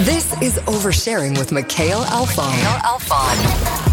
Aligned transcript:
This 0.00 0.30
is 0.42 0.58
Oversharing 0.66 1.38
with 1.38 1.52
Mikhail 1.52 2.02
Alfon. 2.02 2.50
Mikhail 2.50 2.80
Alfon. 2.80 3.85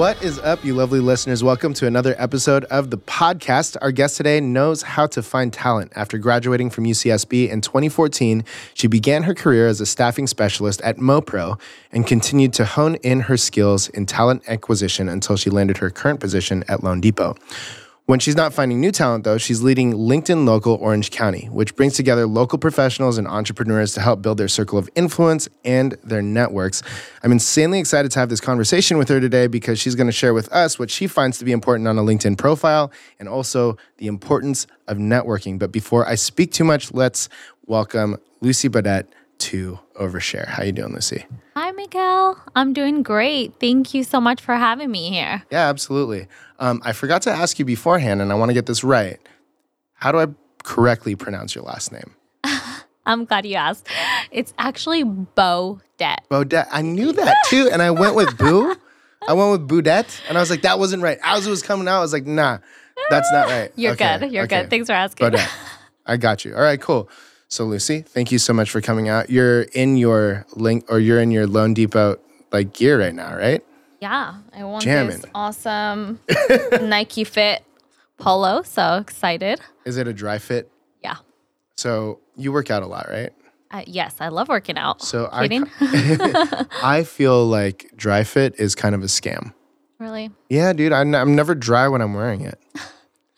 What 0.00 0.22
is 0.22 0.38
up, 0.38 0.64
you 0.64 0.72
lovely 0.72 0.98
listeners? 0.98 1.44
Welcome 1.44 1.74
to 1.74 1.86
another 1.86 2.14
episode 2.16 2.64
of 2.64 2.88
the 2.88 2.96
podcast. 2.96 3.76
Our 3.82 3.92
guest 3.92 4.16
today 4.16 4.40
knows 4.40 4.80
how 4.80 5.06
to 5.08 5.22
find 5.22 5.52
talent. 5.52 5.92
After 5.94 6.16
graduating 6.16 6.70
from 6.70 6.84
UCSB 6.84 7.50
in 7.50 7.60
2014, 7.60 8.42
she 8.72 8.86
began 8.86 9.24
her 9.24 9.34
career 9.34 9.66
as 9.68 9.78
a 9.78 9.84
staffing 9.84 10.26
specialist 10.26 10.80
at 10.80 10.96
MoPro 10.96 11.60
and 11.92 12.06
continued 12.06 12.54
to 12.54 12.64
hone 12.64 12.94
in 13.02 13.20
her 13.20 13.36
skills 13.36 13.90
in 13.90 14.06
talent 14.06 14.42
acquisition 14.48 15.06
until 15.06 15.36
she 15.36 15.50
landed 15.50 15.76
her 15.76 15.90
current 15.90 16.18
position 16.18 16.64
at 16.66 16.80
loanDepot. 16.80 17.36
When 18.10 18.18
she's 18.18 18.34
not 18.34 18.52
finding 18.52 18.80
new 18.80 18.90
talent, 18.90 19.22
though, 19.22 19.38
she's 19.38 19.62
leading 19.62 19.92
LinkedIn 19.92 20.44
Local 20.44 20.74
Orange 20.74 21.12
County, 21.12 21.46
which 21.46 21.76
brings 21.76 21.94
together 21.94 22.26
local 22.26 22.58
professionals 22.58 23.18
and 23.18 23.28
entrepreneurs 23.28 23.94
to 23.94 24.00
help 24.00 24.20
build 24.20 24.36
their 24.36 24.48
circle 24.48 24.80
of 24.80 24.90
influence 24.96 25.48
and 25.64 25.96
their 26.02 26.20
networks. 26.20 26.82
I'm 27.22 27.30
insanely 27.30 27.78
excited 27.78 28.10
to 28.10 28.18
have 28.18 28.28
this 28.28 28.40
conversation 28.40 28.98
with 28.98 29.08
her 29.10 29.20
today 29.20 29.46
because 29.46 29.78
she's 29.78 29.94
going 29.94 30.08
to 30.08 30.12
share 30.12 30.34
with 30.34 30.52
us 30.52 30.76
what 30.76 30.90
she 30.90 31.06
finds 31.06 31.38
to 31.38 31.44
be 31.44 31.52
important 31.52 31.86
on 31.86 31.98
a 31.98 32.02
LinkedIn 32.02 32.36
profile 32.36 32.90
and 33.20 33.28
also 33.28 33.76
the 33.98 34.08
importance 34.08 34.66
of 34.88 34.96
networking. 34.96 35.56
But 35.56 35.70
before 35.70 36.04
I 36.04 36.16
speak 36.16 36.50
too 36.50 36.64
much, 36.64 36.92
let's 36.92 37.28
welcome 37.66 38.16
Lucy 38.40 38.68
Beaudette 38.68 39.06
to 39.38 39.78
Overshare. 40.04 40.46
How 40.48 40.62
you 40.62 40.72
doing, 40.72 40.94
Lucy? 40.94 41.26
Hi, 41.54 41.70
Miguel. 41.72 42.40
I'm 42.56 42.72
doing 42.72 43.02
great. 43.02 43.52
Thank 43.60 43.92
you 43.92 44.02
so 44.02 44.20
much 44.20 44.40
for 44.40 44.54
having 44.54 44.90
me 44.90 45.10
here. 45.10 45.42
Yeah, 45.50 45.68
absolutely. 45.68 46.26
Um, 46.58 46.80
I 46.84 46.92
forgot 46.92 47.20
to 47.22 47.30
ask 47.30 47.58
you 47.58 47.66
beforehand, 47.66 48.22
and 48.22 48.32
I 48.32 48.34
want 48.34 48.48
to 48.48 48.54
get 48.54 48.64
this 48.66 48.82
right. 48.82 49.18
How 49.94 50.10
do 50.10 50.18
I 50.18 50.26
correctly 50.64 51.14
pronounce 51.16 51.54
your 51.54 51.64
last 51.64 51.92
name? 51.92 52.14
I'm 53.06 53.26
glad 53.26 53.44
you 53.44 53.56
asked. 53.56 53.88
It's 54.30 54.54
actually 54.58 55.04
Beaudette. 55.04 56.26
Beaudette. 56.30 56.68
I 56.72 56.80
knew 56.80 57.12
that 57.12 57.36
too, 57.48 57.68
and 57.70 57.82
I 57.82 57.90
went 57.90 58.14
with 58.14 58.38
Boo. 58.38 58.74
I 59.28 59.34
went 59.34 59.50
with 59.52 59.68
Boudet, 59.68 60.18
and 60.30 60.38
I 60.38 60.40
was 60.40 60.48
like, 60.48 60.62
that 60.62 60.78
wasn't 60.78 61.02
right. 61.02 61.18
As 61.22 61.46
it 61.46 61.50
was 61.50 61.62
coming 61.62 61.86
out, 61.88 61.98
I 61.98 62.00
was 62.00 62.14
like, 62.14 62.24
nah, 62.26 62.58
that's 63.10 63.30
not 63.32 63.48
right. 63.48 63.70
You're 63.76 63.92
Okay, 63.92 64.18
good. 64.18 64.32
You're 64.32 64.44
okay. 64.44 64.62
good. 64.62 64.70
Thanks 64.70 64.86
for 64.88 64.94
asking. 64.94 65.26
Beaudette. 65.28 65.50
I 66.06 66.16
got 66.16 66.46
you. 66.46 66.54
All 66.54 66.62
right, 66.62 66.80
cool. 66.80 67.10
So 67.50 67.64
Lucy, 67.64 68.02
thank 68.02 68.30
you 68.30 68.38
so 68.38 68.52
much 68.52 68.70
for 68.70 68.80
coming 68.80 69.08
out. 69.08 69.28
You're 69.28 69.62
in 69.62 69.96
your 69.96 70.46
link, 70.54 70.84
or 70.88 71.00
you're 71.00 71.20
in 71.20 71.32
your 71.32 71.48
Loan 71.48 71.74
Depot 71.74 72.16
like 72.52 72.72
gear 72.72 73.00
right 73.00 73.14
now, 73.14 73.36
right? 73.36 73.64
Yeah, 74.00 74.36
I 74.54 74.62
want 74.64 74.84
Jamming. 74.84 75.16
this 75.18 75.26
awesome 75.34 76.20
Nike 76.80 77.24
Fit 77.24 77.64
polo. 78.18 78.62
So 78.62 78.98
excited. 78.98 79.60
Is 79.84 79.96
it 79.96 80.06
a 80.06 80.12
dry 80.12 80.38
fit? 80.38 80.70
Yeah. 81.02 81.16
So 81.76 82.20
you 82.36 82.52
work 82.52 82.70
out 82.70 82.84
a 82.84 82.86
lot, 82.86 83.08
right? 83.10 83.32
Uh, 83.72 83.82
yes, 83.84 84.14
I 84.20 84.28
love 84.28 84.48
working 84.48 84.78
out. 84.78 85.02
So 85.02 85.28
I, 85.32 85.48
I 86.82 87.02
feel 87.02 87.46
like 87.46 87.90
dry 87.96 88.22
fit 88.22 88.54
is 88.58 88.76
kind 88.76 88.94
of 88.94 89.02
a 89.02 89.06
scam. 89.06 89.54
really? 89.98 90.30
Yeah, 90.48 90.72
dude, 90.72 90.92
I'm, 90.92 91.14
I'm 91.14 91.34
never 91.34 91.56
dry 91.56 91.88
when 91.88 92.00
I'm 92.00 92.14
wearing 92.14 92.42
it. 92.42 92.60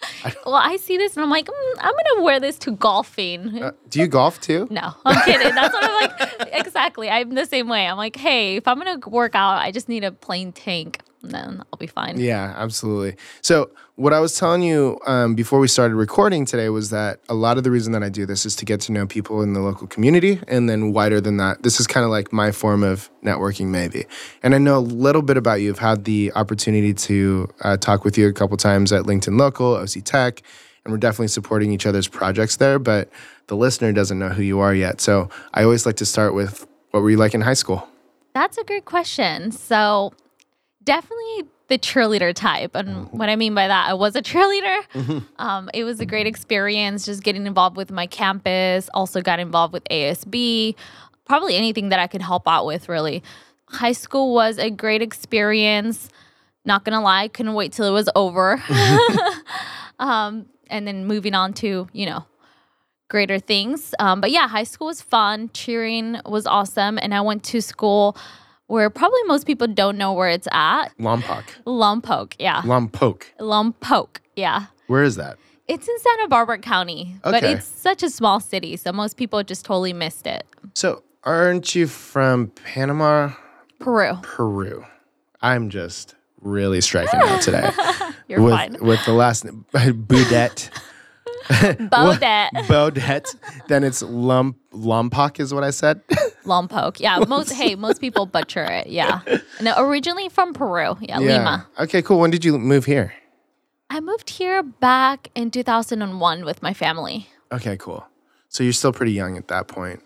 Well, 0.46 0.54
I 0.56 0.76
see 0.76 0.96
this 0.96 1.16
and 1.16 1.22
I'm 1.24 1.30
like, 1.30 1.46
mm, 1.46 1.74
I'm 1.78 1.92
gonna 1.94 2.22
wear 2.22 2.40
this 2.40 2.58
to 2.60 2.72
golfing. 2.72 3.62
Uh, 3.62 3.72
do 3.88 4.00
you 4.00 4.06
golf 4.08 4.40
too? 4.40 4.66
No, 4.70 4.92
I'm 5.04 5.22
kidding. 5.24 5.54
That's 5.54 5.72
what 5.72 5.84
I'm 5.84 5.94
like. 6.02 6.48
Exactly. 6.66 7.08
I'm 7.10 7.34
the 7.34 7.46
same 7.46 7.68
way. 7.68 7.86
I'm 7.86 7.96
like, 7.96 8.16
hey, 8.16 8.56
if 8.56 8.66
I'm 8.68 8.78
gonna 8.78 8.98
work 9.08 9.34
out, 9.34 9.58
I 9.58 9.70
just 9.70 9.88
need 9.88 10.04
a 10.04 10.12
plain 10.12 10.52
tank, 10.52 11.00
then 11.22 11.62
I'll 11.72 11.78
be 11.78 11.86
fine. 11.86 12.18
Yeah, 12.18 12.52
absolutely. 12.56 13.16
So, 13.42 13.70
what 13.96 14.12
I 14.12 14.20
was 14.20 14.36
telling 14.36 14.62
you 14.62 14.98
um, 15.06 15.34
before 15.34 15.60
we 15.60 15.68
started 15.68 15.94
recording 15.94 16.44
today 16.44 16.68
was 16.68 16.90
that 16.90 17.20
a 17.28 17.34
lot 17.34 17.58
of 17.58 17.64
the 17.64 17.70
reason 17.70 17.92
that 17.92 18.02
I 18.02 18.08
do 18.08 18.26
this 18.26 18.44
is 18.44 18.56
to 18.56 18.64
get 18.64 18.80
to 18.82 18.92
know 18.92 19.06
people 19.06 19.42
in 19.42 19.52
the 19.52 19.60
local 19.60 19.86
community. 19.86 20.40
And 20.48 20.68
then, 20.68 20.92
wider 20.92 21.20
than 21.20 21.36
that, 21.36 21.62
this 21.62 21.78
is 21.78 21.86
kind 21.86 22.04
of 22.04 22.10
like 22.10 22.32
my 22.32 22.50
form 22.50 22.82
of 22.82 23.10
networking, 23.22 23.66
maybe. 23.66 24.06
And 24.42 24.54
I 24.54 24.58
know 24.58 24.78
a 24.78 24.80
little 24.80 25.22
bit 25.22 25.36
about 25.36 25.60
you. 25.60 25.70
I've 25.70 25.78
had 25.78 26.04
the 26.04 26.32
opportunity 26.34 26.94
to 26.94 27.48
uh, 27.60 27.76
talk 27.76 28.04
with 28.04 28.18
you 28.18 28.28
a 28.28 28.32
couple 28.32 28.56
times 28.56 28.92
at 28.92 29.04
LinkedIn 29.04 29.38
Local, 29.38 29.74
OC 29.74 30.04
Tech, 30.04 30.42
and 30.84 30.92
we're 30.92 30.98
definitely 30.98 31.28
supporting 31.28 31.70
each 31.70 31.86
other's 31.86 32.08
projects 32.08 32.56
there. 32.56 32.78
But 32.78 33.10
the 33.46 33.56
listener 33.56 33.92
doesn't 33.92 34.18
know 34.18 34.30
who 34.30 34.42
you 34.42 34.58
are 34.58 34.74
yet. 34.74 35.00
So, 35.00 35.28
I 35.54 35.62
always 35.62 35.86
like 35.86 35.96
to 35.96 36.06
start 36.06 36.34
with 36.34 36.66
what 36.90 37.00
were 37.00 37.10
you 37.10 37.16
like 37.16 37.34
in 37.34 37.40
high 37.42 37.54
school? 37.54 37.86
That's 38.34 38.56
a 38.56 38.64
great 38.64 38.86
question. 38.86 39.52
So, 39.52 40.12
definitely 40.84 41.44
the 41.68 41.78
cheerleader 41.78 42.34
type. 42.34 42.74
And 42.74 43.10
what 43.12 43.28
I 43.28 43.36
mean 43.36 43.54
by 43.54 43.68
that, 43.68 43.88
I 43.88 43.94
was 43.94 44.16
a 44.16 44.22
cheerleader. 44.22 45.24
Um, 45.38 45.70
it 45.74 45.84
was 45.84 46.00
a 46.00 46.06
great 46.06 46.26
experience 46.26 47.06
just 47.06 47.22
getting 47.22 47.46
involved 47.46 47.76
with 47.76 47.90
my 47.90 48.06
campus, 48.06 48.88
also 48.94 49.20
got 49.20 49.40
involved 49.40 49.72
with 49.72 49.84
ASB, 49.84 50.74
probably 51.24 51.56
anything 51.56 51.88
that 51.88 51.98
I 51.98 52.06
could 52.06 52.22
help 52.22 52.46
out 52.46 52.66
with, 52.66 52.88
really. 52.88 53.22
High 53.68 53.92
school 53.92 54.34
was 54.34 54.58
a 54.58 54.70
great 54.70 55.02
experience. 55.02 56.10
Not 56.64 56.84
gonna 56.84 57.00
lie, 57.00 57.28
couldn't 57.28 57.54
wait 57.54 57.72
till 57.72 57.86
it 57.86 57.90
was 57.90 58.08
over. 58.14 58.62
um, 59.98 60.46
and 60.68 60.86
then 60.86 61.06
moving 61.06 61.34
on 61.34 61.52
to, 61.54 61.88
you 61.92 62.06
know, 62.06 62.24
greater 63.08 63.38
things. 63.38 63.94
Um, 63.98 64.20
but 64.20 64.30
yeah, 64.30 64.48
high 64.48 64.64
school 64.64 64.86
was 64.86 65.02
fun. 65.02 65.50
Cheering 65.52 66.18
was 66.24 66.46
awesome. 66.46 66.98
And 67.00 67.14
I 67.14 67.20
went 67.20 67.44
to 67.44 67.60
school 67.60 68.16
where 68.66 68.90
probably 68.90 69.22
most 69.24 69.46
people 69.46 69.66
don't 69.66 69.98
know 69.98 70.12
where 70.12 70.28
it's 70.28 70.48
at. 70.52 70.88
Lompoc. 70.98 71.44
Lompoc, 71.66 72.34
yeah. 72.38 72.62
Lompoc. 72.62 73.24
Lompoc, 73.38 74.18
yeah. 74.36 74.66
Where 74.86 75.02
is 75.02 75.16
that? 75.16 75.38
It's 75.68 75.88
in 75.88 75.98
Santa 76.00 76.28
Barbara 76.28 76.58
County, 76.58 77.16
but 77.22 77.42
it's 77.42 77.64
such 77.64 78.02
a 78.02 78.10
small 78.10 78.40
city, 78.40 78.76
so 78.76 78.92
most 78.92 79.16
people 79.16 79.42
just 79.42 79.64
totally 79.64 79.92
missed 79.92 80.26
it. 80.26 80.44
So, 80.74 81.02
aren't 81.22 81.74
you 81.74 81.86
from 81.86 82.48
Panama, 82.48 83.32
Peru, 83.78 84.18
Peru? 84.22 84.84
I'm 85.40 85.70
just 85.70 86.14
really 86.40 86.80
striking 86.80 87.20
out 87.20 87.40
today 87.40 87.70
you're 88.28 88.42
with 88.42 88.54
fine. 88.54 88.76
with 88.80 89.04
the 89.04 89.12
last 89.12 89.44
name 89.44 89.64
Boudet. 89.72 90.68
Beaudette, 91.90 92.50
Beaudette. 92.66 93.34
Then 93.68 93.84
it's 93.84 94.02
Lump 94.02 94.56
Lompoc 94.72 95.40
is 95.40 95.52
what 95.52 95.64
I 95.64 95.70
said. 95.70 96.00
Lompoc, 96.44 97.00
yeah. 97.00 97.18
Most 97.28 97.52
hey, 97.52 97.74
most 97.74 98.00
people 98.00 98.26
butcher 98.26 98.64
it, 98.64 98.86
yeah. 98.88 99.20
No, 99.60 99.74
originally 99.76 100.28
from 100.28 100.52
Peru, 100.54 100.96
yeah, 101.00 101.18
Lima. 101.18 101.66
Okay, 101.78 102.02
cool. 102.02 102.18
When 102.20 102.30
did 102.30 102.44
you 102.44 102.58
move 102.58 102.84
here? 102.86 103.14
I 103.90 104.00
moved 104.00 104.30
here 104.30 104.62
back 104.62 105.28
in 105.34 105.50
2001 105.50 106.44
with 106.44 106.62
my 106.62 106.72
family. 106.72 107.28
Okay, 107.52 107.76
cool. 107.76 108.06
So 108.48 108.64
you're 108.64 108.72
still 108.72 108.92
pretty 108.92 109.12
young 109.12 109.36
at 109.36 109.48
that 109.48 109.68
point. 109.68 110.02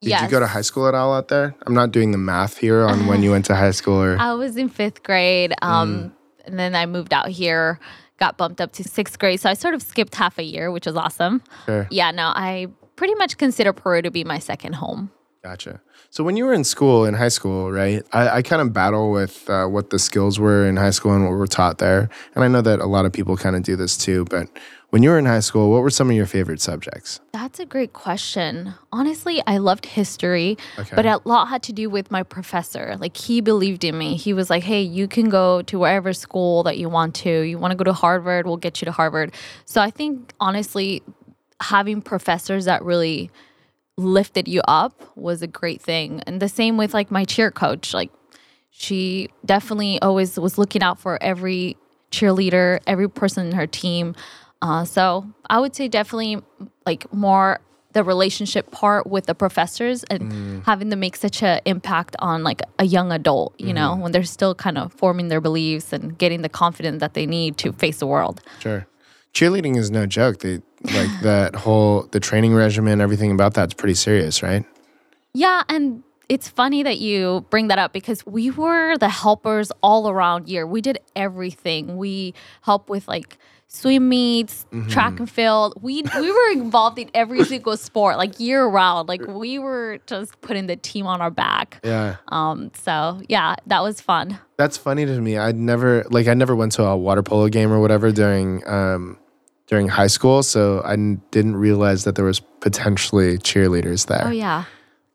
Did 0.00 0.10
yes. 0.10 0.22
you 0.22 0.28
go 0.28 0.40
to 0.40 0.46
high 0.46 0.60
school 0.62 0.86
at 0.86 0.94
all 0.94 1.12
out 1.12 1.28
there? 1.28 1.54
I'm 1.66 1.74
not 1.74 1.90
doing 1.90 2.12
the 2.12 2.18
math 2.18 2.56
here 2.58 2.86
on 2.86 3.06
when 3.06 3.22
you 3.22 3.30
went 3.32 3.44
to 3.46 3.54
high 3.56 3.72
school 3.72 4.00
or 4.00 4.16
I 4.18 4.32
was 4.34 4.56
in 4.56 4.68
fifth 4.68 5.02
grade, 5.02 5.52
Mm. 5.62 5.66
um, 5.66 6.12
and 6.46 6.58
then 6.58 6.74
I 6.74 6.86
moved 6.86 7.12
out 7.12 7.28
here, 7.28 7.80
got 8.18 8.36
bumped 8.36 8.60
up 8.60 8.72
to 8.72 8.84
sixth 8.84 9.18
grade. 9.18 9.40
So 9.40 9.48
I 9.48 9.54
sort 9.54 9.74
of 9.74 9.82
skipped 9.82 10.14
half 10.14 10.38
a 10.38 10.42
year, 10.42 10.70
which 10.70 10.86
was 10.86 10.96
awesome. 10.96 11.42
Sure. 11.66 11.86
Yeah, 11.90 12.10
no, 12.10 12.32
I 12.34 12.68
pretty 12.96 13.14
much 13.14 13.38
consider 13.38 13.72
Peru 13.72 14.02
to 14.02 14.10
be 14.10 14.24
my 14.24 14.38
second 14.38 14.74
home. 14.74 15.10
Gotcha. 15.42 15.80
So 16.10 16.24
when 16.24 16.36
you 16.36 16.46
were 16.46 16.52
in 16.52 16.64
school, 16.64 17.04
in 17.04 17.14
high 17.14 17.28
school, 17.28 17.70
right? 17.70 18.02
I, 18.12 18.28
I 18.28 18.42
kind 18.42 18.60
of 18.60 18.72
battle 18.72 19.12
with 19.12 19.48
uh, 19.48 19.66
what 19.66 19.90
the 19.90 19.98
skills 19.98 20.38
were 20.38 20.66
in 20.66 20.76
high 20.76 20.90
school 20.90 21.14
and 21.14 21.24
what 21.24 21.32
we're 21.32 21.46
taught 21.46 21.78
there. 21.78 22.08
And 22.34 22.42
I 22.42 22.48
know 22.48 22.62
that 22.62 22.80
a 22.80 22.86
lot 22.86 23.04
of 23.04 23.12
people 23.12 23.36
kind 23.36 23.54
of 23.54 23.62
do 23.62 23.76
this 23.76 23.96
too. 23.96 24.24
But 24.24 24.48
when 24.90 25.02
you 25.02 25.10
were 25.10 25.18
in 25.18 25.26
high 25.26 25.40
school, 25.40 25.70
what 25.70 25.82
were 25.82 25.90
some 25.90 26.08
of 26.08 26.16
your 26.16 26.24
favorite 26.26 26.60
subjects? 26.60 27.20
That's 27.32 27.60
a 27.60 27.66
great 27.66 27.92
question. 27.92 28.74
Honestly, 28.90 29.42
I 29.46 29.58
loved 29.58 29.84
history, 29.84 30.56
Okay. 30.78 30.96
but 30.96 31.04
a 31.06 31.20
lot 31.24 31.46
had 31.46 31.62
to 31.64 31.72
do 31.72 31.90
with 31.90 32.10
my 32.10 32.22
professor. 32.22 32.96
Like 32.98 33.16
he 33.16 33.40
believed 33.40 33.84
in 33.84 33.98
me. 33.98 34.16
He 34.16 34.32
was 34.32 34.48
like, 34.48 34.62
"Hey, 34.62 34.80
you 34.82 35.06
can 35.06 35.28
go 35.28 35.62
to 35.62 35.78
wherever 35.78 36.12
school 36.12 36.62
that 36.62 36.78
you 36.78 36.88
want 36.88 37.14
to. 37.16 37.42
You 37.42 37.58
want 37.58 37.72
to 37.72 37.76
go 37.76 37.84
to 37.84 37.92
Harvard, 37.92 38.46
we'll 38.46 38.56
get 38.56 38.80
you 38.80 38.86
to 38.86 38.92
Harvard." 38.92 39.34
So 39.66 39.80
I 39.82 39.90
think 39.90 40.32
honestly, 40.40 41.02
having 41.60 42.00
professors 42.00 42.64
that 42.66 42.82
really 42.84 43.30
lifted 43.96 44.46
you 44.48 44.62
up 44.68 45.02
was 45.16 45.42
a 45.42 45.46
great 45.48 45.82
thing. 45.82 46.22
And 46.26 46.40
the 46.40 46.48
same 46.48 46.76
with 46.76 46.94
like 46.94 47.10
my 47.10 47.24
cheer 47.24 47.50
coach. 47.50 47.92
Like 47.92 48.10
she 48.70 49.28
definitely 49.44 50.00
always 50.00 50.38
was 50.38 50.56
looking 50.56 50.82
out 50.82 50.98
for 51.00 51.20
every 51.22 51.76
cheerleader, 52.12 52.78
every 52.86 53.08
person 53.10 53.46
in 53.48 53.52
her 53.52 53.66
team. 53.66 54.14
Uh, 54.60 54.84
so 54.84 55.26
I 55.48 55.60
would 55.60 55.74
say 55.74 55.88
definitely 55.88 56.42
like 56.84 57.12
more 57.12 57.60
the 57.92 58.04
relationship 58.04 58.70
part 58.70 59.06
with 59.06 59.26
the 59.26 59.34
professors 59.34 60.04
and 60.04 60.62
having 60.64 60.90
them 60.90 61.00
make 61.00 61.16
such 61.16 61.42
an 61.42 61.60
impact 61.64 62.14
on 62.18 62.44
like 62.44 62.60
a 62.78 62.84
young 62.84 63.10
adult, 63.12 63.58
you 63.58 63.72
know, 63.72 63.96
when 63.96 64.12
they're 64.12 64.24
still 64.24 64.54
kind 64.54 64.76
of 64.76 64.92
forming 64.92 65.28
their 65.28 65.40
beliefs 65.40 65.92
and 65.92 66.16
getting 66.18 66.42
the 66.42 66.48
confidence 66.48 67.00
that 67.00 67.14
they 67.14 67.24
need 67.24 67.56
to 67.56 67.72
face 67.72 67.98
the 67.98 68.06
world. 68.06 68.42
Sure. 68.60 68.86
Cheerleading 69.32 69.76
is 69.76 69.90
no 69.90 70.06
joke. 70.06 70.40
They 70.40 70.60
like 70.84 71.08
that 71.22 71.54
whole 71.54 72.02
the 72.10 72.20
training 72.20 72.54
regimen, 72.54 73.00
everything 73.00 73.30
about 73.32 73.54
that's 73.54 73.74
pretty 73.74 73.94
serious, 73.94 74.42
right? 74.42 74.64
Yeah, 75.32 75.62
and 75.68 76.02
it's 76.28 76.48
funny 76.48 76.82
that 76.82 76.98
you 76.98 77.46
bring 77.48 77.68
that 77.68 77.78
up 77.78 77.92
because 77.92 78.24
we 78.26 78.50
were 78.50 78.98
the 78.98 79.08
helpers 79.08 79.72
all 79.82 80.10
around 80.10 80.48
year. 80.48 80.66
We 80.66 80.80
did 80.80 80.98
everything. 81.16 81.96
We 81.96 82.34
help 82.62 82.90
with 82.90 83.08
like 83.08 83.38
swim 83.68 84.08
meets, 84.08 84.64
Mm-hmm. 84.72 84.88
track 84.88 85.18
and 85.20 85.30
field. 85.30 85.74
We 85.80 86.02
we 86.18 86.32
were 86.32 86.50
involved 86.52 86.98
in 86.98 87.10
every 87.14 87.44
single 87.44 87.76
sport, 87.76 88.16
like 88.16 88.38
year 88.40 88.66
round. 88.66 89.08
Like 89.08 89.20
we 89.26 89.58
were 89.58 89.98
just 90.06 90.40
putting 90.40 90.66
the 90.66 90.76
team 90.76 91.06
on 91.06 91.20
our 91.20 91.30
back. 91.30 91.80
Yeah. 91.84 92.16
Um. 92.28 92.70
So 92.74 93.20
yeah, 93.28 93.54
that 93.66 93.82
was 93.82 94.00
fun. 94.00 94.38
That's 94.56 94.76
funny 94.76 95.06
to 95.06 95.20
me. 95.20 95.38
I'd 95.38 95.56
never 95.56 96.04
like 96.10 96.26
I 96.28 96.34
never 96.34 96.56
went 96.56 96.72
to 96.72 96.84
a 96.84 96.96
water 96.96 97.22
polo 97.22 97.48
game 97.48 97.70
or 97.72 97.80
whatever 97.80 98.10
during 98.10 98.66
um 98.66 99.18
during 99.66 99.86
high 99.88 100.06
school, 100.06 100.42
so 100.42 100.80
I 100.80 100.94
n- 100.94 101.20
didn't 101.30 101.56
realize 101.56 102.04
that 102.04 102.14
there 102.14 102.24
was 102.24 102.40
potentially 102.40 103.36
cheerleaders 103.38 104.06
there. 104.06 104.22
Oh 104.26 104.30
yeah. 104.30 104.64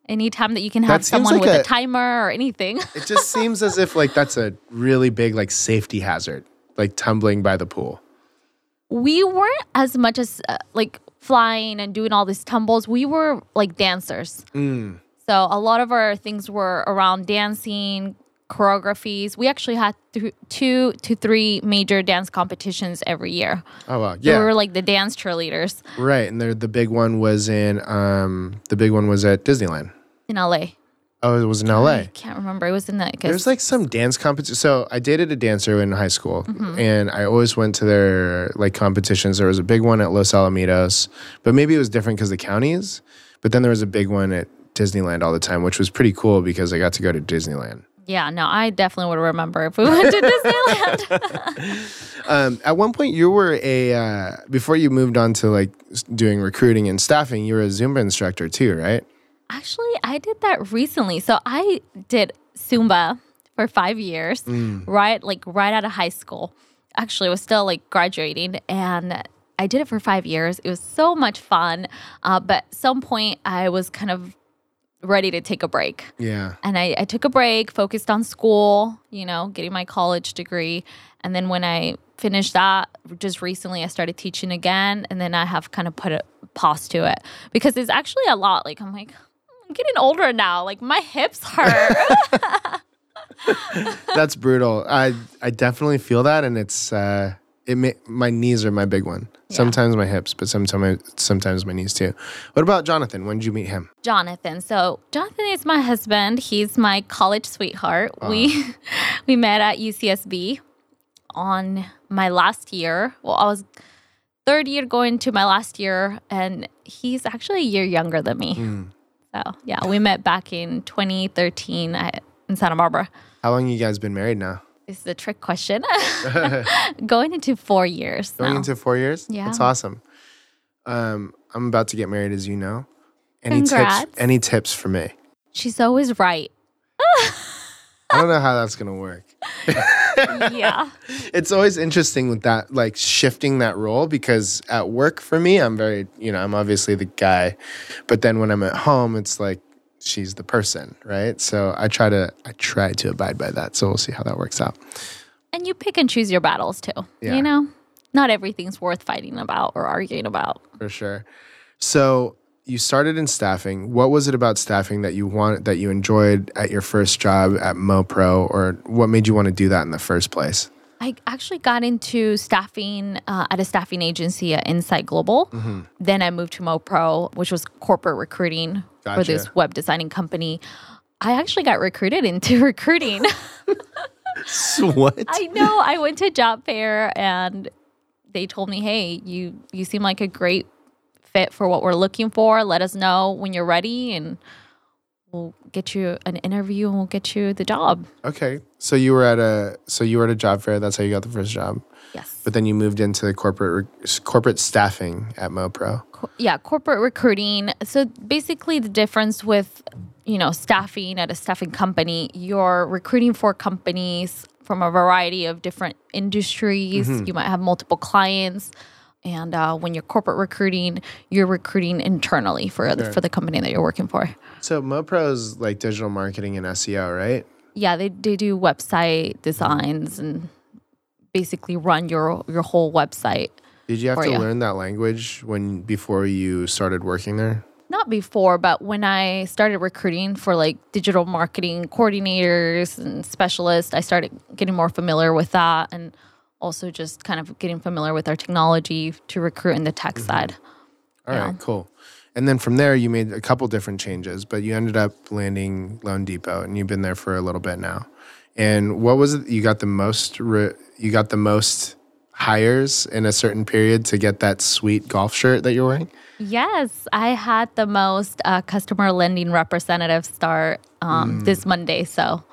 Anytime 0.10 0.54
that 0.54 0.62
you 0.62 0.70
can 0.70 0.84
have 0.84 1.00
That 1.02 1.06
someone 1.06 1.36
like 1.36 1.42
with 1.42 1.56
a, 1.56 1.60
a- 1.62 1.64
timer 1.64 2.26
or 2.26 2.30
anything. 2.30 2.78
It 2.94 3.06
just 3.08 3.32
seems 3.32 3.64
as 3.64 3.78
if 3.78 3.96
like 3.96 4.14
that's 4.14 4.38
a 4.38 4.54
really 4.70 5.10
big 5.10 5.34
like 5.34 5.50
safety 5.50 6.02
hazard, 6.02 6.44
like 6.78 6.96
tumbling 6.98 7.42
by 7.42 7.56
the 7.58 7.66
pool. 7.66 8.02
We 8.90 9.24
weren't 9.24 9.64
as 9.76 9.98
much 9.98 10.18
as 10.20 10.42
uh, 10.48 10.58
like 10.74 11.00
flying 11.20 11.80
and 11.80 11.94
doing 11.94 12.12
all 12.12 12.26
these 12.26 12.44
tumbles. 12.44 12.88
We 12.88 13.06
were 13.06 13.42
like 13.56 13.76
dancers. 13.78 14.46
Mm. 14.54 15.00
So 15.28 15.48
a 15.50 15.60
lot 15.60 15.80
of 15.80 15.92
our 15.92 16.16
things 16.16 16.50
were 16.50 16.84
around 16.86 17.26
dancing, 17.28 18.16
choreographies. 18.50 19.38
We 19.38 19.48
actually 19.48 19.76
had 19.76 19.96
th- 20.12 20.34
two 20.50 20.92
to 21.02 21.16
three 21.16 21.62
major 21.64 22.02
dance 22.04 22.30
competitions 22.30 23.02
every 23.08 23.32
year. 23.32 23.64
Oh 23.88 24.00
wow, 24.00 24.14
So 24.16 24.20
yeah, 24.22 24.40
we 24.40 24.46
were 24.46 24.54
like 24.54 24.74
the 24.74 24.82
dance 24.82 25.16
cheerleaders 25.16 25.82
right. 25.98 26.28
And 26.30 26.40
there, 26.42 26.54
the 26.54 26.68
big 26.68 26.90
one 26.90 27.20
was 27.20 27.50
in 27.50 27.82
um 27.90 28.62
the 28.70 28.76
big 28.76 28.92
one 28.92 29.08
was 29.08 29.24
at 29.26 29.44
Disneyland. 29.46 29.92
in 30.28 30.36
LA. 30.36 30.68
Oh, 31.24 31.42
it 31.42 31.46
was 31.46 31.62
in 31.62 31.70
L.A. 31.70 32.02
I 32.02 32.06
can't 32.14 32.38
remember. 32.38 32.68
It 32.68 32.72
was 32.74 32.90
in 32.90 32.98
that. 32.98 33.18
Guess- 33.20 33.30
There's 33.32 33.48
like 33.48 33.62
some 33.62 33.88
dance 33.88 34.18
competition. 34.18 34.56
So 34.56 34.88
I 34.92 35.00
dated 35.00 35.32
a 35.32 35.36
dancer 35.38 35.82
in 35.82 35.92
high 35.94 36.10
school, 36.10 36.44
Mm-hmm. 36.44 36.78
and 36.78 37.10
I 37.10 37.24
always 37.24 37.56
went 37.56 37.76
to 37.76 37.86
their 37.86 38.52
like 38.56 38.74
competitions. 38.74 39.38
There 39.38 39.48
was 39.48 39.58
a 39.60 39.64
big 39.64 39.82
one 39.82 40.02
at 40.02 40.12
Los 40.12 40.34
Alamitos, 40.34 41.08
but 41.44 41.56
maybe 41.56 41.74
it 41.76 41.78
was 41.78 41.90
different 41.90 42.18
because 42.20 42.30
the 42.30 42.38
counties. 42.38 43.02
But 43.42 43.54
then 43.54 43.62
there 43.62 43.70
was 43.72 43.82
a 43.82 43.88
big 43.88 44.10
one 44.10 44.34
at 44.34 44.48
Disneyland 44.76 45.24
all 45.24 45.32
the 45.32 45.40
time, 45.40 45.64
which 45.64 45.80
was 45.80 45.90
pretty 45.90 46.12
cool 46.14 46.42
because 46.42 46.74
I 46.74 46.78
got 46.78 46.94
to 46.94 47.02
go 47.02 47.12
to 47.14 47.22
Disneyland. 47.22 47.84
yeah, 48.06 48.30
no, 48.30 48.46
I 48.46 48.70
definitely 48.70 49.10
would 49.16 49.22
remember 49.24 49.66
if 49.66 49.78
we 49.78 49.86
went 49.86 50.12
to 50.12 50.22
Disneyland. 51.08 52.00
Um, 52.26 52.62
at 52.64 52.78
one 52.78 52.94
point, 52.94 53.14
you 53.14 53.30
were 53.30 53.60
a 53.62 53.94
uh, 53.94 54.36
before 54.50 54.78
you 54.78 54.90
moved 54.90 55.18
on 55.18 55.34
to 55.36 55.48
like 55.50 55.72
doing 56.16 56.40
recruiting 56.40 56.88
and 56.88 57.02
staffing. 57.02 57.44
You 57.44 57.56
were 57.56 57.62
a 57.64 57.68
Zumba 57.68 58.00
instructor 58.00 58.48
too, 58.48 58.76
right? 58.78 59.04
Actually, 59.50 59.94
I 60.04 60.18
did 60.18 60.42
that 60.42 60.72
recently. 60.72 61.20
So 61.20 61.40
I 61.46 61.82
did 62.08 62.34
Zumba 62.58 63.20
for 63.56 63.68
five 63.68 64.00
years, 64.00 64.44
right? 64.88 65.24
Like 65.24 65.44
right 65.46 65.74
out 65.74 65.86
of 65.86 65.92
high 65.92 66.10
school. 66.10 66.54
Actually, 66.98 67.28
I 67.28 67.30
was 67.32 67.42
still 67.42 67.66
like 67.66 67.88
graduating 67.90 68.60
and 68.68 69.24
I 69.60 69.68
did 69.68 69.82
it 69.82 69.88
for 69.88 70.00
five 70.00 70.26
years. 70.26 70.60
It 70.60 70.70
was 70.70 70.80
so 70.80 71.16
much 71.16 71.40
fun. 71.40 71.88
Uh, 72.24 72.40
but 72.40 72.66
some 72.74 73.02
point, 73.02 73.40
I 73.46 73.70
was 73.70 73.90
kind 73.90 74.12
of 74.12 74.36
ready 75.04 75.32
to 75.32 75.42
take 75.42 75.64
a 75.64 75.68
break. 75.68 76.06
Yeah. 76.18 76.56
And 76.64 76.78
I, 76.78 76.96
I 76.98 77.06
took 77.06 77.26
a 77.26 77.30
break, 77.30 77.72
focused 77.72 78.10
on 78.10 78.24
school, 78.24 79.00
you 79.10 79.26
know, 79.26 79.48
getting 79.48 79.74
my 79.74 79.86
college 79.86 80.34
degree. 80.34 80.84
And 81.22 81.36
then 81.36 81.50
when 81.50 81.64
I 81.64 81.96
finished 82.18 82.54
that, 82.54 82.90
just 83.20 83.42
recently 83.42 83.84
I 83.84 83.88
started 83.88 84.18
teaching 84.18 84.52
again. 84.52 85.06
And 85.10 85.20
then 85.20 85.36
I 85.36 85.46
have 85.46 85.72
kind 85.72 85.88
of 85.88 85.96
put 85.96 86.12
a 86.12 86.22
pause 86.54 86.88
to 86.90 87.10
it 87.10 87.20
because 87.52 87.76
it's 87.78 87.90
actually 87.90 88.26
a 88.30 88.36
lot. 88.36 88.66
Like, 88.66 88.82
I'm 88.82 88.94
like, 88.94 89.12
I'm 89.68 89.74
getting 89.74 89.98
older 89.98 90.32
now. 90.34 90.64
Like, 90.64 90.82
my 90.82 91.00
hips 91.00 91.44
hurt. 91.44 91.98
That's 94.16 94.36
brutal. 94.36 94.86
I 94.88 95.14
I 95.42 95.50
definitely 95.50 95.98
feel 95.98 96.24
that, 96.24 96.44
and 96.44 96.58
it's 96.58 96.94
uh, 96.94 97.36
it. 97.66 97.76
Ma- 97.76 97.90
my 98.08 98.30
knees 98.30 98.64
are 98.66 98.72
my 98.72 98.86
big 98.86 99.06
one. 99.06 99.28
Sometimes 99.50 99.96
my 99.96 100.06
hips, 100.06 100.34
but 100.34 100.48
sometimes 100.50 101.02
sometimes 101.18 101.66
my 101.66 101.74
knees 101.74 101.94
too. 101.94 102.14
What 102.54 102.64
about 102.64 102.86
Jonathan? 102.86 103.26
When 103.26 103.38
did 103.40 103.46
you 103.46 103.52
meet 103.52 103.68
him? 103.68 103.90
Jonathan. 104.02 104.62
So 104.62 105.00
Jonathan 105.12 105.46
is 105.48 105.66
my 105.66 105.80
husband. 105.82 106.40
He's 106.40 106.78
my 106.78 107.02
college 107.02 107.46
sweetheart. 107.46 108.12
We 108.30 108.66
we 109.28 109.36
met 109.36 109.62
at 109.62 109.78
UCSB 109.78 110.60
on 111.36 111.86
my 112.10 112.30
last 112.30 112.74
year. 112.74 113.16
Well, 113.22 113.36
I 113.36 113.46
was 113.46 113.64
third 114.46 114.68
year 114.68 114.86
going 114.86 115.20
to 115.20 115.32
my 115.32 115.46
last 115.46 115.80
year, 115.80 116.20
and 116.30 116.68
he's 116.84 117.26
actually 117.26 117.60
a 117.60 117.66
year 117.66 117.84
younger 117.84 118.22
than 118.22 118.38
me. 118.38 118.56
So 119.34 119.42
yeah, 119.66 119.86
we 119.86 120.00
met 120.00 120.24
back 120.24 120.54
in 120.54 120.82
2013 120.84 121.96
at, 121.96 122.24
in 122.50 122.56
Santa 122.56 122.76
Barbara. 122.76 123.10
How 123.42 123.52
long 123.52 123.68
you 123.68 123.80
guys 123.80 124.00
been 124.00 124.14
married 124.14 124.38
now? 124.38 124.62
This 124.88 125.00
is 125.00 125.08
a 125.08 125.14
trick 125.14 125.42
question. 125.42 125.84
going 127.06 127.34
into 127.34 127.56
four 127.56 127.86
years. 127.86 128.32
Going 128.32 128.52
now. 128.52 128.58
into 128.58 128.76
four 128.76 128.98
years. 128.98 129.28
Yeah. 129.30 129.46
that's 129.46 129.60
awesome. 129.60 130.02
Um, 130.86 131.34
I'm 131.54 131.68
about 131.68 131.88
to 131.90 131.96
get 131.96 132.10
married, 132.10 132.32
as 132.32 132.48
you 132.48 132.58
know. 132.58 132.86
Any 133.42 133.62
Congrats. 133.62 134.02
tips? 134.02 134.14
Any 134.18 134.40
tips 134.40 134.74
for 134.74 134.90
me? 134.90 135.12
She's 135.52 135.80
always 135.80 136.20
right. 136.20 136.52
I 137.00 138.20
don't 138.20 138.28
know 138.28 138.40
how 138.40 138.56
that's 138.56 138.76
gonna 138.76 138.94
work. 138.94 139.24
Yeah. 140.18 140.90
It's 141.34 141.52
always 141.52 141.78
interesting 141.78 142.30
with 142.30 142.42
that, 142.44 142.74
like 142.74 142.96
shifting 142.96 143.60
that 143.60 143.76
role, 143.78 144.08
because 144.08 144.62
at 144.70 144.90
work 144.90 145.20
for 145.22 145.40
me, 145.40 145.58
I'm 145.58 145.76
very, 145.76 146.08
you 146.18 146.32
know, 146.32 146.40
I'm 146.44 146.54
obviously 146.54 146.96
the 146.96 147.06
guy, 147.06 147.58
but 148.08 148.22
then 148.22 148.40
when 148.40 148.52
I'm 148.52 148.64
at 148.64 148.76
home, 148.76 149.16
it's 149.16 149.40
like 149.40 149.60
she's 150.00 150.36
the 150.36 150.44
person, 150.44 150.96
right? 151.06 151.40
So 151.42 151.74
I 151.78 151.88
try 151.88 152.10
to, 152.10 152.32
I 152.46 152.52
try 152.54 152.92
to 152.94 153.10
abide 153.10 153.38
by 153.38 153.52
that. 153.52 153.76
So 153.76 153.88
we'll 153.88 153.98
see 153.98 154.12
how 154.12 154.24
that 154.24 154.38
works 154.38 154.62
out. 154.62 154.78
And 155.52 155.66
you 155.68 155.74
pick 155.74 155.98
and 155.98 156.10
choose 156.10 156.32
your 156.32 156.42
battles 156.42 156.82
too. 156.82 156.92
Yeah. 157.22 157.36
You 157.36 157.42
know, 157.42 157.68
not 158.14 158.30
everything's 158.30 158.80
worth 158.82 159.04
fighting 159.04 159.38
about 159.40 159.74
or 159.76 159.86
arguing 159.86 160.26
about. 160.26 160.62
for 160.78 160.90
sure. 160.90 161.26
So 161.80 162.36
you 162.66 162.78
started 162.78 163.18
in 163.18 163.28
staffing. 163.28 163.92
What 163.94 164.10
was 164.10 164.28
it 164.28 164.36
about 164.36 164.58
staffing 164.58 165.02
that 165.02 165.14
you 165.14 165.28
wanted 165.28 165.66
that 165.66 165.78
you 165.78 165.90
enjoyed 165.90 166.52
at 166.56 166.72
your 166.72 166.82
first 166.82 167.20
job 167.20 167.58
at 167.62 167.76
MoPro, 167.76 168.50
or 168.50 168.78
what 168.86 169.08
made 169.08 169.28
you 169.28 169.34
want 169.34 169.48
to 169.48 169.52
do 169.52 169.70
that 169.70 169.82
in 169.82 169.92
the 169.92 170.00
first 170.00 170.32
place? 170.32 170.70
I 171.02 171.16
actually 171.28 171.60
got 171.60 171.84
into 171.84 172.38
staffing 172.38 173.20
uh, 173.28 173.46
at 173.52 173.60
a 173.60 173.66
staffing 173.66 174.02
agency 174.02 174.54
at 174.54 174.66
Insight 174.66 175.06
Global. 175.06 175.48
Mm-hmm. 175.48 175.82
Then 176.00 176.22
I 176.22 176.32
moved 176.32 176.54
to 176.54 176.64
MoPro, 176.64 177.36
which 177.36 177.52
was 177.52 177.66
corporate 177.66 178.16
recruiting 178.16 178.84
for 179.04 179.24
this 179.24 179.54
web 179.54 179.74
designing 179.74 180.10
company. 180.10 180.62
I 181.20 181.34
actually 181.34 181.64
got 181.64 181.80
recruited 181.80 182.24
into 182.24 182.64
recruiting. 182.64 183.26
what? 184.80 185.22
I 185.28 185.48
know. 185.48 185.82
I 185.84 185.98
went 185.98 186.20
to 186.20 186.30
job 186.30 186.64
fair 186.64 187.12
and 187.18 187.68
they 188.32 188.48
told 188.48 188.70
me, 188.70 188.80
"Hey, 188.80 189.22
you 189.26 189.60
you 189.74 189.84
seem 189.84 190.02
like 190.02 190.22
a 190.22 190.28
great 190.28 190.68
fit 191.34 191.54
for 191.54 191.68
what 191.68 191.82
we're 191.82 191.96
looking 191.96 192.30
for. 192.30 192.64
Let 192.64 192.82
us 192.82 192.96
know 192.96 193.32
when 193.32 193.54
you're 193.54 193.66
ready 193.66 194.14
and 194.14 194.38
we'll 195.32 195.54
get 195.72 195.96
you 195.96 196.18
an 196.26 196.38
interview 196.38 196.88
and 196.88 196.96
we'll 196.96 197.06
get 197.06 197.36
you 197.36 197.54
the 197.54 197.66
job." 197.66 198.06
Okay, 198.24 198.62
so 198.78 198.96
you 198.96 199.14
were 199.14 199.24
at 199.24 199.40
a 199.40 199.78
so 199.86 200.04
you 200.04 200.18
were 200.18 200.26
at 200.26 200.30
a 200.30 200.36
job 200.36 200.62
fair. 200.62 200.80
That's 200.80 200.98
how 200.98 201.04
you 201.04 201.12
got 201.12 201.24
the 201.24 201.30
first 201.30 201.52
job. 201.52 201.82
Yes. 202.14 202.42
But 202.44 202.54
then 202.54 202.66
you 202.66 202.76
moved 202.76 203.00
into 203.00 203.26
the 203.26 203.34
corporate 203.34 203.88
corporate 204.24 204.60
staffing 204.60 205.34
at 205.38 205.52
MoPro. 205.52 206.04
Co- 206.12 206.30
yeah, 206.38 206.58
corporate 206.58 207.00
recruiting. 207.00 207.72
So 207.84 208.06
basically, 208.06 208.80
the 208.80 208.90
difference 208.90 209.44
with 209.44 209.82
you 210.26 210.38
know 210.38 210.52
staffing 210.52 211.20
at 211.20 211.32
a 211.32 211.36
staffing 211.36 211.72
company, 211.72 212.30
you're 212.34 212.88
recruiting 212.88 213.34
for 213.34 213.54
companies 213.54 214.46
from 214.64 214.82
a 214.82 214.90
variety 214.90 215.46
of 215.46 215.62
different 215.62 215.98
industries. 216.14 217.10
Mm-hmm. 217.10 217.26
You 217.26 217.34
might 217.34 217.48
have 217.48 217.60
multiple 217.60 217.98
clients, 217.98 218.72
and 219.26 219.56
uh, 219.56 219.76
when 219.78 219.94
you're 219.94 220.04
corporate 220.04 220.38
recruiting, 220.38 221.02
you're 221.30 221.48
recruiting 221.48 222.02
internally 222.02 222.68
for 222.68 222.96
the, 222.96 223.12
for 223.12 223.22
the 223.22 223.30
company 223.30 223.60
that 223.60 223.72
you're 223.72 223.82
working 223.82 224.08
for. 224.08 224.30
So 224.62 224.82
MoPro 224.82 225.32
is 225.32 225.60
like 225.60 225.80
digital 225.80 226.10
marketing 226.10 226.58
and 226.58 226.66
SEO, 226.66 227.16
right? 227.16 227.46
Yeah, 227.74 227.96
they 227.96 228.10
they 228.10 228.36
do 228.36 228.58
website 228.58 229.42
designs 229.42 230.20
and 230.20 230.50
basically 231.34 231.76
run 231.76 232.10
your 232.10 232.44
your 232.48 232.62
whole 232.62 232.94
website. 232.94 233.50
Did 233.88 234.00
you 234.00 234.10
have 234.10 234.22
to 234.22 234.32
ya. 234.32 234.38
learn 234.38 234.60
that 234.60 234.76
language 234.76 235.44
when 235.44 235.82
before 235.82 236.26
you 236.26 236.68
started 236.68 237.04
working 237.04 237.38
there? 237.38 237.66
not 237.94 238.10
before, 238.10 238.58
but 238.58 238.82
when 238.82 239.04
I 239.04 239.46
started 239.46 239.78
recruiting 239.78 240.36
for 240.36 240.56
like 240.56 240.78
digital 240.92 241.26
marketing 241.26 241.86
coordinators 241.86 242.98
and 242.98 243.24
specialists, 243.24 243.94
I 243.94 244.00
started 244.00 244.32
getting 244.56 244.74
more 244.74 244.90
familiar 244.90 245.32
with 245.32 245.52
that 245.52 245.90
and 245.92 246.18
also 246.64 246.90
just 246.90 247.24
kind 247.24 247.40
of 247.40 247.60
getting 247.60 247.80
familiar 247.80 248.14
with 248.14 248.28
our 248.28 248.36
technology 248.38 249.14
to 249.28 249.42
recruit 249.42 249.76
in 249.76 249.84
the 249.84 249.92
tech 249.92 250.18
side. 250.18 250.56
All 251.28 251.36
right, 251.36 251.48
Yeah. 251.48 251.54
cool. 251.60 251.88
And 252.36 252.48
then 252.48 252.58
from 252.58 252.78
there, 252.78 252.96
you 252.96 253.10
made 253.10 253.32
a 253.32 253.42
couple 253.42 253.68
different 253.68 254.00
changes, 254.00 254.46
but 254.46 254.64
you 254.64 254.74
ended 254.76 254.98
up 254.98 255.12
landing 255.32 256.00
Loan 256.04 256.26
Depot, 256.26 256.62
and 256.64 256.78
you've 256.78 256.88
been 256.88 257.04
there 257.04 257.16
for 257.16 257.36
a 257.36 257.42
little 257.42 257.62
bit 257.62 257.78
now. 257.80 258.08
And 258.56 259.02
what 259.02 259.18
was 259.18 259.34
it 259.36 259.48
you 259.48 259.62
got 259.62 259.80
the 259.80 259.86
most? 259.86 260.40
Re- 260.40 260.74
you 260.98 261.12
got 261.12 261.30
the 261.30 261.38
most 261.38 261.96
hires 262.32 263.06
in 263.08 263.26
a 263.26 263.32
certain 263.32 263.66
period 263.66 264.06
to 264.06 264.18
get 264.18 264.40
that 264.40 264.62
sweet 264.62 265.08
golf 265.08 265.34
shirt 265.34 265.64
that 265.64 265.74
you're 265.74 265.86
wearing. 265.88 266.10
Yes, 266.40 267.08
I 267.14 267.30
had 267.30 267.70
the 267.76 267.86
most 267.86 268.42
uh, 268.46 268.62
customer 268.64 269.12
lending 269.12 269.52
representative 269.52 270.26
start 270.26 270.80
um, 271.02 271.42
Mm. 271.42 271.46
this 271.46 271.66
Monday, 271.66 272.04
so 272.04 272.44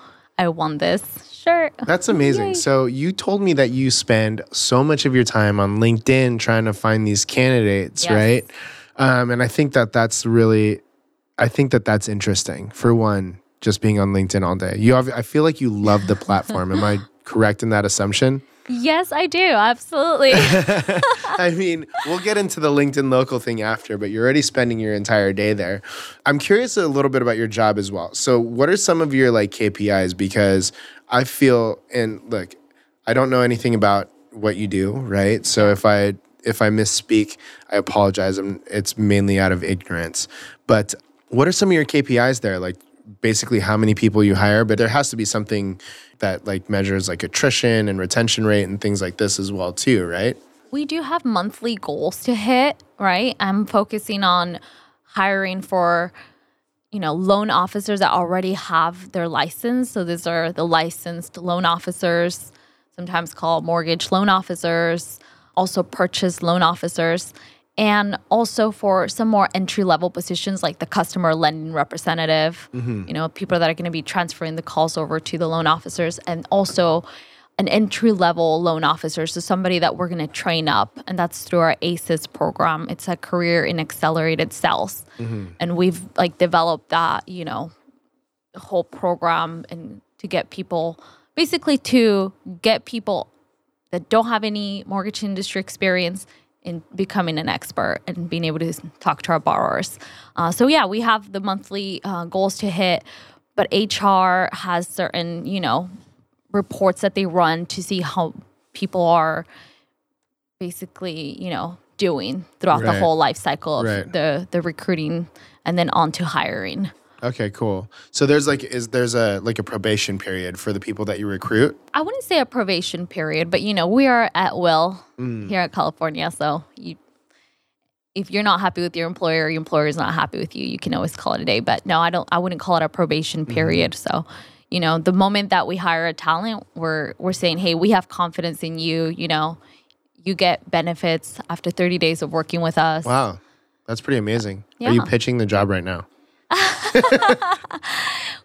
I 0.40 0.48
won 0.48 0.78
this 0.78 1.02
shirt. 1.30 1.74
That's 1.86 2.08
amazing. 2.08 2.48
Yay. 2.48 2.54
So 2.54 2.86
you 2.86 3.12
told 3.12 3.42
me 3.42 3.52
that 3.52 3.70
you 3.70 3.90
spend 3.90 4.40
so 4.52 4.82
much 4.82 5.04
of 5.04 5.14
your 5.14 5.24
time 5.24 5.60
on 5.60 5.76
LinkedIn 5.78 6.38
trying 6.38 6.64
to 6.64 6.72
find 6.72 7.06
these 7.06 7.26
candidates, 7.26 8.04
Yes. 8.04 8.12
right? 8.12 8.50
Um, 8.96 9.30
and 9.30 9.42
I 9.42 9.48
think 9.48 9.74
that 9.74 9.92
that's 9.92 10.24
really, 10.24 10.80
I 11.38 11.48
think 11.48 11.72
that 11.72 11.84
that's 11.84 12.08
interesting. 12.08 12.70
For 12.70 12.94
one, 12.94 13.38
just 13.60 13.82
being 13.82 14.00
on 14.00 14.14
LinkedIn 14.14 14.42
all 14.42 14.56
day. 14.56 14.76
You, 14.78 14.94
have, 14.94 15.10
I 15.10 15.20
feel 15.20 15.42
like 15.42 15.60
you 15.60 15.68
love 15.68 16.06
the 16.06 16.16
platform. 16.26 16.72
Am 16.72 16.82
I 16.82 16.98
correct 17.24 17.62
in 17.62 17.68
that 17.68 17.84
assumption? 17.84 18.40
Yes, 18.70 19.12
I 19.12 19.26
do. 19.26 19.38
Absolutely. 19.38 20.32
I 20.34 21.52
mean, 21.56 21.86
we'll 22.06 22.20
get 22.20 22.36
into 22.38 22.60
the 22.60 22.70
LinkedIn 22.70 23.10
local 23.10 23.38
thing 23.38 23.62
after, 23.62 23.98
but 23.98 24.10
you're 24.10 24.24
already 24.24 24.42
spending 24.42 24.78
your 24.78 24.94
entire 24.94 25.32
day 25.32 25.52
there. 25.52 25.82
I'm 26.24 26.38
curious 26.38 26.76
a 26.76 26.86
little 26.88 27.10
bit 27.10 27.22
about 27.22 27.36
your 27.36 27.48
job 27.48 27.78
as 27.78 27.90
well. 27.90 28.14
So, 28.14 28.38
what 28.38 28.68
are 28.68 28.76
some 28.76 29.00
of 29.00 29.12
your 29.12 29.30
like 29.30 29.50
KPIs? 29.50 30.16
Because 30.16 30.72
I 31.08 31.24
feel, 31.24 31.80
and 31.92 32.20
look, 32.30 32.54
I 33.06 33.12
don't 33.12 33.30
know 33.30 33.40
anything 33.42 33.74
about 33.74 34.10
what 34.30 34.56
you 34.56 34.68
do, 34.68 34.92
right? 34.92 35.44
So 35.44 35.70
if 35.70 35.84
I 35.84 36.14
if 36.44 36.62
I 36.62 36.70
misspeak, 36.70 37.36
I 37.70 37.76
apologize. 37.76 38.38
I'm, 38.38 38.62
it's 38.66 38.96
mainly 38.96 39.38
out 39.38 39.52
of 39.52 39.62
ignorance. 39.62 40.28
But 40.66 40.94
what 41.28 41.46
are 41.46 41.52
some 41.52 41.68
of 41.68 41.72
your 41.72 41.84
KPIs 41.84 42.40
there? 42.40 42.58
Like 42.58 42.76
basically 43.20 43.60
how 43.60 43.76
many 43.76 43.94
people 43.94 44.22
you 44.22 44.34
hire, 44.34 44.64
but 44.64 44.78
there 44.78 44.88
has 44.88 45.10
to 45.10 45.16
be 45.16 45.24
something 45.24 45.80
that 46.18 46.46
like 46.46 46.68
measures 46.68 47.08
like 47.08 47.22
attrition 47.22 47.88
and 47.88 47.98
retention 47.98 48.44
rate 48.44 48.64
and 48.64 48.80
things 48.80 49.00
like 49.02 49.16
this 49.16 49.38
as 49.38 49.52
well 49.52 49.72
too, 49.72 50.06
right? 50.06 50.36
we 50.70 50.84
do 50.84 51.02
have 51.02 51.24
monthly 51.24 51.74
goals 51.74 52.22
to 52.24 52.34
hit, 52.34 52.82
right? 52.98 53.36
I'm 53.40 53.66
focusing 53.66 54.22
on 54.22 54.60
hiring 55.02 55.60
for 55.60 56.12
you 56.92 57.00
know 57.00 57.12
loan 57.12 57.50
officers 57.50 58.00
that 58.00 58.10
already 58.10 58.54
have 58.54 59.12
their 59.12 59.28
license. 59.28 59.90
So 59.90 60.04
these 60.04 60.26
are 60.26 60.52
the 60.52 60.66
licensed 60.66 61.36
loan 61.36 61.64
officers, 61.64 62.52
sometimes 62.94 63.34
called 63.34 63.64
mortgage 63.64 64.10
loan 64.12 64.28
officers, 64.28 65.18
also 65.56 65.82
purchase 65.82 66.42
loan 66.42 66.62
officers. 66.62 67.32
And 67.80 68.18
also 68.28 68.70
for 68.70 69.08
some 69.08 69.28
more 69.28 69.48
entry 69.54 69.84
level 69.84 70.10
positions 70.10 70.62
like 70.62 70.80
the 70.80 70.86
customer 70.86 71.34
lending 71.34 71.72
representative, 71.72 72.68
mm-hmm. 72.74 73.08
you 73.08 73.14
know, 73.14 73.30
people 73.30 73.58
that 73.58 73.70
are 73.70 73.74
going 73.74 73.86
to 73.86 73.90
be 73.90 74.02
transferring 74.02 74.56
the 74.56 74.62
calls 74.62 74.98
over 74.98 75.18
to 75.18 75.38
the 75.38 75.48
loan 75.48 75.66
officers, 75.66 76.18
and 76.26 76.46
also 76.50 77.04
an 77.58 77.68
entry 77.68 78.12
level 78.12 78.60
loan 78.60 78.84
officer. 78.84 79.26
So 79.26 79.40
somebody 79.40 79.78
that 79.78 79.96
we're 79.96 80.08
going 80.08 80.18
to 80.18 80.26
train 80.26 80.68
up, 80.68 81.00
and 81.06 81.18
that's 81.18 81.42
through 81.42 81.60
our 81.60 81.76
ACES 81.80 82.26
program. 82.26 82.86
It's 82.90 83.08
a 83.08 83.16
career 83.16 83.64
in 83.64 83.80
accelerated 83.80 84.52
sales, 84.52 85.06
mm-hmm. 85.18 85.46
and 85.58 85.74
we've 85.74 86.02
like 86.18 86.36
developed 86.36 86.90
that, 86.90 87.26
you 87.30 87.46
know, 87.46 87.72
whole 88.56 88.84
program 88.84 89.64
and 89.70 90.02
to 90.18 90.28
get 90.28 90.50
people 90.50 91.02
basically 91.34 91.78
to 91.78 92.34
get 92.60 92.84
people 92.84 93.32
that 93.90 94.10
don't 94.10 94.26
have 94.26 94.44
any 94.44 94.84
mortgage 94.86 95.22
industry 95.22 95.60
experience 95.60 96.26
in 96.62 96.82
becoming 96.94 97.38
an 97.38 97.48
expert 97.48 98.00
and 98.06 98.28
being 98.28 98.44
able 98.44 98.58
to 98.58 98.72
talk 99.00 99.22
to 99.22 99.32
our 99.32 99.40
borrowers. 99.40 99.98
Uh, 100.36 100.50
so 100.50 100.66
yeah, 100.66 100.84
we 100.86 101.00
have 101.00 101.32
the 101.32 101.40
monthly 101.40 102.00
uh, 102.04 102.24
goals 102.26 102.58
to 102.58 102.70
hit, 102.70 103.02
but 103.56 103.66
HR 103.72 104.48
has 104.54 104.86
certain 104.86 105.46
you 105.46 105.60
know 105.60 105.88
reports 106.52 107.00
that 107.00 107.14
they 107.14 107.26
run 107.26 107.64
to 107.66 107.82
see 107.82 108.00
how 108.00 108.34
people 108.72 109.02
are 109.06 109.46
basically 110.58 111.42
you 111.42 111.50
know 111.50 111.78
doing 111.96 112.44
throughout 112.60 112.82
Right. 112.82 112.92
the 112.94 112.98
whole 113.00 113.16
life 113.16 113.36
cycle 113.36 113.80
of 113.80 113.86
Right. 113.86 114.12
the 114.12 114.48
the 114.50 114.62
recruiting 114.62 115.28
and 115.64 115.78
then 115.78 115.90
on 115.90 116.12
to 116.12 116.24
hiring. 116.24 116.90
Okay, 117.22 117.50
cool. 117.50 117.90
So 118.10 118.26
there's 118.26 118.46
like 118.46 118.64
is 118.64 118.88
there's 118.88 119.14
a 119.14 119.40
like 119.40 119.58
a 119.58 119.62
probation 119.62 120.18
period 120.18 120.58
for 120.58 120.72
the 120.72 120.80
people 120.80 121.04
that 121.06 121.18
you 121.18 121.26
recruit? 121.26 121.78
I 121.92 122.02
wouldn't 122.02 122.24
say 122.24 122.38
a 122.38 122.46
probation 122.46 123.06
period, 123.06 123.50
but 123.50 123.60
you 123.60 123.74
know, 123.74 123.86
we 123.86 124.06
are 124.06 124.30
at 124.34 124.56
will 124.56 125.04
mm. 125.18 125.48
here 125.48 125.60
at 125.60 125.72
California. 125.72 126.30
So 126.30 126.64
you 126.76 126.96
if 128.14 128.30
you're 128.30 128.42
not 128.42 128.60
happy 128.60 128.82
with 128.82 128.96
your 128.96 129.06
employer, 129.06 129.48
your 129.48 129.58
employer 129.58 129.86
is 129.86 129.96
not 129.96 130.14
happy 130.14 130.38
with 130.38 130.56
you, 130.56 130.66
you 130.66 130.78
can 130.78 130.94
always 130.94 131.14
call 131.16 131.34
it 131.34 131.40
a 131.40 131.44
day. 131.44 131.60
But 131.60 131.84
no, 131.84 132.00
I 132.00 132.10
don't 132.10 132.28
I 132.32 132.38
wouldn't 132.38 132.60
call 132.60 132.76
it 132.76 132.82
a 132.82 132.88
probation 132.88 133.44
mm-hmm. 133.44 133.54
period. 133.54 133.94
So, 133.94 134.24
you 134.70 134.80
know, 134.80 134.98
the 134.98 135.12
moment 135.12 135.50
that 135.50 135.66
we 135.66 135.76
hire 135.76 136.06
a 136.06 136.14
talent, 136.14 136.66
we're 136.74 137.14
we're 137.18 137.32
saying, 137.32 137.58
Hey, 137.58 137.74
we 137.74 137.90
have 137.90 138.08
confidence 138.08 138.62
in 138.62 138.78
you, 138.78 139.06
you 139.06 139.28
know, 139.28 139.58
you 140.24 140.34
get 140.34 140.70
benefits 140.70 141.38
after 141.48 141.70
30 141.70 141.98
days 141.98 142.22
of 142.22 142.32
working 142.32 142.60
with 142.60 142.78
us. 142.78 143.04
Wow. 143.04 143.40
That's 143.86 144.00
pretty 144.00 144.18
amazing. 144.18 144.64
Are 144.80 144.92
you 144.92 145.02
pitching 145.02 145.38
the 145.38 145.46
job 145.46 145.68
right 145.68 145.82
now? 145.82 146.06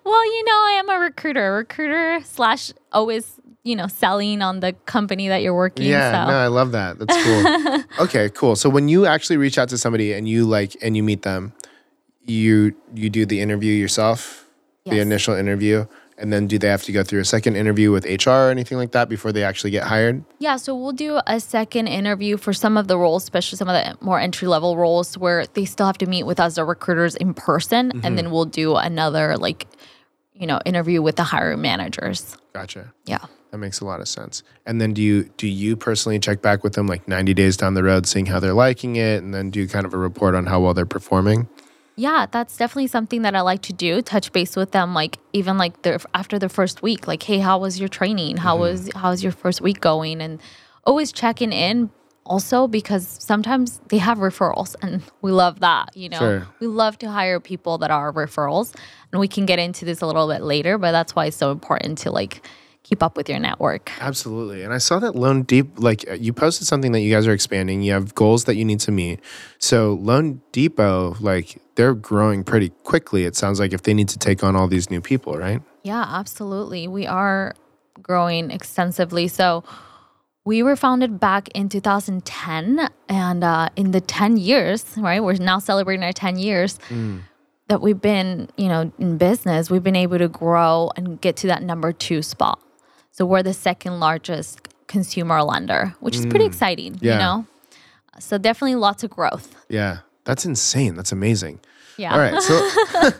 Well, 0.06 0.24
you 0.24 0.44
know, 0.44 0.52
I 0.52 0.76
am 0.78 0.90
a 0.90 1.00
recruiter, 1.00 1.52
recruiter 1.54 2.20
slash 2.24 2.72
always, 2.92 3.40
you 3.64 3.76
know, 3.76 3.88
selling 3.88 4.44
on 4.44 4.60
the 4.60 4.74
company 4.86 5.28
that 5.30 5.42
you're 5.42 5.56
working. 5.56 5.88
Yeah, 5.88 6.26
so. 6.26 6.32
no, 6.32 6.38
I 6.38 6.46
love 6.46 6.74
that. 6.74 7.00
That's 7.00 7.24
cool. 7.24 7.84
okay, 8.06 8.30
cool. 8.30 8.56
So 8.56 8.70
when 8.70 8.88
you 8.88 9.08
actually 9.08 9.38
reach 9.38 9.58
out 9.58 9.70
to 9.70 9.80
somebody 9.80 10.14
and 10.14 10.30
you 10.30 10.46
like 10.46 10.78
and 10.84 10.96
you 10.96 11.02
meet 11.02 11.24
them, 11.24 11.54
you 12.24 12.76
you 12.94 13.10
do 13.10 13.26
the 13.26 13.42
interview 13.42 13.74
yourself, 13.74 14.48
the 14.86 15.00
initial 15.00 15.34
interview, 15.34 15.88
and 16.18 16.32
then 16.32 16.48
do 16.48 16.58
they 16.58 16.68
have 16.68 16.84
to 16.84 16.92
go 16.92 17.04
through 17.04 17.20
a 17.20 17.26
second 17.26 17.56
interview 17.56 17.92
with 17.92 18.06
HR 18.06 18.30
or 18.30 18.50
anything 18.50 18.78
like 18.78 18.92
that 18.92 19.10
before 19.10 19.32
they 19.32 19.44
actually 19.44 19.72
get 19.72 19.84
hired? 19.84 20.24
Yeah, 20.40 20.56
so 20.56 20.76
we'll 20.76 20.94
do 20.94 21.20
a 21.28 21.40
second 21.40 21.88
interview 21.88 22.38
for 22.38 22.54
some 22.54 22.78
of 22.78 22.88
the 22.88 22.98
roles, 22.98 23.24
especially 23.24 23.58
some 23.58 23.68
of 23.68 23.74
the 23.74 23.98
more 24.04 24.20
entry 24.20 24.48
level 24.48 24.78
roles 24.78 25.18
where 25.18 25.46
they 25.48 25.66
still 25.66 25.86
have 25.86 25.98
to 26.00 26.06
meet 26.06 26.24
with 26.24 26.40
us, 26.40 26.56
the 26.56 26.64
recruiters 26.64 27.16
in 27.16 27.34
person, 27.34 27.92
and 27.92 28.02
mm-hmm. 28.02 28.16
then 28.16 28.32
we'll 28.32 28.46
do 28.46 28.76
another 28.76 29.38
like, 29.38 29.68
you 30.34 30.48
know, 30.48 30.60
interview 30.66 31.02
with 31.02 31.18
the 31.18 31.24
hiring 31.24 31.62
managers. 31.62 32.38
Gotcha. 32.54 32.94
Yeah. 33.06 33.26
That 33.52 33.60
makes 33.60 33.80
a 33.80 33.86
lot 33.86 34.02
of 34.02 34.08
sense. 34.10 34.44
And 34.66 34.82
then 34.82 34.94
do 34.94 35.02
you 35.02 35.30
do 35.38 35.48
you 35.48 35.78
personally 35.78 36.20
check 36.20 36.42
back 36.42 36.62
with 36.62 36.74
them 36.74 36.88
like 36.88 37.08
90 37.08 37.34
days 37.34 37.56
down 37.56 37.74
the 37.74 37.84
road, 37.84 38.06
seeing 38.06 38.26
how 38.26 38.40
they're 38.40 38.54
liking 38.54 38.98
it, 38.98 39.24
and 39.24 39.34
then 39.34 39.50
do 39.50 39.66
kind 39.68 39.86
of 39.86 39.94
a 39.94 39.98
report 39.98 40.36
on 40.36 40.46
how 40.46 40.60
well 40.60 40.74
they're 40.74 40.86
performing? 40.86 41.48
Yeah, 41.98 42.26
that's 42.30 42.58
definitely 42.58 42.88
something 42.88 43.22
that 43.22 43.36
I 43.36 43.42
like 43.42 43.62
to 43.64 43.74
do. 43.74 44.02
Touch 44.02 44.32
base 44.34 44.56
with 44.56 44.72
them, 44.72 44.94
like 44.94 45.18
even 45.34 45.58
like 45.58 45.82
their 45.84 46.00
after 46.14 46.38
the 46.38 46.50
first 46.50 46.82
week, 46.82 47.08
like, 47.08 47.24
hey, 47.24 47.40
how 47.40 47.60
was 47.60 47.80
your 47.80 47.88
training? 47.90 48.38
How 48.38 48.54
mm-hmm. 48.54 48.62
was 48.62 48.90
how's 48.96 49.24
your 49.24 49.32
first 49.32 49.62
week 49.62 49.80
going? 49.80 50.22
And 50.22 50.42
always 50.84 51.12
checking 51.12 51.52
in. 51.52 51.90
Also, 52.28 52.68
because 52.68 53.08
sometimes 53.08 53.80
they 53.90 54.00
have 54.00 54.18
referrals, 54.18 54.76
and 54.82 55.04
we 55.22 55.32
love 55.32 55.60
that. 55.60 55.96
You 55.96 56.10
know, 56.10 56.18
Sure. 56.18 56.48
we 56.60 56.66
love 56.66 56.98
to 57.00 57.10
hire 57.10 57.40
people 57.40 57.78
that 57.78 57.92
are 57.92 58.12
referrals, 58.12 58.76
and 59.12 59.20
we 59.20 59.28
can 59.28 59.46
get 59.46 59.60
into 59.60 59.86
this 59.86 60.02
a 60.02 60.08
little 60.08 60.28
bit 60.28 60.42
later. 60.42 60.80
But 60.80 60.92
that's 60.92 61.16
why 61.16 61.28
it's 61.28 61.38
so 61.38 61.52
important 61.52 62.00
to 62.00 62.12
like 62.12 62.46
keep 62.86 63.02
up 63.02 63.18
with 63.18 63.28
your 63.28 63.40
network. 63.40 63.92
Absolutely. 64.00 64.62
And 64.62 64.72
I 64.72 64.78
saw 64.78 65.00
that 65.00 65.16
Loan 65.16 65.42
Deep, 65.42 65.80
like 65.80 66.06
uh, 66.08 66.14
you 66.14 66.32
posted 66.32 66.68
something 66.68 66.92
that 66.92 67.02
you 67.02 67.12
guys 67.12 67.26
are 67.26 67.34
expanding. 67.34 67.82
You 67.82 67.94
have 67.94 68.14
goals 68.14 68.44
that 68.46 68.56
you 68.56 68.64
need 68.64 68.80
to 68.82 68.92
meet. 68.92 69.20
So 69.58 69.94
Loan 70.02 70.42
Depot, 70.52 71.16
like 71.20 71.60
they're 71.76 71.96
growing 71.96 72.44
pretty 72.44 72.70
quickly. 72.84 73.26
It 73.26 73.36
sounds 73.36 73.60
like 73.60 73.74
if 73.74 73.82
they 73.82 73.96
need 73.96 74.10
to 74.10 74.20
take 74.20 74.44
on 74.44 74.56
all 74.56 74.68
these 74.68 74.92
new 74.92 75.02
people, 75.02 75.36
right? 75.36 75.64
Yeah, 75.82 76.06
absolutely. 76.08 76.88
We 76.88 77.08
are 77.08 77.56
growing 78.04 78.52
extensively. 78.52 79.30
So 79.30 79.64
we 80.46 80.62
were 80.62 80.76
founded 80.76 81.20
back 81.20 81.50
in 81.56 81.70
2010. 81.70 82.88
And 83.10 83.44
uh, 83.44 83.70
in 83.76 83.92
the 83.92 84.02
10 84.02 84.38
years, 84.38 84.86
right, 84.96 85.24
we're 85.24 85.34
now 85.34 85.58
celebrating 85.58 86.04
our 86.04 86.14
10 86.14 86.38
years 86.38 86.78
that 87.68 87.82
we've 87.82 88.00
been, 88.00 88.48
you 88.58 88.68
know, 88.68 88.92
in 89.00 89.18
business, 89.18 89.72
we've 89.72 89.84
been 89.84 89.96
able 89.96 90.20
to 90.20 90.28
grow 90.28 90.92
and 90.96 91.20
get 91.20 91.36
to 91.38 91.48
that 91.48 91.64
number 91.64 91.92
two 91.92 92.22
spot. 92.22 92.60
So 93.16 93.26
we're 93.26 93.44
the 93.44 93.54
second 93.54 94.02
largest 94.02 94.68
consumer 94.88 95.42
lender, 95.42 95.96
which 96.02 96.18
is 96.18 96.26
pretty 96.26 96.44
exciting, 96.44 97.00
Yeah. 97.00 97.14
you 97.14 97.20
know? 97.20 97.46
So 98.20 98.38
definitely 98.38 98.76
lots 98.76 99.06
of 99.06 99.10
growth. 99.10 99.56
Yeah. 99.70 100.00
That's 100.26 100.44
insane. 100.44 100.96
That's 100.96 101.14
amazing. 101.14 101.62
Yeah. 101.96 102.12
All 102.12 102.20
right, 102.20 102.42
so 102.42 102.70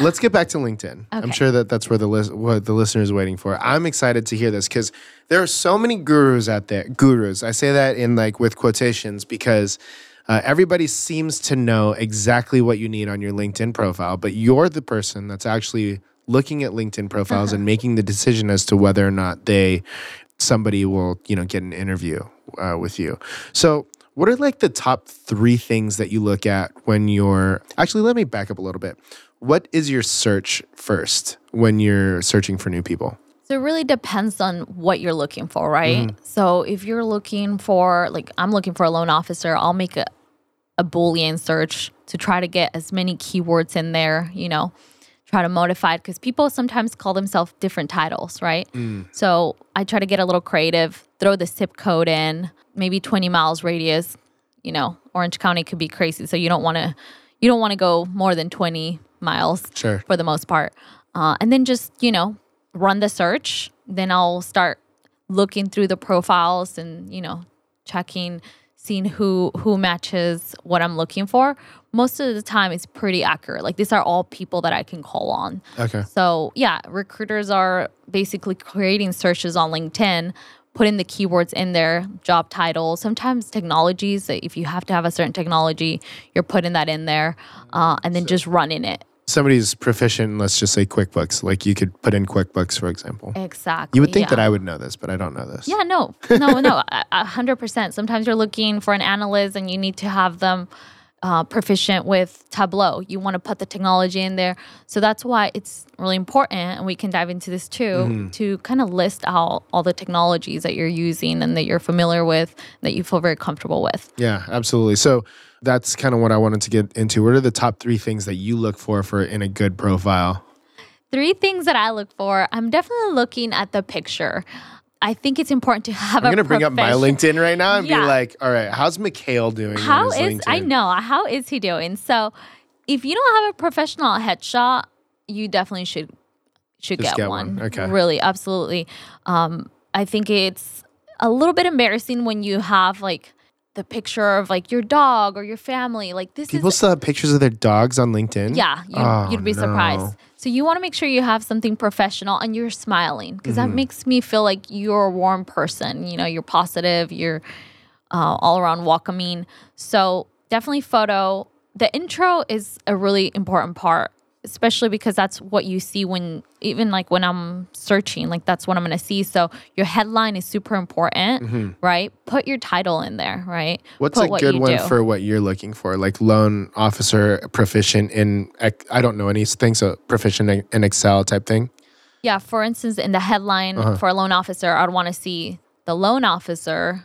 let's 0.02 0.18
get 0.18 0.32
back 0.32 0.48
to 0.50 0.58
LinkedIn. 0.58 1.04
I'm 1.12 1.32
sure 1.32 1.50
that 1.50 1.68
that's 1.68 1.90
where 1.90 1.98
the 1.98 2.06
lis- 2.06 2.30
what 2.30 2.64
the 2.64 2.72
listener 2.72 3.02
is 3.02 3.12
waiting 3.12 3.36
for. 3.36 3.58
I'm 3.58 3.84
excited 3.84 4.24
to 4.28 4.38
hear 4.38 4.50
this 4.50 4.68
because 4.68 4.90
there 5.28 5.42
are 5.42 5.46
so 5.46 5.76
many 5.76 5.96
gurus 5.96 6.48
out 6.48 6.68
there. 6.68 6.84
Gurus, 6.84 7.42
I 7.42 7.50
say 7.50 7.72
that 7.72 7.98
in 7.98 8.16
like 8.16 8.40
with 8.40 8.56
quotations 8.56 9.26
because 9.26 9.78
uh, 10.28 10.40
everybody 10.44 10.86
seems 10.86 11.38
to 11.40 11.56
know 11.56 11.92
exactly 11.92 12.62
what 12.62 12.78
you 12.78 12.88
need 12.88 13.06
on 13.06 13.20
your 13.20 13.32
LinkedIn 13.32 13.74
profile, 13.74 14.16
but 14.16 14.32
you're 14.32 14.70
the 14.70 14.80
person 14.80 15.28
that's 15.28 15.44
actually 15.44 16.00
looking 16.32 16.62
at 16.62 16.72
LinkedIn 16.72 17.10
profiles 17.10 17.52
and 17.52 17.64
making 17.72 17.94
the 17.94 18.02
decision 18.02 18.50
as 18.50 18.64
to 18.66 18.76
whether 18.76 19.06
or 19.06 19.10
not 19.10 19.46
they 19.46 19.82
somebody 20.38 20.84
will 20.84 21.20
you 21.26 21.36
know 21.36 21.44
get 21.44 21.62
an 21.62 21.72
interview 21.72 22.20
uh, 22.58 22.76
with 22.78 22.98
you. 22.98 23.18
So 23.52 23.86
what 24.14 24.28
are 24.28 24.36
like 24.36 24.58
the 24.58 24.68
top 24.68 25.08
three 25.08 25.56
things 25.56 25.96
that 25.96 26.10
you 26.10 26.20
look 26.20 26.44
at 26.44 26.72
when 26.84 27.08
you're 27.08 27.62
actually 27.78 28.02
let 28.02 28.16
me 28.16 28.24
back 28.24 28.50
up 28.50 28.58
a 28.58 28.62
little 28.62 28.80
bit. 28.80 28.98
What 29.38 29.68
is 29.72 29.90
your 29.90 30.02
search 30.02 30.62
first 30.74 31.38
when 31.50 31.80
you're 31.80 32.22
searching 32.22 32.58
for 32.58 32.70
new 32.70 32.82
people? 32.82 33.18
So 33.44 33.54
it 33.54 33.58
really 33.58 33.84
depends 33.84 34.40
on 34.40 34.60
what 34.60 35.00
you're 35.00 35.14
looking 35.14 35.48
for, 35.48 35.68
right? 35.68 36.08
Mm-hmm. 36.08 36.16
So 36.22 36.62
if 36.62 36.84
you're 36.84 37.04
looking 37.04 37.58
for 37.58 38.08
like 38.10 38.30
I'm 38.38 38.52
looking 38.52 38.74
for 38.74 38.84
a 38.84 38.90
loan 38.90 39.10
officer, 39.10 39.56
I'll 39.56 39.72
make 39.72 39.96
a 39.96 40.04
a 40.78 40.84
boolean 40.84 41.38
search 41.38 41.92
to 42.06 42.16
try 42.16 42.40
to 42.40 42.48
get 42.48 42.70
as 42.74 42.92
many 42.92 43.16
keywords 43.16 43.76
in 43.76 43.92
there 43.92 44.30
you 44.34 44.48
know 44.48 44.72
try 45.32 45.40
to 45.42 45.48
modify 45.48 45.94
it 45.94 45.98
because 45.98 46.18
people 46.18 46.50
sometimes 46.50 46.94
call 46.94 47.14
themselves 47.14 47.54
different 47.58 47.88
titles 47.88 48.42
right? 48.42 48.68
So 49.12 49.56
i 49.74 49.82
try 49.84 49.98
to 49.98 50.06
get 50.06 50.20
a 50.20 50.24
little 50.26 50.42
creative 50.42 51.08
throw 51.18 51.36
the 51.36 51.46
zip 51.46 51.76
code 51.76 52.06
in 52.08 52.50
maybe 52.74 53.00
20 53.00 53.28
miles 53.30 53.64
radius 53.64 54.16
you 54.62 54.72
know 54.72 54.96
orange 55.14 55.38
county 55.38 55.64
could 55.64 55.78
be 55.78 55.88
crazy 55.88 56.26
so 56.26 56.36
you 56.36 56.48
don't 56.50 56.62
want 56.62 56.76
to 56.76 56.94
you 57.40 57.48
don't 57.48 57.60
want 57.60 57.70
to 57.72 57.76
go 57.76 58.04
more 58.12 58.34
than 58.34 58.50
20 58.50 59.00
miles 59.20 59.66
Sure. 59.74 60.02
for 60.06 60.16
the 60.16 60.24
most 60.24 60.46
part. 60.48 60.72
Uh, 61.14 61.36
and 61.40 61.50
then 61.52 61.64
just 61.64 61.92
you 62.00 62.12
know 62.12 62.36
run 62.74 63.00
the 63.00 63.08
search 63.08 63.70
then 63.86 64.10
i'll 64.10 64.42
start 64.42 64.78
looking 65.28 65.66
through 65.68 65.86
the 65.88 65.96
profiles 65.96 66.76
and 66.76 67.12
you 67.12 67.20
know 67.22 67.40
checking 67.86 68.40
seeing 68.76 69.04
who 69.06 69.50
who 69.58 69.78
matches 69.78 70.54
what 70.62 70.82
i'm 70.82 70.96
looking 70.96 71.26
for 71.26 71.56
most 71.92 72.20
of 72.20 72.34
the 72.34 72.42
time 72.42 72.72
it's 72.72 72.86
pretty 72.86 73.22
accurate 73.22 73.62
like 73.62 73.76
these 73.76 73.92
are 73.92 74.02
all 74.02 74.24
people 74.24 74.60
that 74.62 74.72
i 74.72 74.82
can 74.82 75.02
call 75.02 75.30
on 75.30 75.60
Okay. 75.78 76.02
so 76.04 76.52
yeah 76.54 76.80
recruiters 76.88 77.50
are 77.50 77.90
basically 78.10 78.54
creating 78.54 79.12
searches 79.12 79.56
on 79.56 79.70
linkedin 79.70 80.32
putting 80.74 80.96
the 80.96 81.04
keywords 81.04 81.52
in 81.52 81.72
there 81.72 82.06
job 82.22 82.48
title 82.50 82.96
sometimes 82.96 83.50
technologies 83.50 84.28
if 84.30 84.56
you 84.56 84.64
have 84.64 84.84
to 84.86 84.92
have 84.92 85.04
a 85.04 85.10
certain 85.10 85.32
technology 85.32 86.00
you're 86.34 86.42
putting 86.42 86.72
that 86.72 86.88
in 86.88 87.04
there 87.04 87.36
uh, 87.72 87.96
and 88.02 88.14
then 88.14 88.26
just 88.26 88.46
running 88.46 88.84
it 88.84 89.04
Somebody's 89.24 89.74
proficient, 89.76 90.32
in, 90.32 90.38
let's 90.38 90.58
just 90.58 90.74
say 90.74 90.84
QuickBooks. 90.84 91.44
Like 91.44 91.64
you 91.64 91.74
could 91.74 92.02
put 92.02 92.12
in 92.12 92.26
QuickBooks, 92.26 92.78
for 92.78 92.88
example. 92.88 93.32
exactly 93.36 93.96
You 93.96 94.02
would 94.02 94.12
think 94.12 94.26
yeah. 94.26 94.30
that 94.30 94.40
I 94.40 94.48
would 94.48 94.62
know 94.62 94.78
this, 94.78 94.96
but 94.96 95.10
I 95.10 95.16
don't 95.16 95.32
know 95.32 95.46
this. 95.48 95.68
Yeah, 95.68 95.84
no, 95.84 96.14
no, 96.28 96.60
no, 96.60 96.82
a 97.12 97.24
hundred 97.24 97.56
percent. 97.56 97.94
Sometimes 97.94 98.26
you're 98.26 98.34
looking 98.34 98.80
for 98.80 98.92
an 98.92 99.00
analyst, 99.00 99.54
and 99.56 99.70
you 99.70 99.78
need 99.78 99.96
to 99.98 100.08
have 100.08 100.40
them 100.40 100.66
uh, 101.22 101.44
proficient 101.44 102.04
with 102.04 102.44
Tableau. 102.50 103.00
You 103.00 103.20
want 103.20 103.34
to 103.34 103.38
put 103.38 103.58
the 103.58 103.66
technology 103.66 104.20
in 104.20 104.36
there, 104.36 104.56
so 104.86 105.00
that's 105.00 105.24
why 105.24 105.50
it's 105.54 105.86
really 105.98 106.16
important. 106.16 106.78
And 106.78 106.86
we 106.86 106.96
can 106.96 107.10
dive 107.10 107.30
into 107.30 107.50
this 107.50 107.68
too 107.68 108.28
to 108.32 108.58
kind 108.58 108.80
of 108.80 108.92
list 108.92 109.22
out 109.26 109.64
all 109.72 109.82
the 109.82 109.92
technologies 109.92 110.62
that 110.64 110.74
you're 110.74 110.86
using 110.86 111.42
and 111.42 111.56
that 111.56 111.64
you're 111.64 111.78
familiar 111.78 112.24
with, 112.24 112.54
that 112.80 112.94
you 112.94 113.04
feel 113.04 113.20
very 113.20 113.36
comfortable 113.36 113.82
with. 113.82 114.12
Yeah, 114.16 114.44
absolutely. 114.48 114.96
So 114.96 115.24
that's 115.62 115.94
kind 115.94 116.14
of 116.14 116.20
what 116.20 116.32
I 116.32 116.36
wanted 116.36 116.60
to 116.62 116.70
get 116.70 116.92
into. 116.94 117.22
What 117.22 117.34
are 117.34 117.40
the 117.40 117.50
top 117.50 117.78
three 117.78 117.98
things 117.98 118.24
that 118.24 118.34
you 118.34 118.56
look 118.56 118.78
for 118.78 119.02
for 119.02 119.22
in 119.22 119.42
a 119.42 119.48
good 119.48 119.78
profile? 119.78 120.44
Three 121.12 121.34
things 121.34 121.66
that 121.66 121.76
I 121.76 121.90
look 121.90 122.10
for. 122.16 122.48
I'm 122.52 122.70
definitely 122.70 123.12
looking 123.12 123.52
at 123.52 123.72
the 123.72 123.82
picture. 123.82 124.44
I 125.02 125.14
think 125.14 125.38
it's 125.38 125.50
important 125.50 125.84
to 125.86 125.92
have 125.92 126.24
I'm 126.24 126.30
gonna 126.30 126.44
bring 126.44 126.62
up 126.62 126.72
my 126.72 126.92
LinkedIn 126.92 127.38
right 127.40 127.58
now 127.58 127.76
and 127.78 127.86
Yeah. 127.86 128.00
be 128.00 128.06
like, 128.06 128.36
"All 128.40 128.50
right, 128.50 128.70
how's 128.70 128.98
Mikhail 128.98 129.50
doing?" 129.50 129.76
on 129.76 129.82
How 129.82 130.10
is 130.12 130.40
I 130.46 130.60
know 130.60 130.88
how 130.90 131.26
is 131.26 131.48
he 131.48 131.58
doing? 131.58 131.96
So, 131.96 132.32
if 132.86 133.04
you 133.04 133.14
don't 133.14 133.44
have 133.44 133.50
a 133.50 133.56
professional 133.56 134.18
headshot, 134.18 134.84
you 135.28 135.48
definitely 135.48 135.84
should 135.84 136.10
should 136.80 137.00
get, 137.00 137.16
get 137.16 137.28
one. 137.28 137.56
one. 137.56 137.66
Okay. 137.66 137.86
really, 137.86 138.20
absolutely. 138.20 138.86
Um, 139.26 139.70
I 139.94 140.04
think 140.04 140.30
it's 140.30 140.82
a 141.20 141.30
little 141.30 141.54
bit 141.54 141.66
embarrassing 141.66 142.24
when 142.24 142.42
you 142.42 142.60
have 142.60 143.00
like 143.02 143.34
the 143.74 143.84
picture 143.84 144.36
of 144.36 144.50
like 144.50 144.70
your 144.72 144.82
dog 144.82 145.36
or 145.36 145.44
your 145.44 145.56
family. 145.56 146.12
Like 146.12 146.34
this 146.34 146.50
People 146.50 146.68
is 146.68 146.76
still 146.76 146.90
have 146.90 147.00
pictures 147.00 147.32
of 147.32 147.40
their 147.40 147.50
dogs 147.50 147.98
on 147.98 148.12
LinkedIn. 148.12 148.56
yeah, 148.56 148.82
you, 148.88 148.96
Oh, 148.96 149.28
you'd 149.30 149.44
be 149.44 149.52
no. 149.52 149.60
surprised. 149.62 150.16
So 150.42 150.48
you 150.48 150.64
want 150.64 150.76
to 150.76 150.80
make 150.80 150.92
sure 150.92 151.08
you 151.08 151.22
have 151.22 151.44
something 151.44 151.76
professional 151.76 152.40
and 152.40 152.56
you're 152.56 152.68
smiling 152.68 153.36
because 153.36 153.54
Mm-hmm. 153.56 153.70
that 153.70 153.74
makes 153.76 154.06
me 154.08 154.20
feel 154.20 154.42
like 154.42 154.64
you're 154.70 155.04
a 155.04 155.10
warm 155.10 155.44
person. 155.44 156.04
You 156.08 156.16
know, 156.16 156.24
you're 156.26 156.42
positive, 156.42 157.12
you're 157.12 157.40
uh, 158.10 158.36
all 158.40 158.58
around 158.58 158.84
welcoming. 158.84 159.46
So 159.76 160.26
definitely 160.48 160.80
photo. 160.80 161.46
The 161.76 161.94
intro 161.94 162.42
is 162.48 162.78
a 162.88 162.96
really 162.96 163.30
important 163.36 163.76
part, 163.76 164.10
especially 164.44 164.88
because 164.88 165.14
that's 165.14 165.40
what 165.40 165.64
you 165.64 165.78
see 165.78 166.04
when 166.04 166.42
even 166.60 166.90
like 166.90 167.10
when 167.10 167.22
I'm 167.22 167.68
searching, 167.72 168.28
like 168.28 168.44
that's 168.44 168.66
what 168.66 168.76
I'm 168.76 168.82
gonna 168.82 168.98
see. 168.98 169.22
So 169.22 169.50
your 169.76 169.86
headline 169.86 170.34
is 170.36 170.44
super 170.44 170.74
important, 170.74 171.76
right? 171.80 172.12
Put 172.26 172.46
your 172.48 172.58
title 172.58 173.00
in 173.02 173.16
there, 173.18 173.44
right? 173.46 173.78
Mm-hmm. 173.80 173.94
What's 173.98 174.18
Put 174.18 174.26
a 174.26 174.30
what 174.30 174.40
good 174.40 174.56
one 174.56 174.76
do. 174.78 174.82
for 174.88 175.04
what 175.04 175.22
you're 175.22 175.40
looking 175.40 175.72
for? 175.72 175.96
Like 175.96 176.20
loan 176.20 176.70
officer 176.76 177.40
proficient 177.52 178.10
in 178.10 178.50
I 178.90 179.00
don't 179.00 179.16
know 179.16 179.28
anything, 179.28 179.74
so 179.74 179.96
proficient 180.08 180.50
in- 180.50 180.64
in 180.72 180.84
Excel 180.84 181.24
type 181.24 181.46
thing. 181.46 181.70
Yeah, 182.22 182.38
for 182.38 182.62
instance, 182.62 182.98
in 182.98 183.12
the 183.12 183.20
headline 183.20 183.78
Uh-huh. 183.78 183.96
for 183.96 184.08
a 184.08 184.14
loan 184.14 184.32
officer, 184.32 184.72
I'd 184.74 184.90
want 184.90 185.06
to 185.08 185.12
see 185.14 185.58
the 185.86 185.94
loan 185.96 186.24
officer, 186.24 187.04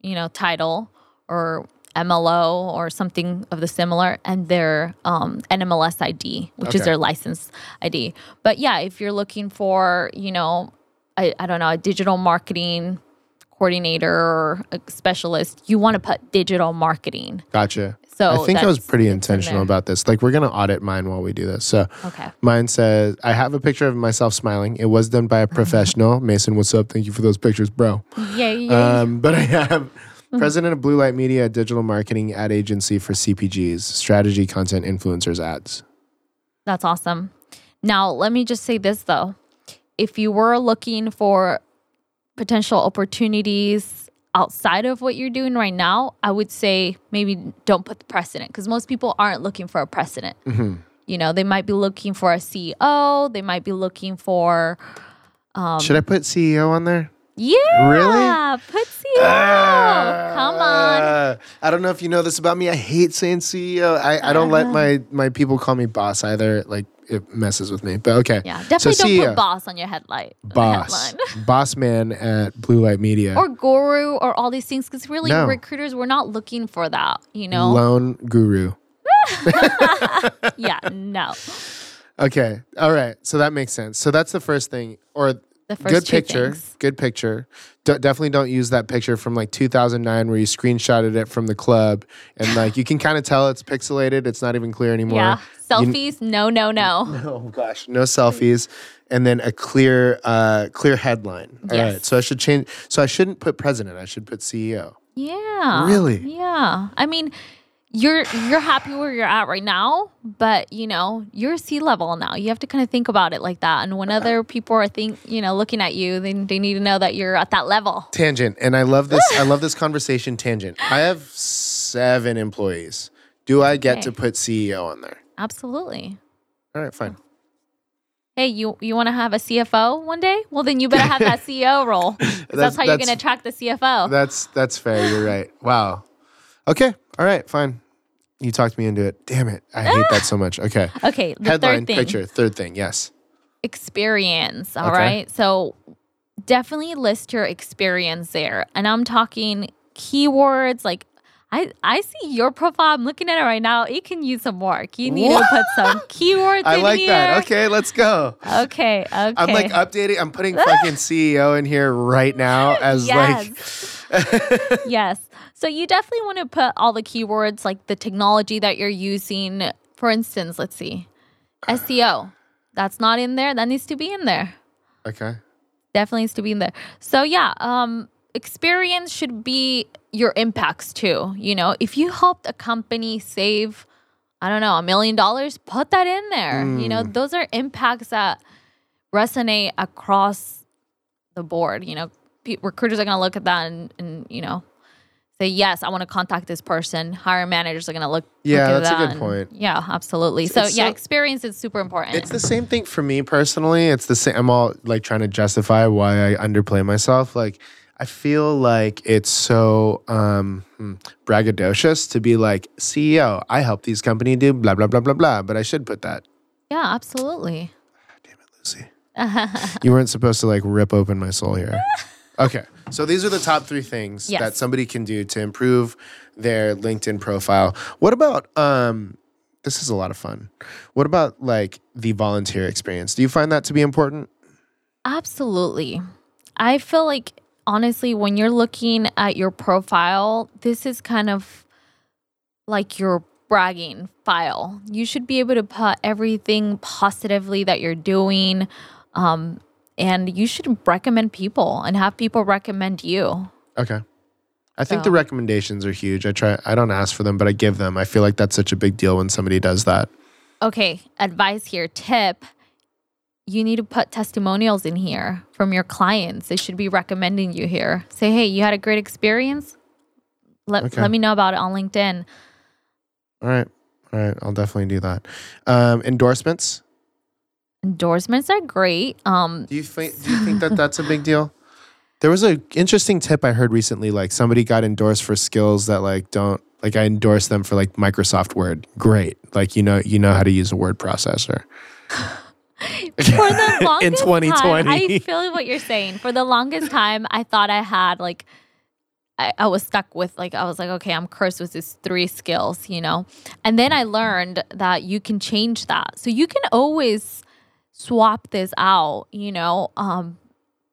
you 0.00 0.14
know, 0.14 0.28
title 0.28 0.90
or 1.28 1.66
MLO 1.96 2.72
or 2.74 2.90
something 2.90 3.46
of 3.50 3.60
the 3.60 3.66
similar, 3.68 4.18
and 4.24 4.48
their 4.48 4.94
um, 5.04 5.40
NMLS 5.50 6.00
ID, 6.00 6.52
which 6.56 6.74
is 6.74 6.84
their 6.84 6.96
license 6.96 7.50
ID. 7.82 8.14
But 8.42 8.58
yeah, 8.58 8.78
if 8.80 9.00
you're 9.00 9.12
looking 9.12 9.48
for, 9.50 10.10
you 10.14 10.30
know, 10.30 10.72
I, 11.16 11.34
I 11.38 11.46
don't 11.46 11.60
know, 11.60 11.70
a 11.70 11.76
digital 11.78 12.16
marketing 12.18 13.00
coordinator 13.50 14.12
or 14.12 14.62
a 14.72 14.80
specialist, 14.88 15.62
you 15.66 15.78
want 15.78 15.94
to 15.94 16.00
put 16.00 16.30
digital 16.30 16.72
marketing. 16.72 17.42
Gotcha. 17.52 17.98
So 18.14 18.42
I 18.42 18.46
think 18.46 18.58
I 18.58 18.66
was 18.66 18.78
pretty 18.78 19.06
it's 19.06 19.10
in 19.10 19.16
intentional 19.16 19.62
about 19.62 19.84
this. 19.86 20.08
Like 20.08 20.22
we're 20.22 20.30
gonna 20.30 20.48
audit 20.48 20.82
mine 20.82 21.08
while 21.08 21.20
we 21.22 21.34
do 21.34 21.44
this. 21.46 21.66
So 21.66 21.86
Okay. 22.04 22.30
mine 22.40 22.66
says 22.66 23.16
I 23.22 23.32
have 23.34 23.52
a 23.52 23.60
picture 23.60 23.86
of 23.86 23.94
myself 23.94 24.32
smiling. 24.32 24.76
It 24.76 24.86
was 24.86 25.10
done 25.10 25.26
by 25.26 25.40
a 25.40 25.46
professional. 25.58 26.20
Mason, 26.20 26.56
what's 26.56 26.72
up? 26.72 26.88
Thank 26.90 27.04
you 27.04 27.12
for 27.12 27.20
those 27.20 27.36
pictures, 27.36 27.68
bro. 27.68 28.02
Yeah, 28.34 28.52
yeah. 28.52 29.00
Um, 29.00 29.20
but 29.20 29.34
I 29.34 29.40
have 29.40 29.90
president 30.38 30.72
of 30.72 30.80
Blue 30.80 30.96
Light 30.96 31.14
Media, 31.14 31.46
a 31.46 31.48
digital 31.48 31.82
marketing 31.82 32.32
ad 32.34 32.52
agency 32.52 32.98
for 32.98 33.12
CPGs, 33.12 33.80
strategy, 33.80 34.46
content, 34.46 34.84
influencers, 34.84 35.38
ads. 35.40 35.82
That's 36.64 36.84
awesome. 36.84 37.30
Now, 37.82 38.10
let 38.10 38.32
me 38.32 38.44
just 38.44 38.64
say 38.64 38.78
this 38.78 39.02
though. 39.04 39.34
If 39.98 40.18
you 40.18 40.30
were 40.32 40.58
looking 40.58 41.10
for 41.10 41.60
potential 42.36 42.78
opportunities 42.80 44.10
outside 44.34 44.84
of 44.84 45.00
what 45.00 45.14
you're 45.16 45.30
doing 45.30 45.54
right 45.54 45.72
now, 45.72 46.14
I 46.22 46.30
would 46.30 46.50
say 46.50 46.96
maybe 47.10 47.36
don't 47.64 47.84
put 47.86 47.98
the 48.00 48.04
precedent 48.04 48.50
because 48.50 48.68
most 48.68 48.88
people 48.88 49.14
aren't 49.18 49.42
looking 49.42 49.66
for 49.68 49.80
a 49.80 49.86
precedent. 49.86 50.36
You 51.06 51.18
know, 51.18 51.32
they 51.32 51.44
might 51.44 51.64
be 51.66 51.72
looking 51.72 52.12
for 52.14 52.32
a 52.34 52.38
CEO, 52.38 53.32
they 53.32 53.40
might 53.42 53.62
be 53.64 53.72
looking 53.72 54.16
for, 54.16 54.76
Um, 55.54 55.80
Should 55.80 55.96
I 55.96 56.00
put 56.00 56.22
CEO 56.22 56.68
on 56.70 56.84
there? 56.84 57.10
yeah, 57.36 58.56
put 58.68 58.86
CEO. 59.20 60.34
Come 60.34 60.54
on. 60.56 61.02
Uh, 61.02 61.36
I 61.62 61.70
don't 61.70 61.82
know 61.82 61.90
if 61.90 62.02
you 62.02 62.08
know 62.08 62.22
this 62.22 62.38
about 62.38 62.56
me. 62.56 62.68
I 62.68 62.74
hate 62.76 63.14
saying 63.14 63.38
CEO. 63.40 63.96
I, 63.98 64.20
I 64.30 64.32
don't 64.32 64.50
let 64.50 64.68
my 64.68 65.00
my 65.10 65.28
people 65.28 65.58
call 65.58 65.74
me 65.74 65.86
boss 65.86 66.24
either. 66.24 66.62
Like 66.64 66.86
it 67.08 67.32
messes 67.34 67.70
with 67.70 67.84
me. 67.84 67.96
But 67.98 68.16
okay. 68.18 68.42
Yeah, 68.44 68.58
definitely 68.68 68.92
so 68.94 69.04
don't 69.04 69.12
CEO, 69.12 69.26
put 69.28 69.36
boss 69.36 69.68
on 69.68 69.76
your 69.76 69.86
headlight. 69.88 70.36
boss, 70.42 71.14
boss 71.46 71.76
man 71.76 72.12
at 72.12 72.60
Blue 72.60 72.80
Light 72.80 73.00
Media. 73.00 73.34
or 73.36 73.48
guru 73.48 74.16
or 74.16 74.38
all 74.38 74.50
these 74.50 74.66
things 74.66 74.86
because 74.86 75.08
really 75.08 75.30
No. 75.30 75.46
recruiters 75.46 75.94
we're 75.94 76.06
not 76.06 76.28
looking 76.28 76.66
for 76.66 76.88
that 76.88 77.20
you 77.32 77.48
know 77.48 77.70
Loan 77.72 78.14
guru. 78.14 78.72
yeah 80.56 80.78
no 80.92 81.32
Okay. 82.18 82.62
All 82.78 82.92
right. 82.92 83.14
So 83.22 83.36
that 83.36 83.52
makes 83.52 83.72
sense. 83.74 83.98
So 83.98 84.10
that's 84.10 84.32
the 84.32 84.40
first 84.40 84.70
thing. 84.70 84.96
Or 85.12 85.34
The 85.68 85.76
first 85.76 85.92
good 85.94 86.06
picture. 86.06 86.52
things. 86.52 86.76
Good 86.78 86.96
picture. 86.96 87.48
D- 87.84 87.98
definitely 87.98 88.30
don't 88.30 88.50
use 88.50 88.70
that 88.70 88.86
picture 88.88 89.16
from 89.16 89.34
like 89.34 89.50
2009 89.50 90.28
where 90.28 90.36
you 90.38 90.46
screenshotted 90.46 91.16
it 91.16 91.28
from 91.28 91.46
the 91.48 91.54
club 91.56 92.04
and 92.36 92.54
like 92.54 92.76
you 92.76 92.84
can 92.84 92.98
kind 92.98 93.18
of 93.18 93.24
tell 93.24 93.48
it's 93.48 93.62
pixelated. 93.64 94.26
It's 94.26 94.42
not 94.42 94.54
even 94.54 94.70
clear 94.72 94.92
anymore. 94.94 95.18
yeah 95.18 95.38
You- 95.38 95.86
selfies 95.88 96.20
no 96.20 96.48
no 96.50 96.70
no 96.70 97.04
Oh 97.24 97.48
gosh, 97.50 97.88
no 97.88 98.02
selfies, 98.02 98.68
and 99.10 99.26
then 99.26 99.40
a 99.40 99.50
clear, 99.50 100.20
uh, 100.22 100.68
clear 100.72 100.94
headline. 100.96 101.58
All 101.62 101.68
right, 101.76 101.92
Yes. 101.94 102.06
so 102.06 102.16
I 102.16 102.20
should 102.20 102.38
change. 102.38 102.68
So 102.88 103.02
I 103.02 103.06
shouldn't 103.06 103.40
put 103.40 103.58
president. 103.58 103.98
I 103.98 104.04
should 104.04 104.26
put 104.26 104.40
CEO. 104.40 104.94
yeah 105.16 105.86
Really? 105.86 106.18
yeah 106.18 106.88
i 106.96 107.06
mean 107.06 107.32
you're 107.92 108.24
you're 108.48 108.60
happy 108.60 108.92
where 108.94 109.12
you're 109.12 109.24
at 109.24 109.46
right 109.46 109.62
now 109.62 110.10
but 110.22 110.72
you 110.72 110.86
know 110.86 111.24
you're 111.32 111.56
C 111.56 111.78
level 111.80 112.16
now 112.16 112.34
you 112.34 112.48
have 112.48 112.58
to 112.58 112.66
kind 112.66 112.82
of 112.82 112.90
think 112.90 113.08
about 113.08 113.32
it 113.32 113.40
like 113.40 113.60
that 113.60 113.84
and 113.84 113.96
when 113.96 114.10
other 114.10 114.42
people 114.42 114.74
are 114.76 114.88
think 114.88 115.18
you 115.24 115.40
know 115.40 115.54
looking 115.56 115.80
at 115.80 115.94
you 115.94 116.18
then 116.20 116.46
they 116.48 116.58
need 116.58 116.74
to 116.74 116.80
know 116.80 116.98
that 116.98 117.14
you're 117.14 117.36
at 117.36 117.50
that 117.52 117.66
level 117.68 118.08
Tangent, 118.10 118.58
and 118.60 118.76
I 118.76 118.82
love 118.82 119.08
this. 119.08 119.22
I 119.34 119.42
love 119.44 119.60
this 119.60 119.74
conversation. 119.84 120.36
Tangent. 120.36 120.76
I 120.90 120.98
have 121.00 121.22
seven 121.30 122.36
employees. 122.36 123.10
Do 123.46 123.62
I 123.62 123.76
get 123.76 124.02
to 124.02 124.12
put 124.12 124.34
CEO 124.34 124.84
on 124.90 125.00
there? 125.00 125.18
absolutely 125.38 126.18
All 126.74 126.82
right, 126.82 126.92
fine. 126.94 127.16
Hey, 128.34 128.48
you 128.48 128.76
you 128.80 128.94
want 128.96 129.06
to 129.06 129.12
have 129.12 129.32
a 129.32 129.36
CFO 129.38 130.02
one 130.04 130.20
day? 130.20 130.42
Well, 130.50 130.62
then 130.64 130.78
you 130.80 130.88
better 130.90 131.04
have 131.08 131.20
that 131.20 131.40
CEO 131.46 131.86
role. 131.86 132.16
That's, 132.18 132.46
That's- 132.48 132.76
how 132.76 132.82
you're 132.82 132.98
going 132.98 133.06
to 133.06 133.14
attract 133.14 133.44
the 133.44 133.50
CFO. 133.52 134.10
That's 134.10 134.46
that's 134.48 134.76
fair. 134.76 135.08
You're 135.08 135.24
right. 135.24 135.50
Wow. 135.62 136.04
Okay. 136.68 136.94
All 137.18 137.26
right. 137.26 137.48
Fine. 137.48 137.80
You 138.40 138.52
talked 138.52 138.76
me 138.76 138.86
into 138.86 139.02
it. 139.02 139.26
Damn 139.26 139.48
it. 139.48 139.62
I 139.74 139.82
hate 139.82 140.04
that 140.10 140.22
so 140.22 140.36
ah. 140.36 140.38
much. 140.38 140.58
Okay. 140.58 140.90
okay, 141.02 141.34
the 141.40 141.50
Headline, 141.50 141.78
third 141.80 141.86
thing. 141.86 141.96
picture, 141.96 142.26
third 142.26 142.54
thing. 142.54 142.76
Yes. 142.76 143.10
experience. 143.62 144.76
All 144.76 144.90
right, 144.90 145.22
Okay. 145.22 145.32
So 145.32 145.74
definitely 146.44 146.94
list 146.94 147.32
your 147.32 147.44
experience 147.44 148.32
there. 148.32 148.66
And 148.74 148.86
I'm 148.86 149.04
talking 149.04 149.70
keywords 149.94 150.84
like 150.84 151.06
I, 151.52 151.70
I 151.82 152.00
see 152.00 152.34
your 152.34 152.50
profile. 152.50 152.92
I'm 152.92 153.04
looking 153.04 153.30
at 153.30 153.38
it 153.38 153.42
right 153.42 153.62
now. 153.62 153.84
It 153.84 154.04
can 154.04 154.22
use 154.24 154.42
some 154.42 154.58
work. 154.58 154.98
You 154.98 155.12
need 155.12 155.28
to 155.28 155.46
put 155.48 155.64
some 155.76 156.00
keywords 156.00 156.62
I 156.64 156.76
in 156.76 156.82
like 156.82 156.98
here. 156.98 157.08
that. 157.08 157.44
Okay, 157.44 157.68
let's 157.68 157.92
go. 157.92 158.36
Okay. 158.44 159.02
Okay. 159.02 159.06
I'm 159.10 159.52
like 159.52 159.70
updating. 159.70 160.20
I'm 160.20 160.32
putting 160.32 160.56
fucking 160.56 160.94
CEO 160.94 161.56
in 161.58 161.64
here 161.64 161.92
right 161.92 162.36
now 162.36 162.76
as 162.76 163.08
like 163.08 163.46
yes. 164.86 165.20
So 165.58 165.68
you 165.68 165.86
definitely 165.86 166.26
want 166.26 166.36
to 166.38 166.46
put 166.46 166.74
all 166.76 166.92
the 166.92 167.02
keywords 167.02 167.64
like 167.64 167.86
the 167.86 167.96
technology 167.96 168.58
that 168.58 168.76
you're 168.76 168.90
using. 168.90 169.62
For 169.94 170.10
instance, 170.10 170.58
let's 170.58 170.76
see. 170.76 171.08
SEO. 171.66 172.30
That's 172.74 173.00
not 173.00 173.18
in 173.18 173.36
there. 173.36 173.54
That 173.54 173.66
needs 173.66 173.86
to 173.86 173.96
be 173.96 174.12
in 174.12 174.26
there. 174.26 174.54
okay. 175.06 175.36
Definitely 175.94 176.24
needs 176.24 176.34
to 176.34 176.42
be 176.42 176.52
in 176.52 176.58
there. 176.58 176.74
So 177.00 177.22
yeah, 177.22 177.54
um 177.56 178.10
experience 178.34 179.10
should 179.10 179.42
be 179.42 179.86
your 180.12 180.34
impacts 180.36 180.92
too. 180.92 181.34
You 181.38 181.54
know, 181.54 181.74
if 181.80 181.96
you 181.96 182.10
helped 182.10 182.46
a 182.46 182.52
company 182.52 183.18
save 183.18 183.86
I 184.42 184.50
don't 184.50 184.60
know, 184.60 184.74
a 184.74 184.82
million 184.82 185.16
dollars, 185.16 185.56
put 185.56 185.90
that 185.92 186.06
in 186.06 186.28
there. 186.28 186.60
You 186.78 186.90
know, 186.90 187.02
those 187.02 187.32
are 187.32 187.48
impacts 187.54 188.08
that 188.08 188.42
resonate 189.14 189.72
across 189.78 190.66
the 191.34 191.42
board. 191.42 191.82
You 191.82 191.94
know, 191.94 192.10
recruiters 192.60 192.98
are 193.00 193.06
going 193.06 193.16
to 193.16 193.18
look 193.20 193.36
at 193.36 193.44
that 193.44 193.72
and, 193.72 193.94
and, 193.98 194.26
you 194.28 194.42
know, 194.42 194.62
say, 195.40 195.48
yes, 195.48 195.82
I 195.82 195.88
want 195.90 196.00
to 196.00 196.06
contact 196.06 196.46
this 196.46 196.60
person. 196.60 197.12
Hiring 197.12 197.48
managers 197.48 197.88
are 197.88 197.92
going 197.92 198.02
to 198.02 198.08
look. 198.08 198.24
Yeah, 198.42 198.68
look 198.68 198.76
at 198.76 198.82
that's 198.84 199.02
a 199.02 199.06
good 199.08 199.18
point. 199.18 199.48
Yeah, 199.52 199.84
absolutely. 199.88 200.46
So, 200.46 200.62
it's 200.62 200.76
yeah, 200.76 200.84
so- 200.86 200.90
experience 200.90 201.44
is 201.44 201.56
super 201.56 201.80
important. 201.80 202.16
It's 202.16 202.30
the 202.30 202.40
same 202.40 202.66
thing 202.66 202.84
for 202.84 203.02
me 203.02 203.22
personally. 203.22 203.88
It's 203.88 204.06
the 204.06 204.16
same. 204.16 204.34
I'm 204.36 204.50
all 204.50 204.74
like 204.84 205.02
trying 205.02 205.20
to 205.20 205.28
justify 205.28 205.86
why 205.86 206.32
I 206.32 206.34
underplay 206.36 206.84
myself. 206.84 207.36
Like, 207.36 207.60
I 207.98 208.04
feel 208.04 208.56
like 208.56 209.00
it's 209.04 209.30
so 209.30 210.02
um, 210.08 210.64
hmm, 210.76 210.94
braggadocious 211.24 212.10
to 212.12 212.20
be 212.20 212.36
like 212.36 212.68
CEO. 212.76 213.42
I 213.48 213.60
help 213.60 213.82
these 213.82 214.02
company 214.02 214.36
do 214.36 214.52
blah 214.52 214.74
blah 214.74 214.86
blah 214.86 215.00
blah 215.00 215.14
blah. 215.14 215.42
But 215.42 215.56
I 215.56 215.62
should 215.62 215.86
put 215.86 216.02
that. 216.02 216.24
yeah, 216.70 216.94
absolutely. 216.94 217.72
Damn 218.22 218.34
it, 218.34 218.48
Lucy, 218.58 219.78
you 219.82 219.92
weren't 219.92 220.10
supposed 220.10 220.40
to 220.40 220.46
like 220.46 220.62
rip 220.64 220.92
open 220.92 221.18
my 221.18 221.30
soul 221.30 221.54
here. 221.54 221.80
Okay, 222.38 222.64
so 222.90 223.06
these 223.06 223.24
are 223.24 223.28
the 223.28 223.38
top 223.38 223.64
three 223.64 223.82
things 223.82 224.28
Yes. 224.30 224.40
that 224.40 224.56
somebody 224.56 224.84
can 224.86 225.04
do 225.04 225.24
to 225.24 225.40
improve 225.40 225.96
their 226.36 226.76
LinkedIn 226.76 227.20
profile. 227.20 227.74
What 227.98 228.12
about 228.12 228.46
um? 228.58 229.16
This 229.62 229.82
is 229.82 229.88
a 229.88 229.96
lot 229.96 230.12
of 230.12 230.16
fun. 230.16 230.48
What 230.94 231.06
about 231.06 231.42
like 231.42 231.80
the 231.94 232.12
volunteer 232.12 232.68
experience? 232.68 233.14
Do 233.16 233.22
you 233.22 233.28
find 233.28 233.50
that 233.50 233.64
to 233.64 233.72
be 233.72 233.80
important? 233.80 234.28
Absolutely. 235.04 236.00
I 236.56 236.78
feel 236.78 237.04
like 237.04 237.32
honestly, 237.66 238.14
when 238.14 238.36
you're 238.36 238.50
looking 238.50 239.08
at 239.16 239.36
your 239.36 239.50
profile, 239.50 240.48
this 240.60 240.86
is 240.86 241.00
kind 241.00 241.28
of 241.28 241.64
like 242.68 242.98
your 242.98 243.24
bragging 243.48 244.08
file. 244.24 244.80
You 244.90 245.04
should 245.06 245.26
be 245.26 245.38
able 245.40 245.54
to 245.54 245.62
put 245.64 245.98
everything 246.04 246.78
positively 246.78 247.64
that 247.64 247.80
you're 247.80 247.94
doing. 247.94 248.68
Um, 249.14 249.60
and 249.98 250.36
you 250.36 250.46
should 250.46 250.76
recommend 250.86 251.32
people 251.32 251.82
and 251.82 251.96
have 251.96 252.16
people 252.16 252.44
recommend 252.44 253.02
you. 253.04 253.48
Okay. 253.78 254.00
I 254.78 254.84
think 254.84 255.04
the 255.04 255.10
recommendations 255.10 255.86
are 255.86 255.92
huge. 255.92 256.26
I 256.26 256.32
try 256.32 256.58
I 256.66 256.74
don't 256.74 256.90
ask 256.90 257.14
for 257.14 257.22
them, 257.22 257.38
but 257.38 257.48
I 257.48 257.52
give 257.52 257.78
them. 257.78 257.96
I 257.96 258.04
feel 258.04 258.20
like 258.22 258.36
that's 258.36 258.54
such 258.54 258.72
a 258.72 258.76
big 258.76 258.96
deal 258.98 259.16
when 259.16 259.28
somebody 259.30 259.58
does 259.58 259.84
that. 259.84 260.10
Okay, 260.60 261.00
advice 261.18 261.66
here, 261.66 261.88
tip. 261.88 262.44
You 263.46 263.62
need 263.64 263.76
to 263.76 263.84
put 263.84 264.10
testimonials 264.10 264.84
in 264.84 264.96
here 264.96 265.44
from 265.52 265.72
your 265.72 265.84
clients. 265.84 266.48
They 266.48 266.56
should 266.56 266.76
be 266.76 266.88
recommending 266.88 267.52
you 267.52 267.66
here. 267.68 268.04
Say, 268.08 268.32
hey, 268.32 268.46
you 268.46 268.62
had 268.62 268.74
a 268.74 268.78
great 268.78 268.98
experience. 268.98 269.76
Let, 270.66 270.84
Okay. 270.84 271.00
let 271.00 271.10
me 271.10 271.18
know 271.18 271.32
about 271.32 271.54
it 271.54 271.58
on 271.58 271.72
LinkedIn. 271.72 272.24
All 273.40 273.48
right. 273.48 273.68
All 274.12 274.18
right. 274.18 274.36
I'll 274.42 274.52
definitely 274.52 274.86
do 274.86 275.00
that. 275.00 275.26
Um, 275.66 276.02
endorsements. 276.02 276.82
Endorsements 277.86 278.50
are 278.50 278.60
great. 278.60 279.18
Um, 279.24 279.66
Do 279.66 279.76
you 279.76 279.82
think 279.82 280.20
do 280.22 280.30
you 280.30 280.44
think 280.44 280.60
that 280.60 280.76
that's 280.76 280.98
a 280.98 281.04
big 281.04 281.22
deal? 281.22 281.52
There 282.20 282.30
was 282.30 282.42
an 282.42 282.62
interesting 282.74 283.20
tip 283.20 283.44
I 283.44 283.52
heard 283.52 283.72
recently 283.72 284.10
like 284.10 284.32
somebody 284.32 284.64
got 284.64 284.82
endorsed 284.82 285.22
for 285.22 285.36
skills 285.36 285.86
that 285.86 286.00
like 286.00 286.30
don't 286.32 286.60
like 286.82 286.96
I 286.96 287.04
endorsed 287.04 287.48
them 287.48 287.62
for 287.62 287.76
like 287.76 287.92
Microsoft 287.92 288.56
Word. 288.56 288.86
Great. 288.98 289.38
Like 289.54 289.76
you 289.76 289.82
know 289.82 290.02
you 290.04 290.18
know 290.18 290.32
how 290.32 290.42
to 290.42 290.50
use 290.50 290.72
a 290.72 290.76
word 290.76 290.98
processor. 290.98 291.62
for 292.78 293.22
the 293.22 293.78
longest 293.82 294.24
time, 294.24 294.84
2020. 294.84 295.14
I 295.14 295.18
feel 295.20 295.52
what 295.52 295.66
you're 295.66 295.78
saying. 295.78 296.18
For 296.18 296.32
the 296.32 296.44
longest 296.44 296.90
time, 296.90 297.26
I 297.30 297.42
thought 297.42 297.70
I 297.70 297.82
had 297.82 298.20
like, 298.20 298.44
I, 299.38 299.52
I 299.58 299.66
was 299.68 299.82
stuck 299.82 300.14
with 300.14 300.36
like, 300.38 300.54
I 300.54 300.64
was 300.64 300.78
like, 300.78 300.90
okay, 300.90 301.12
I'm 301.12 301.26
cursed 301.26 301.60
with 301.60 301.72
these 301.72 301.94
three 302.02 302.26
skills, 302.26 302.88
you 302.88 303.00
know? 303.00 303.26
And 303.64 303.78
then 303.78 303.92
I 303.92 304.04
learned 304.04 304.62
that 304.70 305.02
you 305.02 305.20
can 305.20 305.40
change 305.40 305.86
that. 305.86 306.18
So 306.18 306.30
you 306.30 306.46
can 306.46 306.62
always 306.70 307.42
swap 307.98 308.48
this 308.50 308.74
out, 308.76 309.26
you 309.32 309.50
know? 309.52 309.90
Um, 309.96 310.38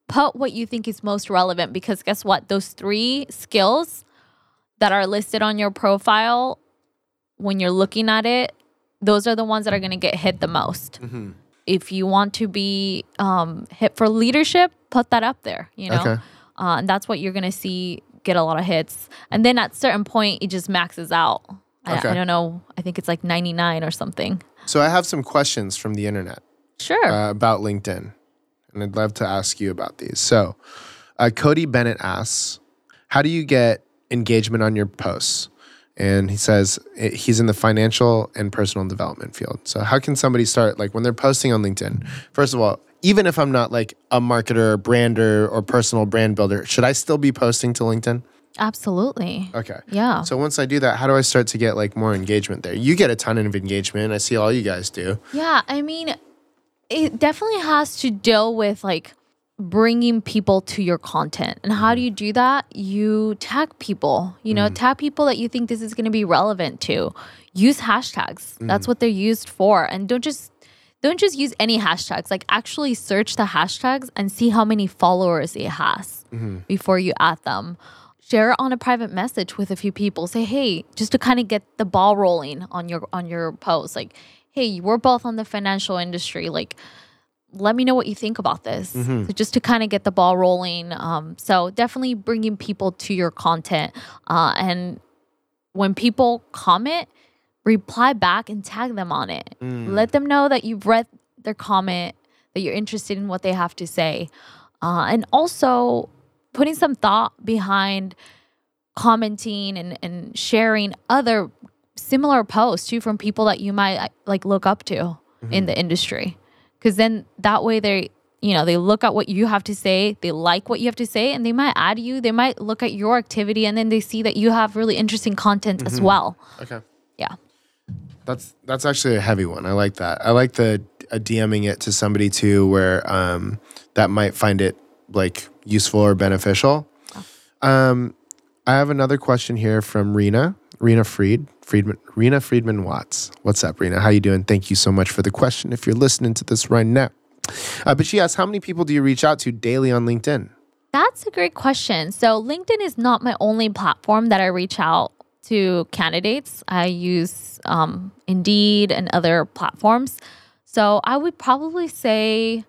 put 0.08 0.36
what 0.36 0.52
you 0.54 0.66
think 0.66 0.88
is 0.88 1.04
most 1.04 1.30
relevant 1.30 1.74
because 1.74 2.02
guess 2.04 2.24
what? 2.24 2.48
Those 2.48 2.70
three 2.70 3.26
skills 3.30 4.06
that 4.80 4.92
are 4.92 5.06
listed 5.06 5.42
on 5.42 5.58
your 5.60 5.72
profile, 5.72 6.60
when 7.38 7.60
you're 7.60 7.72
looking 7.72 8.10
at 8.10 8.26
it, 8.26 8.54
those 9.02 9.28
are 9.28 9.36
the 9.36 9.44
ones 9.44 9.66
that 9.66 9.74
are 9.74 9.80
going 9.80 9.92
to 9.92 9.98
get 9.98 10.16
hit 10.16 10.40
the 10.40 10.48
most 10.48 11.00
if 11.66 11.92
you 11.94 12.06
want 12.06 12.34
to 12.34 12.48
be 12.48 13.06
um, 13.20 13.66
hit 13.72 13.96
for 13.96 14.10
leadership, 14.10 14.72
put 14.90 15.10
that 15.12 15.24
up 15.24 15.42
there. 15.44 15.70
You 15.76 15.90
know, 15.92 16.00
Okay. 16.02 16.12
uh, 16.58 16.76
and 16.78 16.90
that's 16.90 17.08
what 17.08 17.20
you're 17.20 17.32
gonna 17.34 17.54
see 17.54 18.04
get 18.24 18.36
a 18.36 18.44
lot 18.44 18.60
of 18.60 18.66
hits. 18.66 19.10
And 19.32 19.46
then 19.46 19.58
at 19.58 19.74
certain 19.76 20.04
point, 20.04 20.44
it 20.44 20.48
just 20.48 20.68
maxes 20.70 21.12
out. 21.12 21.42
I, 21.86 21.98
Okay. 22.00 22.10
I 22.10 22.14
don't 22.14 22.28
know. 22.28 22.62
I 22.78 22.82
think 22.82 22.98
it's 22.98 23.08
like 23.08 23.24
99 23.24 23.84
or 23.84 23.92
something. 23.92 24.42
So 24.66 24.82
I 24.82 24.90
have 24.90 25.06
some 25.06 25.24
questions 25.24 25.76
from 25.78 25.94
the 25.94 26.06
internet. 26.08 26.44
Sure. 26.80 27.06
uh, 27.06 27.30
about 27.30 27.62
LinkedIn, 27.62 28.14
and 28.74 28.84
I'd 28.84 28.96
love 28.96 29.14
to 29.16 29.26
ask 29.26 29.60
you 29.60 29.72
about 29.72 29.98
these. 30.00 30.20
So, 30.20 30.56
uh, 31.20 31.30
Cody 31.36 31.66
Bennett 31.66 31.98
asks, 32.02 32.60
"How 33.10 33.22
do 33.22 33.30
you 33.30 33.44
get 33.46 33.84
engagement 34.12 34.64
on 34.64 34.76
your 34.76 34.86
posts?" 34.86 35.50
And 35.96 36.32
he 36.32 36.38
says 36.38 36.80
eh, 36.98 37.10
he's 37.12 37.40
in 37.40 37.46
the 37.46 37.54
financial 37.54 38.32
and 38.36 38.52
personal 38.52 38.88
development 38.88 39.36
field. 39.36 39.60
So, 39.64 39.82
how 39.82 40.00
can 40.00 40.16
somebody 40.16 40.46
start 40.46 40.80
like 40.80 40.94
when 40.94 41.04
they're 41.04 41.14
posting 41.14 41.54
on 41.54 41.62
LinkedIn? 41.62 42.08
First 42.34 42.54
of 42.54 42.60
all, 42.60 42.80
even 43.04 43.28
if 43.28 43.38
I'm 43.38 43.52
not 43.52 43.72
like 43.72 43.94
a 44.12 44.20
marketer, 44.20 44.82
brander, 44.82 45.48
or 45.48 45.62
personal 45.62 46.06
brand 46.06 46.36
builder, 46.36 46.66
should 46.66 46.84
I 46.84 46.94
still 46.94 47.18
be 47.18 47.32
posting 47.32 47.74
to 47.74 47.84
LinkedIn? 47.84 48.24
Absolutely. 48.60 49.50
Okay. 49.54 49.80
Yeah. 49.90 50.22
So 50.24 50.38
once 50.38 50.58
I 50.60 50.66
do 50.66 50.80
that, 50.80 50.98
how 50.98 51.08
do 51.08 51.16
I 51.16 51.22
start 51.22 51.48
to 51.48 51.58
get 51.58 51.76
like 51.76 51.96
more 51.98 52.14
engagement 52.14 52.64
there? 52.64 52.74
You 52.74 52.96
get 52.96 53.10
a 53.10 53.16
ton 53.16 53.38
of 53.38 53.56
engagement. 53.56 54.14
I 54.14 54.18
see 54.20 54.36
all 54.36 54.52
you 54.52 54.62
guys 54.62 54.90
do. 54.90 55.20
Yeah, 55.34 55.62
I 55.68 55.82
mean, 55.82 56.16
it 56.94 57.20
definitely 57.20 57.60
has 57.62 57.98
to 58.02 58.12
deal 58.12 58.56
with 58.56 58.84
like 58.84 59.14
bringing 59.60 60.22
people 60.22 60.62
to 60.62 60.84
your 60.84 60.98
content. 60.98 61.60
And 61.64 61.74
how 61.74 61.96
do 61.96 62.02
you 62.02 62.12
do 62.12 62.34
that? 62.34 62.66
You 62.76 63.36
tag 63.36 63.78
people, 63.80 64.36
you 64.44 64.54
know, 64.54 64.66
mm-hmm. 64.66 64.74
tag 64.74 64.98
people 64.98 65.26
that 65.26 65.38
you 65.38 65.48
think 65.48 65.70
this 65.70 65.82
is 65.82 65.94
going 65.94 66.06
to 66.06 66.12
be 66.12 66.26
relevant 66.26 66.82
to. 66.82 67.14
Use 67.54 67.80
hashtags. 67.80 68.56
Mm-hmm. 68.56 68.68
That's 68.68 68.88
what 68.88 69.00
they're 69.00 69.10
used 69.10 69.50
for. 69.50 69.86
And 69.86 70.08
don't 70.08 70.24
just 70.24 70.52
don't 71.02 71.20
just 71.20 71.38
use 71.38 71.54
any 71.60 71.80
hashtags. 71.80 72.32
Like 72.32 72.46
actually 72.50 72.94
search 72.94 73.36
the 73.36 73.46
hashtags 73.46 74.10
and 74.16 74.32
see 74.32 74.50
how 74.50 74.64
many 74.64 74.88
followers 74.88 75.56
it 75.56 75.68
has 75.68 76.26
mm-hmm. 76.32 76.60
before 76.68 77.00
you 77.00 77.14
add 77.20 77.44
them. 77.44 77.78
Share 78.22 78.52
it 78.52 78.56
on 78.58 78.72
a 78.72 78.78
private 78.78 79.12
message 79.12 79.58
with 79.58 79.70
a 79.70 79.76
few 79.76 79.92
people. 79.92 80.28
Say, 80.28 80.46
hey, 80.46 80.86
just 80.96 81.12
to 81.12 81.20
kind 81.20 81.40
of 81.40 81.48
get 81.48 81.62
the 81.78 81.86
ball 81.86 82.16
rolling 82.16 82.66
on 82.72 82.88
your 82.88 83.08
on 83.12 83.28
your 83.28 83.52
post. 83.52 83.96
Like, 83.96 84.16
hey, 84.54 84.80
we're 84.80 84.98
both 84.98 85.26
on 85.26 85.36
the 85.36 85.46
financial 85.46 85.98
industry. 85.98 86.50
Like, 86.50 86.76
let 87.52 87.76
me 87.76 87.84
know 87.86 87.94
what 87.96 88.08
you 88.08 88.16
think 88.16 88.40
about 88.40 88.64
this. 88.64 88.96
So 89.28 89.34
just 89.34 89.54
to 89.56 89.60
kind 89.60 89.84
of 89.84 89.90
get 89.90 90.04
the 90.06 90.12
ball 90.12 90.38
rolling. 90.38 90.92
Um, 90.94 91.36
so 91.38 91.70
definitely 91.70 92.14
bringing 92.16 92.56
people 92.58 92.92
to 92.94 93.14
your 93.14 93.30
content. 93.32 93.94
Uh, 94.28 94.54
and 94.58 95.00
when 95.74 95.94
people 95.94 96.44
comment, 96.52 97.10
reply 97.64 98.14
back 98.14 98.50
and 98.50 98.64
tag 98.64 98.96
them 98.96 99.12
on 99.12 99.30
it. 99.30 99.56
Let 99.94 100.12
them 100.14 100.26
know 100.26 100.50
that 100.50 100.64
you've 100.64 100.86
read 100.86 101.08
their 101.44 101.54
comment, 101.54 102.16
that 102.54 102.62
you're 102.62 102.74
interested 102.74 103.18
in 103.18 103.28
what 103.28 103.42
they 103.42 103.54
have 103.54 103.76
to 103.78 103.88
say. 103.88 104.30
Uh, 104.82 105.06
and 105.10 105.26
also 105.32 106.10
putting 106.54 106.76
some 106.76 106.94
thought 106.96 107.34
behind 107.44 108.16
commenting 108.96 109.78
and, 109.78 109.98
and 110.04 110.38
sharing 110.38 110.94
other 111.10 111.50
similar 111.96 112.44
posts 112.44 112.88
too 112.88 113.00
from 113.02 113.18
people 113.18 113.46
that 113.46 113.60
you 113.60 113.72
might 113.74 113.98
uh, 113.98 114.08
like 114.26 114.46
look 114.46 114.66
up 114.66 114.84
to 114.84 115.18
in 115.52 115.66
the 115.66 115.78
industry 115.78 116.38
because 116.80 116.96
then 116.96 117.26
that 117.38 117.64
way 117.66 117.80
they 117.82 118.10
you 118.42 118.54
know 118.54 118.64
they 118.64 118.78
look 118.78 119.04
at 119.04 119.14
what 119.14 119.28
you 119.28 119.46
have 119.46 119.62
to 119.64 119.76
say 119.76 120.16
they 120.22 120.32
like 120.32 120.70
what 120.70 120.80
you 120.80 120.86
have 120.86 120.96
to 120.96 121.06
say 121.06 121.34
and 121.34 121.46
they 121.46 121.52
might 121.52 121.74
add 121.76 122.00
you 122.00 122.22
they 122.22 122.32
might 122.32 122.62
look 122.62 122.82
at 122.82 122.94
your 122.94 123.18
activity 123.18 123.66
and 123.66 123.78
then 123.78 123.90
they 123.90 124.00
see 124.00 124.22
that 124.24 124.38
you 124.38 124.52
have 124.52 124.76
really 124.78 124.96
interesting 124.96 125.36
content 125.36 125.86
as 125.86 126.00
well 126.00 126.38
Okay. 126.62 126.80
yeah 127.18 127.36
That's 128.26 128.56
that's 128.64 128.86
actually 128.86 129.18
a 129.18 129.22
heavy 129.22 129.46
one. 129.46 129.66
I 129.66 129.74
like 129.74 129.96
that. 129.96 130.26
I 130.26 130.32
like 130.32 130.54
the 130.54 130.82
uh, 131.12 131.18
DMing 131.18 131.70
it 131.70 131.82
to 131.82 131.92
somebody 131.92 132.30
too, 132.30 132.66
where 132.70 133.04
um, 133.12 133.60
that 133.96 134.10
might 134.10 134.34
find 134.34 134.62
it 134.62 134.78
like 135.12 135.50
useful 135.66 136.00
or 136.00 136.16
beneficial. 136.16 136.88
Um, 137.62 138.16
I 138.66 138.74
have 138.80 138.90
another 138.90 139.18
question 139.18 139.58
here 139.58 139.82
from 139.82 140.16
Rena. 140.16 140.56
Rena 140.84 141.06
Fried, 141.06 141.48
Friedman, 141.62 141.98
Rena 142.14 142.42
Friedman 142.42 142.84
Watts. 142.84 143.32
What's 143.44 143.64
up, 143.64 143.80
Rena? 143.80 144.02
How 144.02 144.10
you 144.10 144.20
doing? 144.20 144.44
Thank 144.44 144.70
you 144.70 144.76
so 144.76 144.92
much 144.92 145.10
for 145.10 145.22
the 145.22 145.32
question. 145.32 145.72
If 145.72 145.88
you're 145.88 145.96
listening 145.96 146.34
to 146.34 146.44
this 146.44 146.70
right 146.70 146.86
now, 146.86 147.10
uh, 147.86 147.96
but 147.96 148.06
she 148.06 148.20
asks, 148.20 148.36
how 148.36 148.46
many 148.46 148.60
people 148.60 148.84
do 148.84 148.94
you 148.94 149.02
reach 149.02 149.24
out 149.24 149.40
to 149.40 149.52
daily 149.54 149.94
on 149.94 150.06
LinkedIn? 150.06 150.50
That's 150.92 151.26
a 151.26 151.32
great 151.32 151.54
question. 151.54 152.12
So, 152.12 152.44
LinkedIn 152.44 152.82
is 152.82 152.98
not 152.98 153.24
my 153.24 153.34
only 153.40 153.70
platform 153.70 154.28
that 154.28 154.42
I 154.42 154.48
reach 154.48 154.78
out 154.78 155.14
to 155.44 155.88
candidates. 155.92 156.66
I 156.68 156.88
use 156.88 157.62
um, 157.64 158.12
Indeed 158.28 158.92
and 158.92 159.10
other 159.14 159.46
platforms. 159.46 160.20
So, 160.66 161.00
I 161.06 161.16
would 161.16 161.38
probably 161.38 161.88
say 161.88 162.66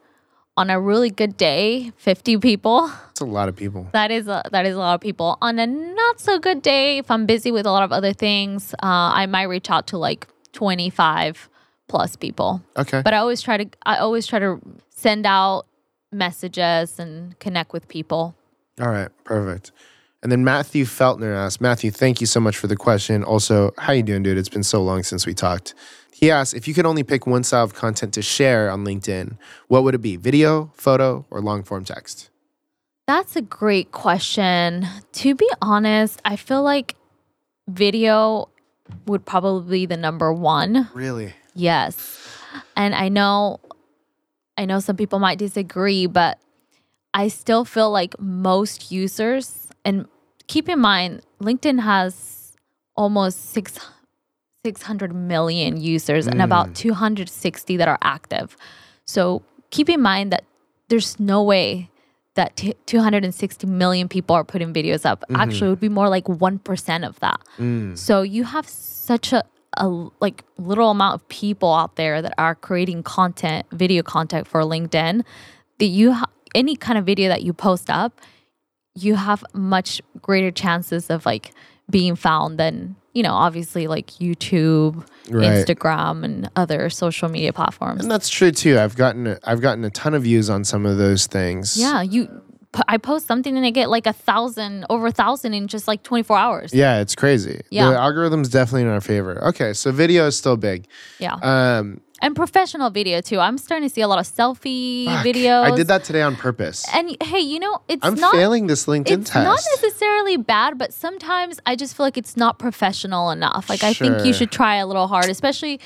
on 0.56 0.70
a 0.70 0.80
really 0.80 1.10
good 1.10 1.36
day, 1.36 1.92
50 1.96 2.38
people. 2.38 2.88
That's 2.88 3.20
a 3.20 3.24
lot 3.24 3.48
of 3.48 3.56
people. 3.56 3.88
That 3.92 4.10
is 4.10 4.28
a, 4.28 4.42
that 4.52 4.66
is 4.66 4.74
a 4.74 4.78
lot 4.78 4.94
of 4.94 5.00
people. 5.00 5.38
On 5.42 5.58
a 5.58 5.66
not 5.66 6.20
so 6.20 6.38
good 6.38 6.62
day, 6.62 6.98
if 6.98 7.10
I'm 7.10 7.26
busy 7.26 7.50
with 7.50 7.66
a 7.66 7.70
lot 7.70 7.82
of 7.82 7.92
other 7.92 8.12
things, 8.12 8.74
uh, 8.74 8.76
I 8.82 9.26
might 9.26 9.44
reach 9.44 9.70
out 9.70 9.88
to 9.88 9.98
like 9.98 10.28
25 10.52 11.48
plus 11.88 12.16
people. 12.16 12.62
Okay. 12.76 13.02
But 13.02 13.14
I 13.14 13.18
always 13.18 13.42
try 13.42 13.56
to 13.56 13.68
I 13.84 13.98
always 13.98 14.26
try 14.26 14.38
to 14.38 14.60
send 14.90 15.26
out 15.26 15.66
messages 16.12 16.98
and 16.98 17.38
connect 17.40 17.72
with 17.72 17.88
people. 17.88 18.34
All 18.80 18.88
right, 18.88 19.08
perfect. 19.24 19.72
And 20.22 20.32
then 20.32 20.42
Matthew 20.42 20.86
Feltner 20.86 21.36
asked, 21.36 21.60
Matthew, 21.60 21.90
thank 21.90 22.20
you 22.22 22.26
so 22.26 22.40
much 22.40 22.56
for 22.56 22.66
the 22.66 22.76
question. 22.76 23.22
Also, 23.22 23.72
how 23.76 23.92
you 23.92 24.02
doing, 24.02 24.22
dude? 24.22 24.38
It's 24.38 24.48
been 24.48 24.62
so 24.62 24.82
long 24.82 25.02
since 25.02 25.26
we 25.26 25.34
talked. 25.34 25.74
He 26.24 26.30
asked, 26.30 26.54
if 26.54 26.66
you 26.66 26.72
could 26.72 26.86
only 26.86 27.02
pick 27.02 27.26
one 27.26 27.44
style 27.44 27.64
of 27.64 27.74
content 27.74 28.14
to 28.14 28.22
share 28.22 28.70
on 28.70 28.82
LinkedIn, 28.82 29.36
what 29.68 29.84
would 29.84 29.94
it 29.94 30.00
be? 30.00 30.16
Video, 30.16 30.72
photo, 30.72 31.26
or 31.28 31.42
long 31.42 31.62
form 31.62 31.84
text? 31.84 32.30
That's 33.06 33.36
a 33.36 33.42
great 33.42 33.92
question. 33.92 34.86
To 35.12 35.34
be 35.34 35.46
honest, 35.60 36.22
I 36.24 36.36
feel 36.36 36.62
like 36.62 36.94
video 37.68 38.48
would 39.06 39.26
probably 39.26 39.80
be 39.80 39.84
the 39.84 39.98
number 39.98 40.32
one. 40.32 40.88
Really? 40.94 41.34
Yes. 41.54 42.26
And 42.74 42.94
I 42.94 43.10
know 43.10 43.60
I 44.56 44.64
know 44.64 44.80
some 44.80 44.96
people 44.96 45.18
might 45.18 45.36
disagree, 45.38 46.06
but 46.06 46.38
I 47.12 47.28
still 47.28 47.66
feel 47.66 47.90
like 47.90 48.18
most 48.18 48.90
users 48.90 49.68
and 49.84 50.08
keep 50.46 50.70
in 50.70 50.80
mind 50.80 51.20
LinkedIn 51.42 51.80
has 51.80 52.56
almost 52.96 53.50
6 53.52 53.78
600 54.64 55.14
million 55.14 55.78
users 55.78 56.26
and 56.26 56.40
about 56.40 56.70
mm. 56.70 56.74
260 56.74 57.76
that 57.76 57.86
are 57.86 57.98
active. 58.00 58.56
So 59.04 59.42
keep 59.70 59.90
in 59.90 60.00
mind 60.00 60.32
that 60.32 60.44
there's 60.88 61.20
no 61.20 61.42
way 61.42 61.90
that 62.34 62.56
t- 62.56 62.74
260 62.86 63.66
million 63.66 64.08
people 64.08 64.34
are 64.34 64.42
putting 64.42 64.72
videos 64.72 65.04
up. 65.04 65.20
Mm-hmm. 65.20 65.36
Actually, 65.36 65.66
it 65.66 65.70
would 65.70 65.80
be 65.80 65.90
more 65.90 66.08
like 66.08 66.24
1% 66.24 67.06
of 67.06 67.20
that. 67.20 67.40
Mm. 67.58 67.96
So 67.98 68.22
you 68.22 68.44
have 68.44 68.66
such 68.66 69.34
a, 69.34 69.44
a 69.76 69.86
like 70.20 70.42
little 70.56 70.90
amount 70.90 71.20
of 71.20 71.28
people 71.28 71.74
out 71.74 71.96
there 71.96 72.22
that 72.22 72.32
are 72.38 72.54
creating 72.54 73.02
content, 73.02 73.66
video 73.70 74.02
content 74.02 74.48
for 74.48 74.62
LinkedIn 74.62 75.24
that 75.78 75.86
you 75.86 76.14
ha- 76.14 76.30
any 76.54 76.74
kind 76.74 76.98
of 76.98 77.04
video 77.04 77.28
that 77.28 77.42
you 77.42 77.52
post 77.52 77.90
up, 77.90 78.18
you 78.94 79.16
have 79.16 79.44
much 79.52 80.00
greater 80.22 80.50
chances 80.50 81.10
of 81.10 81.26
like 81.26 81.52
being 81.90 82.16
found 82.16 82.58
than 82.58 82.96
you 83.12 83.22
know 83.22 83.32
obviously 83.34 83.86
like 83.86 84.06
YouTube, 84.12 85.06
Right. 85.30 85.46
Instagram, 85.66 86.24
and 86.24 86.50
other 86.56 86.90
social 86.90 87.28
media 87.28 87.52
platforms. 87.52 88.02
And 88.02 88.10
that's 88.10 88.28
true 88.28 88.50
too. 88.50 88.78
I've 88.78 88.96
gotten 88.96 89.26
a, 89.26 89.38
I've 89.44 89.60
gotten 89.60 89.84
a 89.84 89.90
ton 89.90 90.14
of 90.14 90.22
views 90.24 90.50
on 90.50 90.64
some 90.64 90.84
of 90.86 90.98
those 90.98 91.26
things. 91.26 91.76
Yeah, 91.76 92.02
you. 92.02 92.42
I 92.88 92.96
post 92.96 93.28
something 93.28 93.56
and 93.56 93.64
I 93.64 93.70
get 93.70 93.88
like 93.88 94.04
a 94.04 94.12
thousand, 94.12 94.84
over 94.90 95.06
a 95.06 95.12
thousand 95.12 95.54
in 95.54 95.68
just 95.68 95.86
like 95.86 96.02
24 96.02 96.36
hours. 96.36 96.74
Yeah, 96.74 96.98
it's 97.00 97.14
crazy. 97.14 97.60
Yeah. 97.70 97.90
The 97.90 97.96
algorithm's 97.96 98.48
definitely 98.48 98.82
in 98.82 98.88
our 98.88 99.00
favor. 99.00 99.40
Okay, 99.44 99.74
so 99.74 99.92
video 99.92 100.26
is 100.26 100.36
still 100.36 100.56
big. 100.56 100.88
Yeah. 101.20 101.34
Um, 101.34 102.00
and 102.24 102.34
professional 102.34 102.88
video 102.88 103.20
too. 103.20 103.38
I'm 103.38 103.58
starting 103.58 103.86
to 103.86 103.94
see 103.94 104.00
a 104.00 104.08
lot 104.08 104.18
of 104.18 104.26
selfie 104.26 105.04
fuck, 105.04 105.26
videos. 105.26 105.64
I 105.64 105.76
did 105.76 105.88
that 105.88 106.04
today 106.04 106.22
on 106.22 106.36
purpose. 106.36 106.86
And 106.94 107.14
hey, 107.22 107.40
you 107.40 107.58
know, 107.58 107.82
it's 107.86 108.04
I'm 108.04 108.14
not 108.14 108.32
failing 108.32 108.66
this 108.66 108.86
LinkedIn 108.86 109.20
it's 109.20 109.30
test. 109.30 109.44
not 109.44 109.60
necessarily 109.82 110.38
bad, 110.38 110.78
but 110.78 110.94
sometimes 110.94 111.60
I 111.66 111.76
just 111.76 111.94
feel 111.94 112.06
like 112.06 112.16
it's 112.16 112.34
not 112.34 112.58
professional 112.58 113.30
enough. 113.30 113.68
Like 113.68 113.84
I 113.84 113.92
think 113.92 114.24
you 114.24 114.32
should 114.32 114.50
try 114.50 114.76
a 114.76 114.86
little 114.86 115.06
hard, 115.06 115.28
especially 115.28 115.80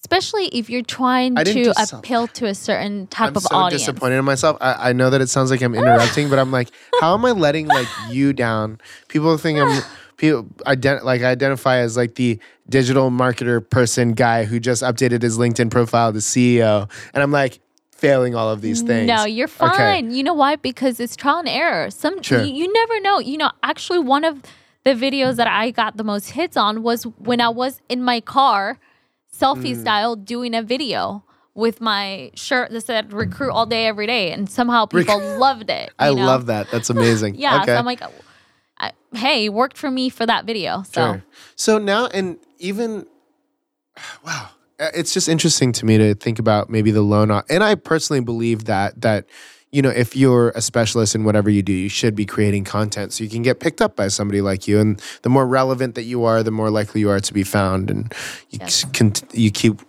especially 0.00 0.46
if 0.46 0.70
you're 0.70 0.80
trying 0.80 1.34
to 1.34 1.74
appeal 1.92 2.28
to 2.28 2.46
a 2.46 2.54
certain 2.54 3.06
type 3.08 3.28
I'm 3.28 3.36
of 3.36 3.42
so 3.42 3.54
audience. 3.54 3.82
I'm 3.82 3.92
disappointed 3.92 4.16
in 4.16 4.24
myself. 4.24 4.56
I, 4.62 4.90
I 4.90 4.92
know 4.94 5.10
that 5.10 5.20
it 5.20 5.28
sounds 5.28 5.50
like 5.50 5.60
I'm 5.60 5.74
interrupting, 5.80 6.30
but 6.30 6.38
I'm 6.38 6.50
like, 6.50 6.70
how 7.02 7.12
am 7.12 7.26
I 7.26 7.32
letting 7.32 7.66
like 7.66 7.88
you 8.08 8.32
down? 8.32 8.80
People 9.08 9.36
think 9.36 9.58
I'm 9.58 9.82
people 10.18 10.44
ident- 10.66 11.02
like 11.04 11.22
I 11.22 11.30
identify 11.30 11.78
as 11.78 11.96
like 11.96 12.16
the 12.16 12.38
digital 12.68 13.10
marketer 13.10 13.66
person 13.68 14.12
guy 14.12 14.44
who 14.44 14.60
just 14.60 14.82
updated 14.82 15.22
his 15.22 15.38
LinkedIn 15.38 15.70
profile 15.70 16.12
to 16.12 16.18
CEO, 16.18 16.90
and 17.14 17.22
I'm 17.22 17.32
like 17.32 17.60
failing 17.92 18.34
all 18.36 18.50
of 18.50 18.60
these 18.60 18.82
things. 18.82 19.08
No, 19.08 19.24
you're 19.24 19.48
Okay. 19.48 19.76
fine. 19.76 20.10
You 20.12 20.22
know 20.22 20.34
why? 20.34 20.56
Because 20.56 21.00
it's 21.00 21.16
trial 21.16 21.38
and 21.38 21.48
error. 21.48 21.90
Some 21.90 22.22
Sure. 22.22 22.42
you, 22.42 22.52
you 22.54 22.72
never 22.72 23.00
know. 23.00 23.18
You 23.18 23.38
know, 23.38 23.50
actually 23.62 23.98
one 24.00 24.24
of 24.24 24.42
the 24.84 24.90
videos 24.94 25.34
that 25.36 25.48
I 25.48 25.70
got 25.72 25.96
the 25.96 26.04
most 26.04 26.30
hits 26.30 26.56
on 26.56 26.82
was 26.82 27.02
when 27.04 27.40
I 27.40 27.48
was 27.48 27.80
in 27.88 28.02
my 28.02 28.20
car, 28.20 28.78
selfie 29.36 29.74
Mm. 29.74 29.80
style, 29.80 30.14
doing 30.16 30.54
a 30.54 30.62
video 30.62 31.24
with 31.54 31.80
my 31.80 32.30
shirt 32.34 32.70
that 32.70 32.82
said 32.82 33.12
recruit 33.12 33.50
all 33.50 33.66
day 33.66 33.86
every 33.86 34.06
day 34.06 34.30
and 34.30 34.48
somehow 34.48 34.86
people 34.86 35.18
loved 35.38 35.68
it. 35.70 35.90
I 35.98 36.10
know? 36.14 36.24
love 36.24 36.46
that. 36.46 36.70
That's 36.70 36.90
amazing. 36.96 37.34
Yeah, 37.34 37.56
Okay. 37.62 37.66
so 37.72 37.76
I'm 37.78 37.84
like 37.84 38.00
I, 38.80 38.92
hey, 39.14 39.48
worked 39.48 39.76
for 39.76 39.90
me 39.90 40.08
for 40.08 40.26
that 40.26 40.44
video. 40.44 40.82
So 40.82 41.00
Sure. 41.00 41.24
So 41.56 41.78
now, 41.78 42.06
and 42.06 42.38
even, 42.58 43.06
wow, 44.24 44.50
uh, 44.80 44.90
it's 44.94 45.12
just 45.12 45.28
interesting 45.28 45.72
to 45.72 45.84
me 45.86 45.98
to 45.98 46.14
think 46.14 46.38
about 46.38 46.70
maybe 46.70 46.90
the 46.90 47.02
loan. 47.02 47.30
And 47.48 47.64
I 47.64 47.74
personally 47.74 48.20
believe 48.20 48.64
that 48.64 49.00
that 49.00 49.26
you 49.70 49.82
know 49.82 49.90
if 49.90 50.16
you're 50.16 50.50
a 50.50 50.60
specialist 50.62 51.14
in 51.14 51.24
whatever 51.24 51.50
you 51.50 51.62
do, 51.62 51.72
you 51.72 51.88
should 51.88 52.14
be 52.14 52.24
creating 52.24 52.64
content 52.64 53.12
so 53.12 53.24
you 53.24 53.30
can 53.30 53.42
get 53.42 53.60
picked 53.60 53.82
up 53.82 53.96
by 53.96 54.08
somebody 54.08 54.40
like 54.40 54.68
you. 54.68 54.78
And 54.78 55.02
the 55.22 55.28
more 55.28 55.46
relevant 55.46 55.94
that 55.96 56.04
you 56.04 56.24
are, 56.24 56.42
the 56.42 56.50
more 56.52 56.70
likely 56.70 57.00
you 57.00 57.10
are 57.10 57.20
to 57.20 57.34
be 57.34 57.42
found, 57.42 57.90
and 57.90 58.12
you 58.50 58.60
Yes. 58.60 58.84
can 58.92 59.12
you 59.32 59.50
keep 59.50 59.80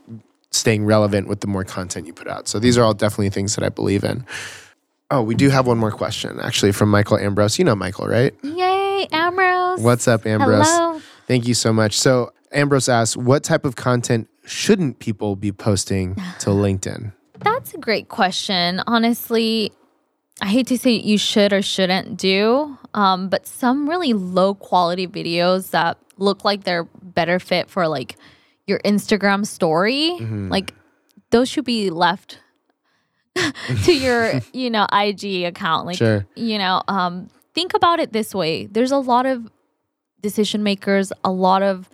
staying 0.52 0.84
relevant 0.86 1.28
with 1.28 1.42
the 1.42 1.48
more 1.48 1.64
content 1.64 2.08
you 2.08 2.14
put 2.14 2.28
out. 2.28 2.48
So 2.48 2.58
these 2.58 2.76
are 2.78 2.84
all 2.84 2.96
definitely 2.96 3.30
things 3.30 3.56
that 3.56 3.64
I 3.64 3.70
believe 3.70 4.04
in. 4.04 4.26
Oh, 5.12 5.22
we 5.22 5.36
do 5.36 5.50
have 5.50 5.68
one 5.68 5.78
more 5.78 5.92
question 5.92 6.40
actually 6.40 6.72
from 6.72 6.90
Michael 6.90 7.18
Ambrose. 7.18 7.60
You 7.60 7.66
know 7.66 7.76
Michael, 7.76 8.08
right? 8.08 8.34
Yay, 9.00 9.08
Ambrose. 9.14 9.80
What's 9.82 10.08
up, 10.10 10.26
Ambrose? 10.26 10.68
Hello. 10.68 11.02
Thank 11.26 11.48
you 11.48 11.54
so 11.54 11.72
much. 11.72 11.98
So, 11.98 12.34
Ambrose 12.52 12.90
asks, 12.90 13.16
what 13.16 13.44
type 13.44 13.64
of 13.64 13.76
content 13.78 14.28
shouldn't 14.46 15.00
people 15.00 15.36
be 15.38 15.52
posting 15.54 16.16
to 16.40 16.50
LinkedIn? 16.50 17.14
That's 17.40 17.74
a 17.74 17.78
great 17.78 18.10
question. 18.10 18.82
Honestly, 18.88 19.72
I 20.42 20.48
hate 20.48 20.68
to 20.68 20.78
say 20.78 20.92
you 20.92 21.18
should 21.18 21.54
or 21.54 21.62
shouldn't 21.62 22.18
do, 22.18 22.78
um, 22.94 23.30
but 23.30 23.48
some 23.48 23.88
really 23.88 24.12
low 24.14 24.54
quality 24.54 25.08
videos 25.08 25.72
that 25.72 25.98
look 26.18 26.44
like 26.44 26.66
they're 26.66 26.84
better 27.02 27.40
fit 27.40 27.70
for 27.70 27.88
like 27.88 28.18
your 28.68 28.80
Instagram 28.80 29.46
story, 29.46 30.12
Mm-hmm. 30.20 30.50
like 30.50 30.74
those 31.32 31.48
should 31.48 31.64
be 31.66 31.90
left 31.90 32.40
to 33.86 33.94
your, 33.96 34.42
you 34.54 34.70
know, 34.70 34.86
IG 34.92 35.46
account. 35.46 35.86
Like, 35.86 35.98
Sure. 35.98 36.26
you 36.36 36.58
know, 36.58 36.82
um, 36.90 37.30
think 37.60 37.74
about 37.74 38.00
it 38.00 38.14
this 38.14 38.34
way: 38.34 38.68
there's 38.68 38.92
a 38.92 38.98
lot 38.98 39.26
of 39.26 39.52
decision 40.22 40.64
makers, 40.64 41.12
a 41.26 41.32
lot 41.32 41.62
of 41.62 41.90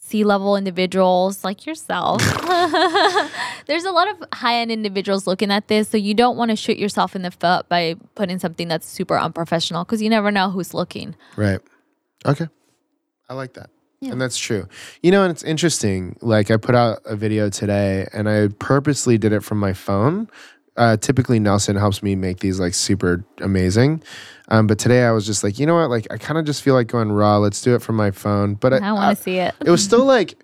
C 0.00 0.24
level 0.24 0.56
individuals 0.56 1.44
like 1.44 1.64
yourself. 1.64 2.20
There's 3.66 3.84
a 3.84 3.90
lot 3.90 4.08
of 4.08 4.16
high 4.32 4.56
end 4.56 4.70
individuals 4.70 5.26
looking 5.26 5.50
at 5.50 5.68
this, 5.68 5.88
so 5.88 5.96
you 5.96 6.14
don't 6.14 6.36
want 6.36 6.50
to 6.50 6.56
shoot 6.56 6.78
yourself 6.78 7.16
in 7.16 7.22
the 7.22 7.30
foot 7.30 7.68
by 7.68 7.94
putting 8.14 8.38
something 8.38 8.68
that's 8.68 8.86
super 8.86 9.18
unprofessional 9.18 9.84
because 9.84 10.02
you 10.02 10.10
never 10.10 10.30
know 10.30 10.50
who's 10.50 10.74
looking. 10.74 11.14
Right. 11.36 11.60
Okay. 12.24 12.48
I 13.28 13.34
like 13.34 13.54
that. 13.54 13.70
And 14.02 14.20
that's 14.20 14.38
true. 14.38 14.68
You 15.02 15.10
know, 15.10 15.24
and 15.24 15.32
it's 15.32 15.42
interesting. 15.42 16.16
Like, 16.20 16.50
I 16.50 16.56
put 16.56 16.74
out 16.74 17.00
a 17.04 17.16
video 17.16 17.48
today 17.50 18.06
and 18.12 18.28
I 18.28 18.48
purposely 18.58 19.18
did 19.18 19.32
it 19.32 19.42
from 19.42 19.58
my 19.58 19.72
phone. 19.72 20.28
Uh, 20.76 20.96
typically, 20.96 21.38
Nelson 21.40 21.76
helps 21.76 22.02
me 22.02 22.14
make 22.14 22.40
these 22.40 22.60
like 22.60 22.74
super 22.74 23.24
amazing. 23.38 24.02
Um, 24.48 24.66
but 24.66 24.78
today 24.78 25.04
I 25.04 25.10
was 25.10 25.26
just 25.26 25.42
like, 25.42 25.58
you 25.58 25.66
know 25.66 25.74
what? 25.74 25.90
Like, 25.90 26.06
I 26.10 26.18
kind 26.18 26.38
of 26.38 26.44
just 26.44 26.62
feel 26.62 26.74
like 26.74 26.86
going 26.86 27.10
raw. 27.10 27.38
Let's 27.38 27.60
do 27.62 27.74
it 27.74 27.82
from 27.82 27.96
my 27.96 28.10
phone. 28.10 28.54
But 28.54 28.74
I 28.74 28.92
want 28.92 29.16
to 29.16 29.22
see 29.22 29.38
it. 29.38 29.54
it 29.64 29.70
was 29.70 29.82
still 29.82 30.04
like 30.04 30.34